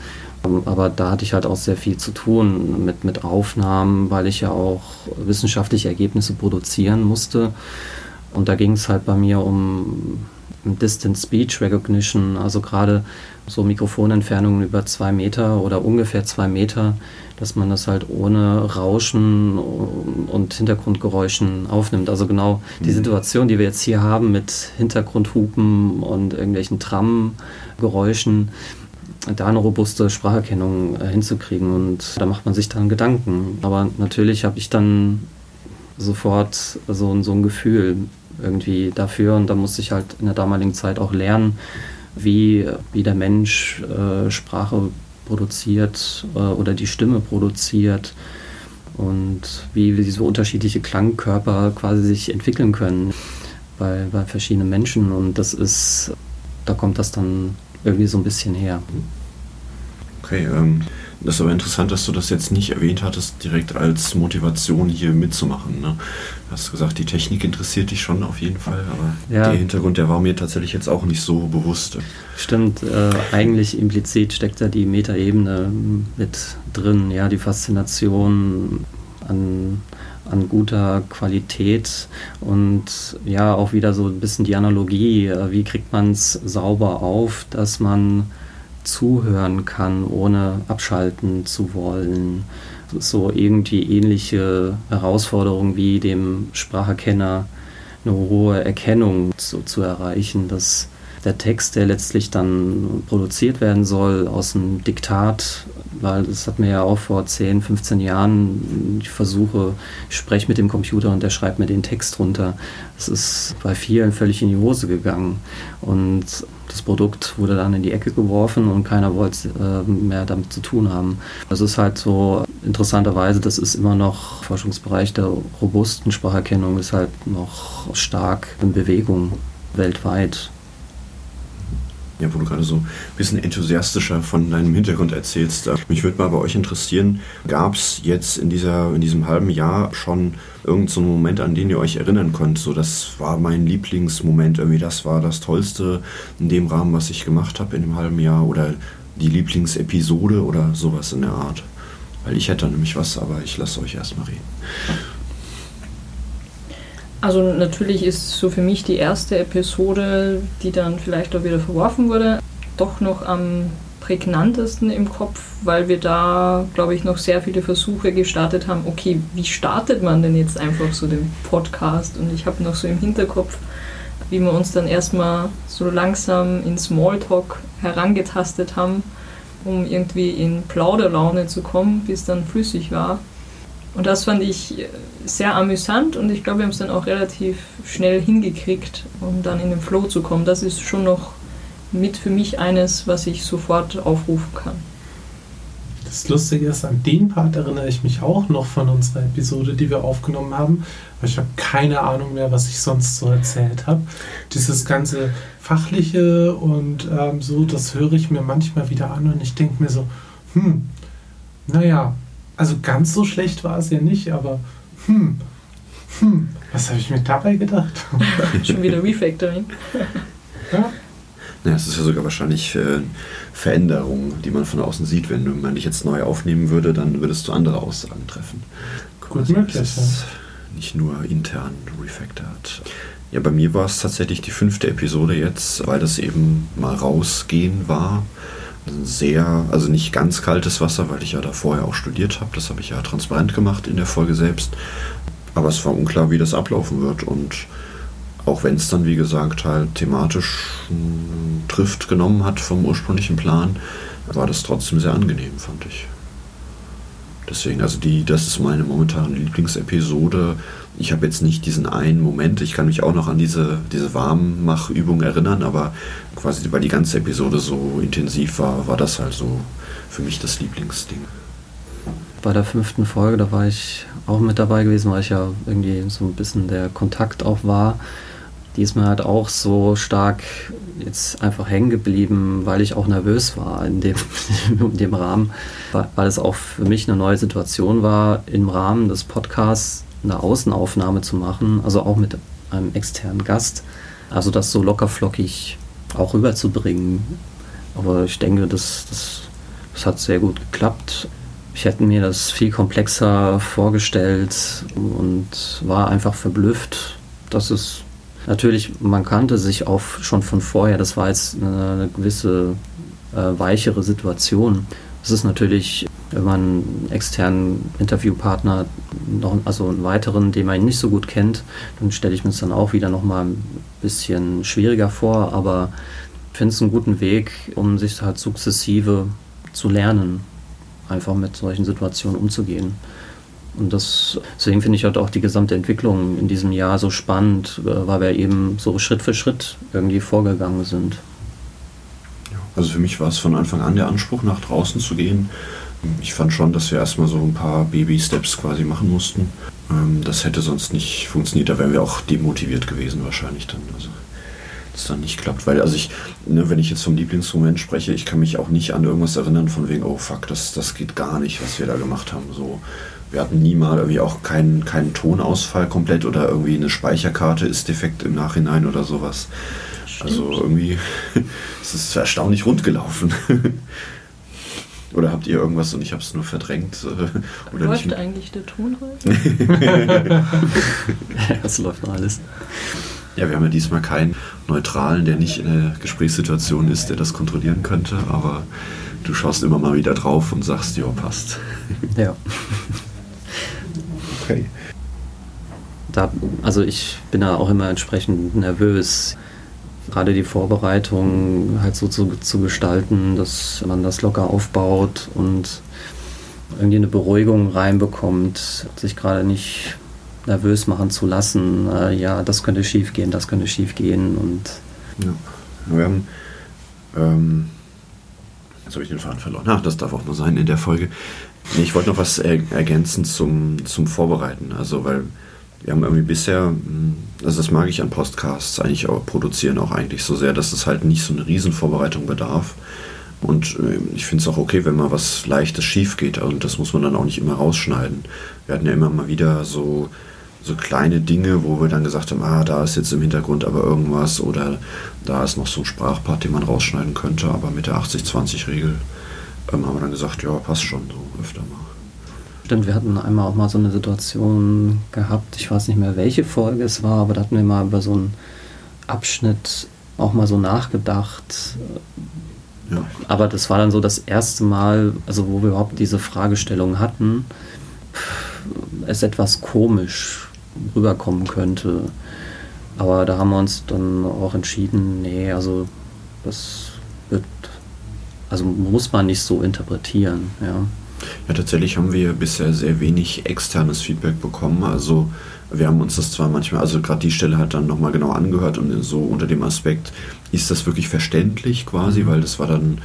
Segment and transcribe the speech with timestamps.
[0.66, 4.41] Aber da hatte ich halt auch sehr viel zu tun mit, mit Aufnahmen, weil ich
[4.41, 4.84] ja auch
[5.18, 7.51] wissenschaftliche Ergebnisse produzieren musste.
[8.34, 10.20] Und da ging es halt bei mir um
[10.64, 13.03] Distant Speech Recognition, also gerade
[13.47, 16.95] so Mikrofonentfernungen über zwei Meter oder ungefähr zwei Meter,
[17.38, 22.10] dass man das halt ohne Rauschen und Hintergrundgeräuschen aufnimmt.
[22.10, 22.96] Also genau die mhm.
[22.96, 28.50] Situation, die wir jetzt hier haben mit Hintergrundhupen und irgendwelchen Tramgeräuschen,
[29.36, 31.74] da eine robuste Spracherkennung äh, hinzukriegen.
[31.74, 33.60] Und da macht man sich dann Gedanken.
[33.62, 35.22] Aber natürlich habe ich dann
[35.98, 37.98] sofort so, so ein Gefühl
[38.42, 39.36] irgendwie dafür.
[39.36, 41.60] Und da musste ich halt in der damaligen Zeit auch lernen,
[42.16, 44.90] wie, wie der Mensch äh, Sprache
[45.28, 48.14] produziert äh, oder die Stimme produziert
[48.96, 49.42] und
[49.74, 53.14] wie diese unterschiedliche Klangkörper quasi sich entwickeln können
[53.78, 55.12] bei, bei verschiedenen Menschen.
[55.12, 56.12] Und das ist,
[56.66, 58.82] da kommt das dann irgendwie so ein bisschen her.
[60.24, 60.82] Okay, ähm,
[61.22, 65.11] das ist aber interessant, dass du das jetzt nicht erwähnt hattest, direkt als Motivation hier
[65.11, 65.82] mitzumachen.
[65.82, 65.95] Ne?
[66.47, 69.49] Du hast gesagt, die Technik interessiert dich schon auf jeden Fall, aber ja.
[69.49, 71.97] der Hintergrund, der war mir tatsächlich jetzt auch nicht so bewusst.
[72.38, 75.72] Stimmt, äh, eigentlich implizit steckt da die Metaebene
[76.18, 76.38] mit
[76.74, 78.86] drin, ja, die Faszination
[79.28, 79.82] an,
[80.30, 82.07] an guter Qualität
[82.41, 87.01] und ja, auch wieder so ein bisschen die Analogie, äh, wie kriegt man es sauber
[87.01, 88.28] auf, dass man
[88.88, 92.44] zuhören kann, ohne abschalten zu wollen.
[92.98, 97.46] So irgendwie ähnliche Herausforderungen wie dem Spracherkenner
[98.06, 100.88] eine hohe Erkennung zu, zu erreichen, dass
[101.26, 105.66] der Text, der letztlich dann produziert werden soll, aus dem Diktat,
[106.00, 109.74] weil das hat mir ja auch vor 10, 15 Jahren, ich versuche,
[110.10, 112.58] ich spreche mit dem Computer und der schreibt mir den Text runter.
[112.96, 115.40] Das ist bei vielen völlig in die Hose gegangen.
[115.82, 116.46] Und
[116.78, 120.60] das Produkt wurde dann in die Ecke geworfen und keiner wollte äh, mehr damit zu
[120.62, 121.18] tun haben.
[121.50, 127.10] Das ist halt so interessanterweise, das ist immer noch Forschungsbereich der robusten Spracherkennung, ist halt
[127.26, 129.34] noch stark in Bewegung
[129.74, 130.52] weltweit
[132.20, 135.70] ja, wo du gerade so ein bisschen enthusiastischer von deinem Hintergrund erzählst.
[135.88, 139.93] Mich würde mal bei euch interessieren, gab es jetzt in, dieser, in diesem halben Jahr
[139.93, 142.57] schon irgendeinen so Moment, an den ihr euch erinnern könnt?
[142.57, 146.01] So, das war mein Lieblingsmoment, irgendwie das war das Tollste
[146.39, 148.74] in dem Rahmen, was ich gemacht habe in dem halben Jahr oder
[149.15, 151.63] die Lieblingsepisode oder sowas in der Art.
[152.26, 154.41] Weil ich hätte nämlich was, aber ich lasse euch erstmal reden.
[157.20, 162.09] Also natürlich ist so für mich die erste Episode, die dann vielleicht auch wieder verworfen
[162.09, 162.39] wurde,
[162.78, 163.72] doch noch am
[164.07, 168.84] prägnantesten im Kopf, weil wir da, glaube ich, noch sehr viele Versuche gestartet haben.
[168.86, 172.18] Okay, wie startet man denn jetzt einfach so den Podcast?
[172.18, 173.57] Und ich habe noch so im Hinterkopf,
[174.30, 179.03] wie wir uns dann erstmal so langsam in Smalltalk herangetastet haben,
[179.65, 183.20] um irgendwie in Plauderlaune zu kommen, bis dann flüssig war.
[183.98, 184.86] Und das fand ich
[185.26, 189.60] sehr amüsant und ich glaube, wir haben es dann auch relativ schnell hingekriegt, um dann
[189.60, 190.45] in den Flow zu kommen.
[190.45, 191.32] Das ist schon noch
[191.91, 194.76] mit für mich eines, was ich sofort aufrufen kann.
[196.06, 199.89] Das Lustige ist, an den Part erinnere ich mich auch noch von unserer Episode, die
[199.89, 200.84] wir aufgenommen haben,
[201.20, 204.02] weil ich habe keine Ahnung mehr, was ich sonst so erzählt habe.
[204.54, 209.56] Dieses ganze Fachliche und ähm, so, das höre ich mir manchmal wieder an und ich
[209.56, 210.06] denke mir so,
[210.54, 210.88] hm,
[211.66, 212.14] naja,
[212.58, 214.60] also ganz so schlecht war es ja nicht, aber
[215.05, 215.39] hm,
[216.20, 218.05] hm, was habe ich mir dabei gedacht?
[218.64, 219.66] Schon wieder Refactoring.
[220.72, 220.91] ja.
[221.64, 222.99] Ja, es ist ja sogar wahrscheinlich äh,
[223.51, 225.30] Veränderungen, die man von außen sieht.
[225.30, 228.64] Wenn man dich jetzt neu aufnehmen würde, dann würdest du andere Aussagen treffen.
[229.20, 230.03] Gut möglich, ja.
[230.76, 232.82] Nicht nur intern refactored.
[233.32, 237.88] Ja, bei mir war es tatsächlich die fünfte Episode jetzt, weil das eben mal rausgehen
[237.88, 238.24] war
[239.04, 242.52] sehr, also nicht ganz kaltes Wasser, weil ich ja da vorher auch studiert habe.
[242.56, 244.76] Das habe ich ja transparent gemacht in der Folge selbst.
[245.56, 247.24] Aber es war unklar, wie das ablaufen wird.
[247.24, 247.56] Und
[248.46, 250.60] auch wenn es dann, wie gesagt, halt thematisch
[250.90, 253.76] einen Trift genommen hat vom ursprünglichen Plan,
[254.34, 256.08] war das trotzdem sehr angenehm, fand ich.
[257.50, 260.58] Deswegen, also die, das ist meine momentane Lieblingsepisode.
[261.00, 264.14] Ich habe jetzt nicht diesen einen Moment, ich kann mich auch noch an diese, diese
[264.16, 265.93] Warmmachübung erinnern, aber
[266.36, 269.60] quasi, weil die ganze Episode so intensiv war, war das halt so
[270.10, 271.20] für mich das Lieblingsding.
[272.41, 276.04] Bei der fünften Folge, da war ich auch mit dabei gewesen, weil ich ja irgendwie
[276.10, 278.00] so ein bisschen der Kontakt auch war.
[278.76, 280.43] Die ist mir halt auch so stark
[281.00, 284.16] jetzt einfach hängen geblieben, weil ich auch nervös war in dem,
[284.80, 285.52] in dem Rahmen,
[285.91, 291.22] weil es auch für mich eine neue Situation war, im Rahmen des Podcasts eine Außenaufnahme
[291.22, 292.38] zu machen, also auch mit
[292.70, 293.84] einem externen Gast.
[294.30, 295.78] Also das so lockerflockig
[296.15, 297.24] auch rüberzubringen.
[297.95, 299.41] Aber ich denke, das, das,
[299.93, 301.28] das hat sehr gut geklappt.
[301.74, 304.55] Ich hätte mir das viel komplexer vorgestellt
[304.95, 305.47] und
[305.82, 307.18] war einfach verblüfft,
[307.49, 308.01] dass es
[308.47, 312.76] natürlich, man kannte sich auch schon von vorher, das war jetzt eine, gewisse
[313.34, 314.88] äh, weichere Situation.
[315.28, 318.86] Es ist natürlich, wenn man einen externen Interviewpartner,
[319.28, 321.64] noch, also einen weiteren, den man nicht so gut kennt,
[322.00, 323.62] dann stelle ich mir es dann auch wieder nochmal ein
[324.02, 325.92] bisschen schwieriger vor, aber
[326.54, 329.28] ich finde es einen guten Weg, um sich halt sukzessive
[329.74, 330.40] zu lernen,
[331.10, 332.94] einfach mit solchen Situationen umzugehen.
[333.78, 337.82] Und das, deswegen finde ich halt auch die gesamte Entwicklung in diesem Jahr so spannend,
[337.86, 341.18] äh, weil wir eben so Schritt für Schritt irgendwie vorgegangen sind.
[342.78, 345.50] Also für mich war es von Anfang an der Anspruch, nach draußen zu gehen.
[346.22, 349.50] Ich fand schon, dass wir erstmal so ein paar Baby-Steps quasi machen mussten.
[349.90, 351.70] Ähm, das hätte sonst nicht funktioniert.
[351.70, 353.82] Da wären wir auch demotiviert gewesen wahrscheinlich dann.
[353.96, 354.10] Also
[354.94, 355.66] das dann nicht klappt.
[355.66, 356.12] Weil, also ich,
[356.46, 359.70] ne, wenn ich jetzt vom Lieblingsmoment spreche, ich kann mich auch nicht an irgendwas erinnern
[359.70, 362.46] von wegen, oh fuck, das, das geht gar nicht, was wir da gemacht haben.
[362.56, 362.80] So,
[363.32, 367.88] wir hatten nie mal irgendwie auch keinen, keinen Tonausfall komplett oder irgendwie eine Speicherkarte ist
[367.88, 369.48] defekt im Nachhinein oder sowas.
[370.22, 370.97] Also irgendwie
[371.82, 373.34] es ist es erstaunlich rund gelaufen.
[375.13, 377.05] Oder habt ihr irgendwas und ich habe es nur verdrängt?
[377.74, 378.15] Oder läuft nicht?
[378.15, 380.43] eigentlich der Ton heute?
[381.63, 382.41] das läuft noch alles.
[383.38, 384.36] Ja, wir haben ja diesmal keinen
[384.68, 388.63] Neutralen, der nicht in der Gesprächssituation ist, der das kontrollieren könnte, aber
[389.24, 391.59] du schaust immer mal wieder drauf und sagst, ja, passt.
[392.18, 392.36] Ja.
[394.43, 394.65] Okay.
[396.11, 396.32] Da,
[396.63, 399.38] also ich bin da auch immer entsprechend nervös
[400.12, 405.82] gerade die Vorbereitung halt so zu, zu gestalten, dass man das locker aufbaut und
[406.78, 409.97] irgendwie eine Beruhigung reinbekommt, sich gerade nicht
[410.45, 411.89] nervös machen zu lassen.
[411.91, 414.62] Äh, ja, das könnte schief gehen, das könnte schief gehen und
[415.24, 415.34] ja.
[415.88, 416.28] Wir haben
[417.16, 417.70] ähm,
[418.86, 419.66] jetzt habe ich den Faden verloren.
[419.68, 421.10] Ach, das darf auch nur sein in der Folge.
[421.78, 424.72] Ich wollte noch was er ergänzen zum, zum Vorbereiten.
[424.78, 425.24] Also, weil
[425.84, 429.92] wir haben irgendwie bisher, hm, also das mag ich an Podcasts eigentlich auch produzieren auch
[429.92, 432.76] eigentlich so sehr, dass es halt nicht so eine Riesenvorbereitung bedarf.
[433.42, 436.40] Und äh, ich finde es auch okay, wenn mal was Leichtes schief geht.
[436.40, 438.24] Und das muss man dann auch nicht immer rausschneiden.
[438.66, 440.10] Wir hatten ja immer mal wieder so,
[440.64, 443.84] so kleine Dinge, wo wir dann gesagt haben, ah, da ist jetzt im Hintergrund aber
[443.84, 444.80] irgendwas oder
[445.24, 447.48] da ist noch so ein Sprachpart, den man rausschneiden könnte.
[447.48, 448.96] Aber mit der 80-20-Regel
[449.72, 451.87] ähm, haben wir dann gesagt, ja, passt schon so öfter mal.
[452.68, 456.43] Stimmt, wir hatten einmal auch mal so eine Situation gehabt, ich weiß nicht mehr, welche
[456.43, 458.34] Folge es war, aber da hatten wir mal über so einen
[459.07, 459.88] Abschnitt
[460.18, 461.78] auch mal so nachgedacht.
[462.91, 463.05] Ja.
[463.30, 467.45] Aber das war dann so das erste Mal, also wo wir überhaupt diese Fragestellung hatten,
[469.05, 470.49] es etwas komisch
[470.93, 472.11] rüberkommen könnte.
[472.97, 475.88] Aber da haben wir uns dann auch entschieden, nee, also
[476.43, 476.89] das
[477.30, 477.45] wird,
[478.49, 480.86] also muss man nicht so interpretieren, ja.
[481.47, 484.84] Ja, tatsächlich haben wir bisher sehr wenig externes Feedback bekommen.
[484.84, 485.30] Also
[485.72, 488.78] wir haben uns das zwar manchmal, also gerade die Stelle hat dann nochmal genau angehört
[488.78, 490.13] und so unter dem Aspekt,
[490.51, 492.99] ist das wirklich verständlich quasi, weil das war dann,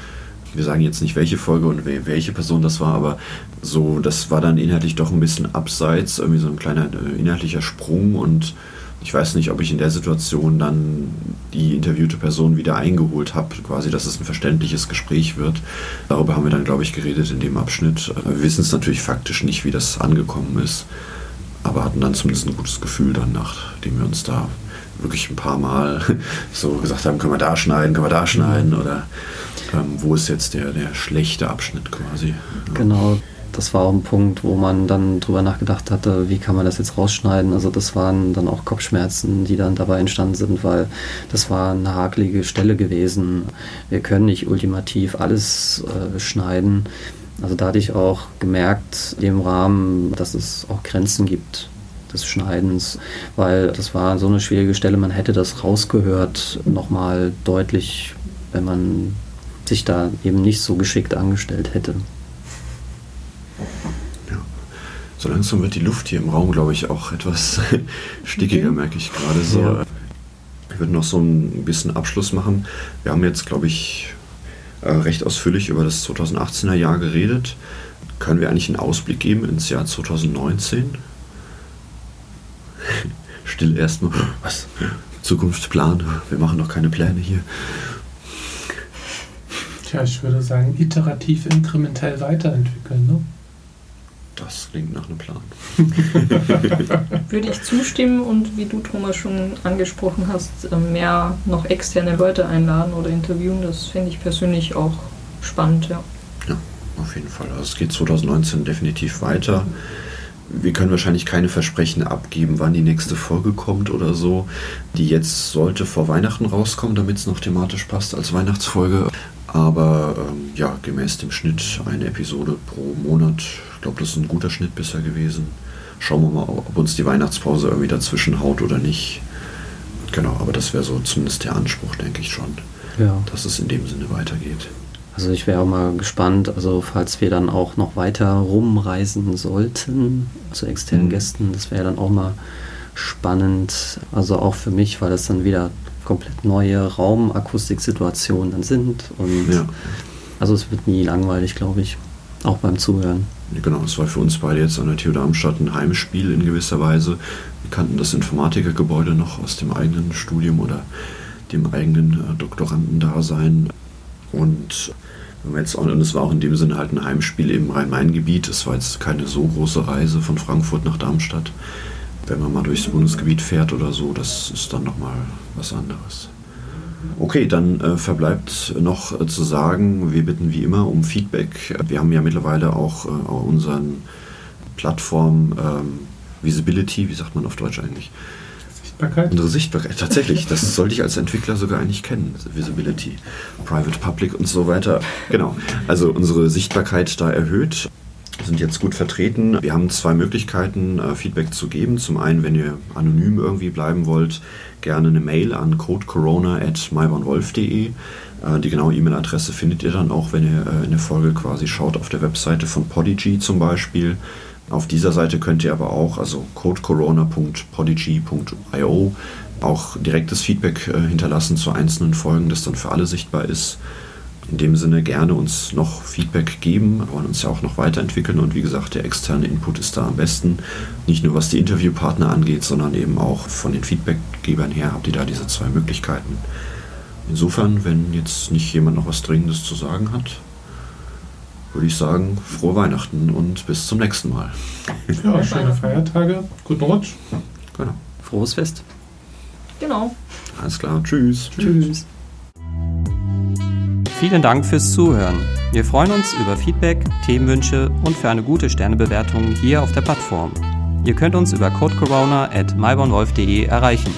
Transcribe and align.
wir 0.54 0.64
sagen 0.64 0.82
jetzt 0.82 1.02
nicht 1.02 1.16
welche 1.16 1.38
Folge 1.38 1.66
und 1.66 1.84
welche 1.84 2.32
Person 2.32 2.62
das 2.62 2.78
war, 2.80 2.94
aber 2.94 3.18
so, 3.62 3.98
das 3.98 4.30
war 4.30 4.40
dann 4.40 4.58
inhaltlich 4.58 4.94
doch 4.94 5.10
ein 5.10 5.20
bisschen 5.20 5.54
abseits, 5.54 6.18
irgendwie 6.18 6.38
so 6.38 6.48
ein 6.48 6.58
kleiner 6.58 6.86
äh, 6.86 7.18
inhaltlicher 7.18 7.62
Sprung 7.62 8.14
und 8.14 8.54
ich 9.02 9.12
weiß 9.12 9.34
nicht, 9.34 9.50
ob 9.50 9.60
ich 9.60 9.72
in 9.72 9.78
der 9.78 9.90
Situation 9.90 10.58
dann 10.58 11.10
die 11.52 11.76
interviewte 11.76 12.16
Person 12.16 12.56
wieder 12.56 12.76
eingeholt 12.76 13.34
habe, 13.34 13.54
quasi, 13.62 13.90
dass 13.90 14.06
es 14.06 14.20
ein 14.20 14.24
verständliches 14.24 14.88
Gespräch 14.88 15.36
wird. 15.36 15.60
Darüber 16.08 16.36
haben 16.36 16.44
wir 16.44 16.50
dann, 16.50 16.64
glaube 16.64 16.82
ich, 16.82 16.92
geredet 16.92 17.30
in 17.30 17.40
dem 17.40 17.56
Abschnitt. 17.56 18.12
Wir 18.24 18.42
wissen 18.42 18.62
es 18.62 18.72
natürlich 18.72 19.02
faktisch 19.02 19.42
nicht, 19.42 19.64
wie 19.64 19.70
das 19.70 20.00
angekommen 20.00 20.60
ist, 20.62 20.86
aber 21.62 21.84
hatten 21.84 22.00
dann 22.00 22.14
zumindest 22.14 22.48
ein 22.48 22.56
gutes 22.56 22.80
Gefühl 22.80 23.12
dann, 23.12 23.32
nachdem 23.32 23.98
wir 23.98 24.06
uns 24.06 24.22
da 24.22 24.48
wirklich 24.98 25.30
ein 25.30 25.36
paar 25.36 25.58
Mal 25.58 26.00
so 26.52 26.70
gesagt 26.76 27.04
haben, 27.04 27.18
können 27.18 27.32
wir 27.32 27.38
da 27.38 27.56
schneiden, 27.56 27.94
können 27.94 28.06
wir 28.06 28.10
da 28.10 28.26
schneiden 28.26 28.74
oder 28.74 29.06
ähm, 29.72 29.94
wo 29.98 30.14
ist 30.14 30.28
jetzt 30.28 30.54
der, 30.54 30.72
der 30.72 30.94
schlechte 30.94 31.50
Abschnitt 31.50 31.90
quasi. 31.90 32.34
Genau, 32.74 33.18
das 33.52 33.74
war 33.74 33.82
auch 33.82 33.92
ein 33.92 34.02
Punkt, 34.02 34.44
wo 34.44 34.54
man 34.54 34.86
dann 34.86 35.20
drüber 35.20 35.42
nachgedacht 35.42 35.90
hatte, 35.90 36.28
wie 36.28 36.38
kann 36.38 36.56
man 36.56 36.64
das 36.64 36.78
jetzt 36.78 36.96
rausschneiden. 36.96 37.52
Also 37.52 37.70
das 37.70 37.94
waren 37.94 38.32
dann 38.32 38.48
auch 38.48 38.64
Kopfschmerzen, 38.64 39.44
die 39.44 39.56
dann 39.56 39.74
dabei 39.74 40.00
entstanden 40.00 40.34
sind, 40.34 40.64
weil 40.64 40.88
das 41.30 41.50
war 41.50 41.72
eine 41.72 41.94
hakelige 41.94 42.44
Stelle 42.44 42.76
gewesen. 42.76 43.44
Wir 43.90 44.00
können 44.00 44.24
nicht 44.24 44.48
ultimativ 44.48 45.20
alles 45.20 45.84
äh, 45.84 46.18
schneiden. 46.18 46.86
Also 47.42 47.54
da 47.54 47.66
hatte 47.66 47.78
ich 47.78 47.94
auch 47.94 48.22
gemerkt, 48.38 49.16
im 49.20 49.40
Rahmen, 49.40 50.12
dass 50.16 50.34
es 50.34 50.66
auch 50.68 50.82
Grenzen 50.82 51.26
gibt 51.26 51.68
des 52.12 52.26
Schneidens, 52.26 52.98
weil 53.36 53.68
das 53.68 53.94
war 53.94 54.18
so 54.18 54.26
eine 54.28 54.40
schwierige 54.40 54.74
Stelle, 54.74 54.96
man 54.96 55.10
hätte 55.10 55.32
das 55.32 55.64
rausgehört, 55.64 56.60
nochmal 56.64 57.32
deutlich, 57.44 58.14
wenn 58.52 58.64
man 58.64 59.16
sich 59.64 59.84
da 59.84 60.10
eben 60.22 60.42
nicht 60.42 60.60
so 60.60 60.74
geschickt 60.74 61.14
angestellt 61.14 61.74
hätte. 61.74 61.94
So 65.22 65.28
langsam 65.28 65.62
wird 65.62 65.76
die 65.76 65.80
Luft 65.80 66.08
hier 66.08 66.18
im 66.18 66.30
Raum, 66.30 66.50
glaube 66.50 66.72
ich, 66.72 66.90
auch 66.90 67.12
etwas 67.12 67.60
stickiger, 68.24 68.70
okay. 68.70 68.76
merke 68.76 68.96
ich 68.96 69.12
gerade 69.12 69.40
so. 69.44 69.60
Ja. 69.60 69.84
Ich 70.68 70.80
würde 70.80 70.92
noch 70.92 71.04
so 71.04 71.20
ein 71.20 71.64
bisschen 71.64 71.94
Abschluss 71.94 72.32
machen. 72.32 72.66
Wir 73.04 73.12
haben 73.12 73.22
jetzt, 73.22 73.46
glaube 73.46 73.68
ich, 73.68 74.12
äh, 74.80 74.90
recht 74.90 75.24
ausführlich 75.24 75.68
über 75.68 75.84
das 75.84 76.04
2018er 76.08 76.74
Jahr 76.74 76.98
geredet. 76.98 77.54
Können 78.18 78.40
wir 78.40 78.50
eigentlich 78.50 78.68
einen 78.68 78.80
Ausblick 78.80 79.20
geben 79.20 79.48
ins 79.48 79.68
Jahr 79.68 79.86
2019? 79.86 80.98
Still 83.44 83.78
erstmal. 83.78 84.10
Was? 84.42 84.66
Zukunft 85.22 85.70
planen. 85.70 86.04
Wir 86.30 86.38
machen 86.38 86.58
noch 86.58 86.68
keine 86.68 86.90
Pläne 86.90 87.20
hier. 87.20 87.44
Tja, 89.88 90.02
ich 90.02 90.20
würde 90.24 90.42
sagen, 90.42 90.74
iterativ, 90.80 91.46
inkrementell 91.46 92.18
weiterentwickeln. 92.18 93.06
Ne? 93.06 93.20
Das 94.44 94.68
klingt 94.70 94.92
nach 94.92 95.08
einem 95.08 95.18
Plan. 95.18 95.40
Würde 97.28 97.48
ich 97.48 97.62
zustimmen 97.62 98.20
und 98.20 98.56
wie 98.56 98.64
du, 98.64 98.80
Thomas, 98.80 99.16
schon 99.16 99.52
angesprochen 99.64 100.28
hast, 100.32 100.50
äh, 100.70 100.76
mehr 100.76 101.36
noch 101.44 101.64
externe 101.66 102.16
Leute 102.16 102.46
einladen 102.46 102.92
oder 102.92 103.10
interviewen, 103.10 103.62
das 103.62 103.86
finde 103.86 104.08
ich 104.10 104.20
persönlich 104.20 104.74
auch 104.74 104.94
spannend, 105.40 105.88
ja. 105.88 106.02
Ja, 106.48 106.56
auf 106.98 107.14
jeden 107.14 107.28
Fall. 107.28 107.48
Also 107.50 107.62
es 107.62 107.76
geht 107.76 107.92
2019 107.92 108.64
definitiv 108.64 109.22
weiter. 109.22 109.66
Wir 110.48 110.72
können 110.72 110.90
wahrscheinlich 110.90 111.24
keine 111.24 111.48
Versprechen 111.48 112.02
abgeben, 112.02 112.58
wann 112.58 112.74
die 112.74 112.82
nächste 112.82 113.16
Folge 113.16 113.52
kommt 113.52 113.90
oder 113.90 114.12
so. 114.12 114.48
Die 114.94 115.08
jetzt 115.08 115.52
sollte 115.52 115.86
vor 115.86 116.08
Weihnachten 116.08 116.44
rauskommen, 116.46 116.94
damit 116.94 117.16
es 117.16 117.26
noch 117.26 117.40
thematisch 117.40 117.84
passt 117.84 118.14
als 118.14 118.32
Weihnachtsfolge. 118.32 119.08
Aber 119.52 120.14
ähm, 120.18 120.50
ja, 120.54 120.78
gemäß 120.82 121.18
dem 121.18 121.30
Schnitt 121.30 121.80
eine 121.84 122.06
Episode 122.06 122.56
pro 122.66 122.94
Monat. 123.06 123.40
Ich 123.40 123.80
glaube, 123.82 124.00
das 124.00 124.10
ist 124.10 124.16
ein 124.16 124.28
guter 124.28 124.48
Schnitt 124.50 124.74
bisher 124.74 125.00
gewesen. 125.00 125.46
Schauen 125.98 126.22
wir 126.22 126.30
mal, 126.30 126.48
ob 126.48 126.76
uns 126.76 126.96
die 126.96 127.04
Weihnachtspause 127.04 127.68
irgendwie 127.68 127.88
dazwischen 127.88 128.40
haut 128.40 128.62
oder 128.62 128.78
nicht. 128.78 129.20
Genau, 130.12 130.36
aber 130.40 130.52
das 130.52 130.72
wäre 130.74 130.82
so 130.84 130.98
zumindest 131.00 131.44
der 131.44 131.54
Anspruch, 131.56 131.94
denke 131.96 132.20
ich 132.20 132.30
schon, 132.30 132.56
Ja. 132.98 133.16
dass 133.30 133.44
es 133.44 133.58
in 133.58 133.68
dem 133.68 133.86
Sinne 133.86 134.10
weitergeht. 134.10 134.68
Also 135.14 135.30
ich 135.30 135.46
wäre 135.46 135.60
auch 135.60 135.66
mal 135.66 135.94
gespannt, 135.96 136.48
also 136.54 136.80
falls 136.80 137.20
wir 137.20 137.28
dann 137.28 137.50
auch 137.50 137.76
noch 137.76 137.96
weiter 137.96 138.32
rumreisen 138.32 139.36
sollten 139.36 140.28
zu 140.52 140.66
externen 140.66 141.06
Mhm. 141.06 141.10
Gästen, 141.10 141.50
das 141.52 141.70
wäre 141.70 141.84
dann 141.84 141.98
auch 141.98 142.08
mal 142.10 142.32
spannend. 142.94 144.00
Also 144.12 144.38
auch 144.38 144.54
für 144.54 144.70
mich, 144.70 145.00
weil 145.02 145.10
das 145.10 145.26
dann 145.26 145.44
wieder 145.44 145.70
komplett 146.04 146.44
neue 146.44 146.80
Raumakustiksituationen 146.86 148.62
sind. 148.62 149.04
Und 149.18 149.52
Ja. 149.52 149.66
also 150.40 150.54
es 150.54 150.70
wird 150.70 150.86
nie 150.86 151.04
langweilig, 151.04 151.54
glaube 151.54 151.80
ich. 151.80 151.96
Auch 152.44 152.58
beim 152.58 152.76
Zuhören. 152.76 153.26
Genau, 153.62 153.82
es 153.84 153.98
war 153.98 154.06
für 154.06 154.18
uns 154.20 154.38
beide 154.38 154.60
jetzt 154.60 154.78
an 154.78 154.86
der 154.88 154.96
TU 154.96 155.12
Darmstadt 155.12 155.60
ein 155.60 155.74
Heimspiel 155.74 156.32
in 156.32 156.44
gewisser 156.44 156.80
Weise. 156.80 157.18
Wir 157.62 157.70
kannten 157.70 157.96
das 157.98 158.14
Informatikergebäude 158.14 159.14
noch 159.14 159.42
aus 159.42 159.56
dem 159.56 159.72
eigenen 159.72 160.12
Studium 160.12 160.58
oder 160.58 160.82
dem 161.52 161.72
eigenen 161.72 162.14
äh, 162.14 162.34
Doktorandendasein. 162.38 163.68
Und 164.32 164.92
wenn 165.44 165.52
wir 165.52 165.60
jetzt 165.60 165.76
auch, 165.76 165.84
und 165.84 166.00
es 166.00 166.14
war 166.14 166.22
auch 166.22 166.32
in 166.32 166.40
dem 166.40 166.56
Sinne 166.56 166.78
halt 166.78 166.92
ein 166.92 167.04
Heimspiel 167.04 167.50
im 167.50 167.70
Rhein-Main-Gebiet. 167.70 168.48
Es 168.48 168.66
war 168.66 168.74
jetzt 168.74 168.98
keine 169.00 169.26
so 169.26 169.44
große 169.44 169.86
Reise 169.86 170.20
von 170.20 170.38
Frankfurt 170.38 170.84
nach 170.84 170.96
Darmstadt. 170.96 171.52
Wenn 172.26 172.40
man 172.40 172.52
mal 172.52 172.62
durchs 172.62 172.86
Bundesgebiet 172.86 173.42
fährt 173.42 173.72
oder 173.72 173.92
so, 173.92 174.12
das 174.12 174.50
ist 174.52 174.72
dann 174.72 174.84
nochmal 174.84 175.14
was 175.56 175.72
anderes. 175.72 176.28
Okay, 177.18 177.46
dann 177.46 177.80
äh, 177.80 177.96
verbleibt 177.96 178.74
noch 178.80 179.20
äh, 179.20 179.26
zu 179.26 179.42
sagen, 179.42 180.12
wir 180.12 180.24
bitten 180.24 180.52
wie 180.52 180.62
immer 180.62 180.86
um 180.86 181.02
Feedback. 181.02 181.74
Wir 181.88 181.98
haben 181.98 182.12
ja 182.12 182.22
mittlerweile 182.22 182.74
auch, 182.74 183.06
äh, 183.06 183.08
unseren 183.08 184.02
Plattform 184.76 185.52
ähm, 185.58 185.98
Visibility, 186.42 187.08
wie 187.08 187.14
sagt 187.14 187.34
man 187.34 187.46
auf 187.46 187.56
Deutsch 187.56 187.78
eigentlich? 187.78 188.10
Sichtbarkeit. 188.82 189.30
Unsere 189.30 189.48
Sichtbarkeit, 189.48 189.98
tatsächlich, 189.98 190.46
das 190.46 190.74
sollte 190.74 190.94
ich 190.94 191.02
als 191.02 191.16
Entwickler 191.16 191.56
sogar 191.56 191.80
eigentlich 191.80 192.02
kennen. 192.02 192.34
Visibility, 192.54 193.16
Private, 193.64 193.98
Public 193.98 194.34
und 194.34 194.46
so 194.46 194.66
weiter. 194.66 195.00
Genau, 195.30 195.56
also 195.88 196.10
unsere 196.10 196.48
Sichtbarkeit 196.50 197.20
da 197.20 197.30
erhöht 197.30 197.88
sind 198.44 198.60
jetzt 198.60 198.80
gut 198.80 198.94
vertreten. 198.94 199.58
Wir 199.60 199.72
haben 199.72 199.90
zwei 199.90 200.14
Möglichkeiten, 200.14 200.98
äh, 200.98 201.14
Feedback 201.14 201.52
zu 201.54 201.68
geben. 201.68 201.98
Zum 201.98 202.16
einen, 202.16 202.42
wenn 202.42 202.54
ihr 202.54 202.78
anonym 202.94 203.38
irgendwie 203.38 203.68
bleiben 203.70 204.06
wollt, 204.06 204.40
gerne 204.80 205.08
eine 205.08 205.20
Mail 205.20 205.52
an 205.54 205.76
codecorona.mybornwolf.de. 205.78 207.86
Äh, 207.86 207.90
Die 208.60 208.70
genaue 208.70 208.94
E-Mail-Adresse 208.94 209.52
findet 209.52 209.82
ihr 209.82 209.90
dann 209.92 210.10
auch, 210.10 210.32
wenn 210.32 210.44
ihr 210.44 210.66
äh, 210.66 210.84
in 210.84 210.90
der 210.90 210.98
Folge 210.98 211.34
quasi 211.34 211.68
schaut, 211.68 211.96
auf 211.96 212.08
der 212.08 212.22
Webseite 212.22 212.66
von 212.66 212.86
Podigy 212.86 213.38
zum 213.38 213.58
Beispiel. 213.58 214.16
Auf 214.70 214.86
dieser 214.86 215.12
Seite 215.12 215.38
könnt 215.38 215.64
ihr 215.64 215.72
aber 215.72 215.90
auch, 215.90 216.16
also 216.18 216.46
codecorona.podigy.io, 216.54 219.14
auch 219.60 219.96
direktes 219.98 220.40
Feedback 220.40 220.90
hinterlassen 221.08 221.58
zu 221.58 221.72
einzelnen 221.72 222.14
Folgen, 222.14 222.48
das 222.48 222.64
dann 222.64 222.74
für 222.74 222.90
alle 222.90 223.04
sichtbar 223.06 223.44
ist. 223.44 223.76
In 224.50 224.58
dem 224.58 224.76
Sinne 224.76 225.02
gerne 225.02 225.34
uns 225.34 225.72
noch 225.72 226.02
Feedback 226.02 226.60
geben, 226.60 226.98
wir 226.98 227.10
wollen 227.12 227.26
uns 227.26 227.42
ja 227.42 227.48
auch 227.48 227.62
noch 227.62 227.78
weiterentwickeln 227.78 228.38
und 228.38 228.54
wie 228.54 228.62
gesagt, 228.62 228.94
der 228.94 229.04
externe 229.04 229.46
Input 229.46 229.78
ist 229.78 229.96
da 229.96 230.06
am 230.06 230.16
besten. 230.16 230.58
Nicht 231.06 231.24
nur 231.24 231.34
was 231.34 231.48
die 231.48 231.58
Interviewpartner 231.58 232.28
angeht, 232.28 232.64
sondern 232.64 232.94
eben 232.94 233.18
auch 233.18 233.46
von 233.48 233.72
den 233.72 233.84
Feedbackgebern 233.84 234.72
her 234.72 234.92
habt 234.92 235.06
ihr 235.06 235.12
da 235.12 235.24
diese 235.24 235.46
zwei 235.46 235.68
Möglichkeiten. 235.68 236.36
Insofern, 237.28 237.84
wenn 237.84 238.12
jetzt 238.12 238.50
nicht 238.50 238.72
jemand 238.74 238.96
noch 238.96 239.06
was 239.06 239.22
Dringendes 239.22 239.64
zu 239.64 239.74
sagen 239.74 240.12
hat, 240.12 240.38
würde 241.72 241.86
ich 241.86 241.96
sagen, 241.96 242.36
frohe 242.36 242.74
Weihnachten 242.74 243.30
und 243.30 243.66
bis 243.66 243.86
zum 243.86 243.98
nächsten 243.98 244.30
Mal. 244.30 244.52
Ja, 245.24 245.42
schöne 245.42 245.72
Feiertage. 245.72 246.44
Guten 246.64 246.84
Rutsch. 246.84 247.14
Genau. 247.76 247.94
Frohes 248.22 248.54
Fest. 248.54 248.82
Genau. 249.80 250.14
Alles 250.60 250.78
klar. 250.78 251.02
Tschüss. 251.02 251.50
Tschüss. 251.56 252.04
Vielen 254.22 254.40
Dank 254.40 254.64
fürs 254.64 254.92
Zuhören. 254.92 255.44
Wir 255.72 255.84
freuen 255.84 256.12
uns 256.12 256.32
über 256.34 256.56
Feedback, 256.56 257.04
Themenwünsche 257.26 257.90
und 258.04 258.16
für 258.16 258.28
eine 258.28 258.44
gute 258.44 258.70
Sternebewertung 258.70 259.56
hier 259.60 259.82
auf 259.82 259.90
der 259.90 260.02
Plattform. 260.02 260.52
Ihr 261.04 261.14
könnt 261.14 261.34
uns 261.34 261.52
über 261.52 261.72
codecorona 261.72 262.44
at 262.52 262.72
erreichen. 263.68 264.14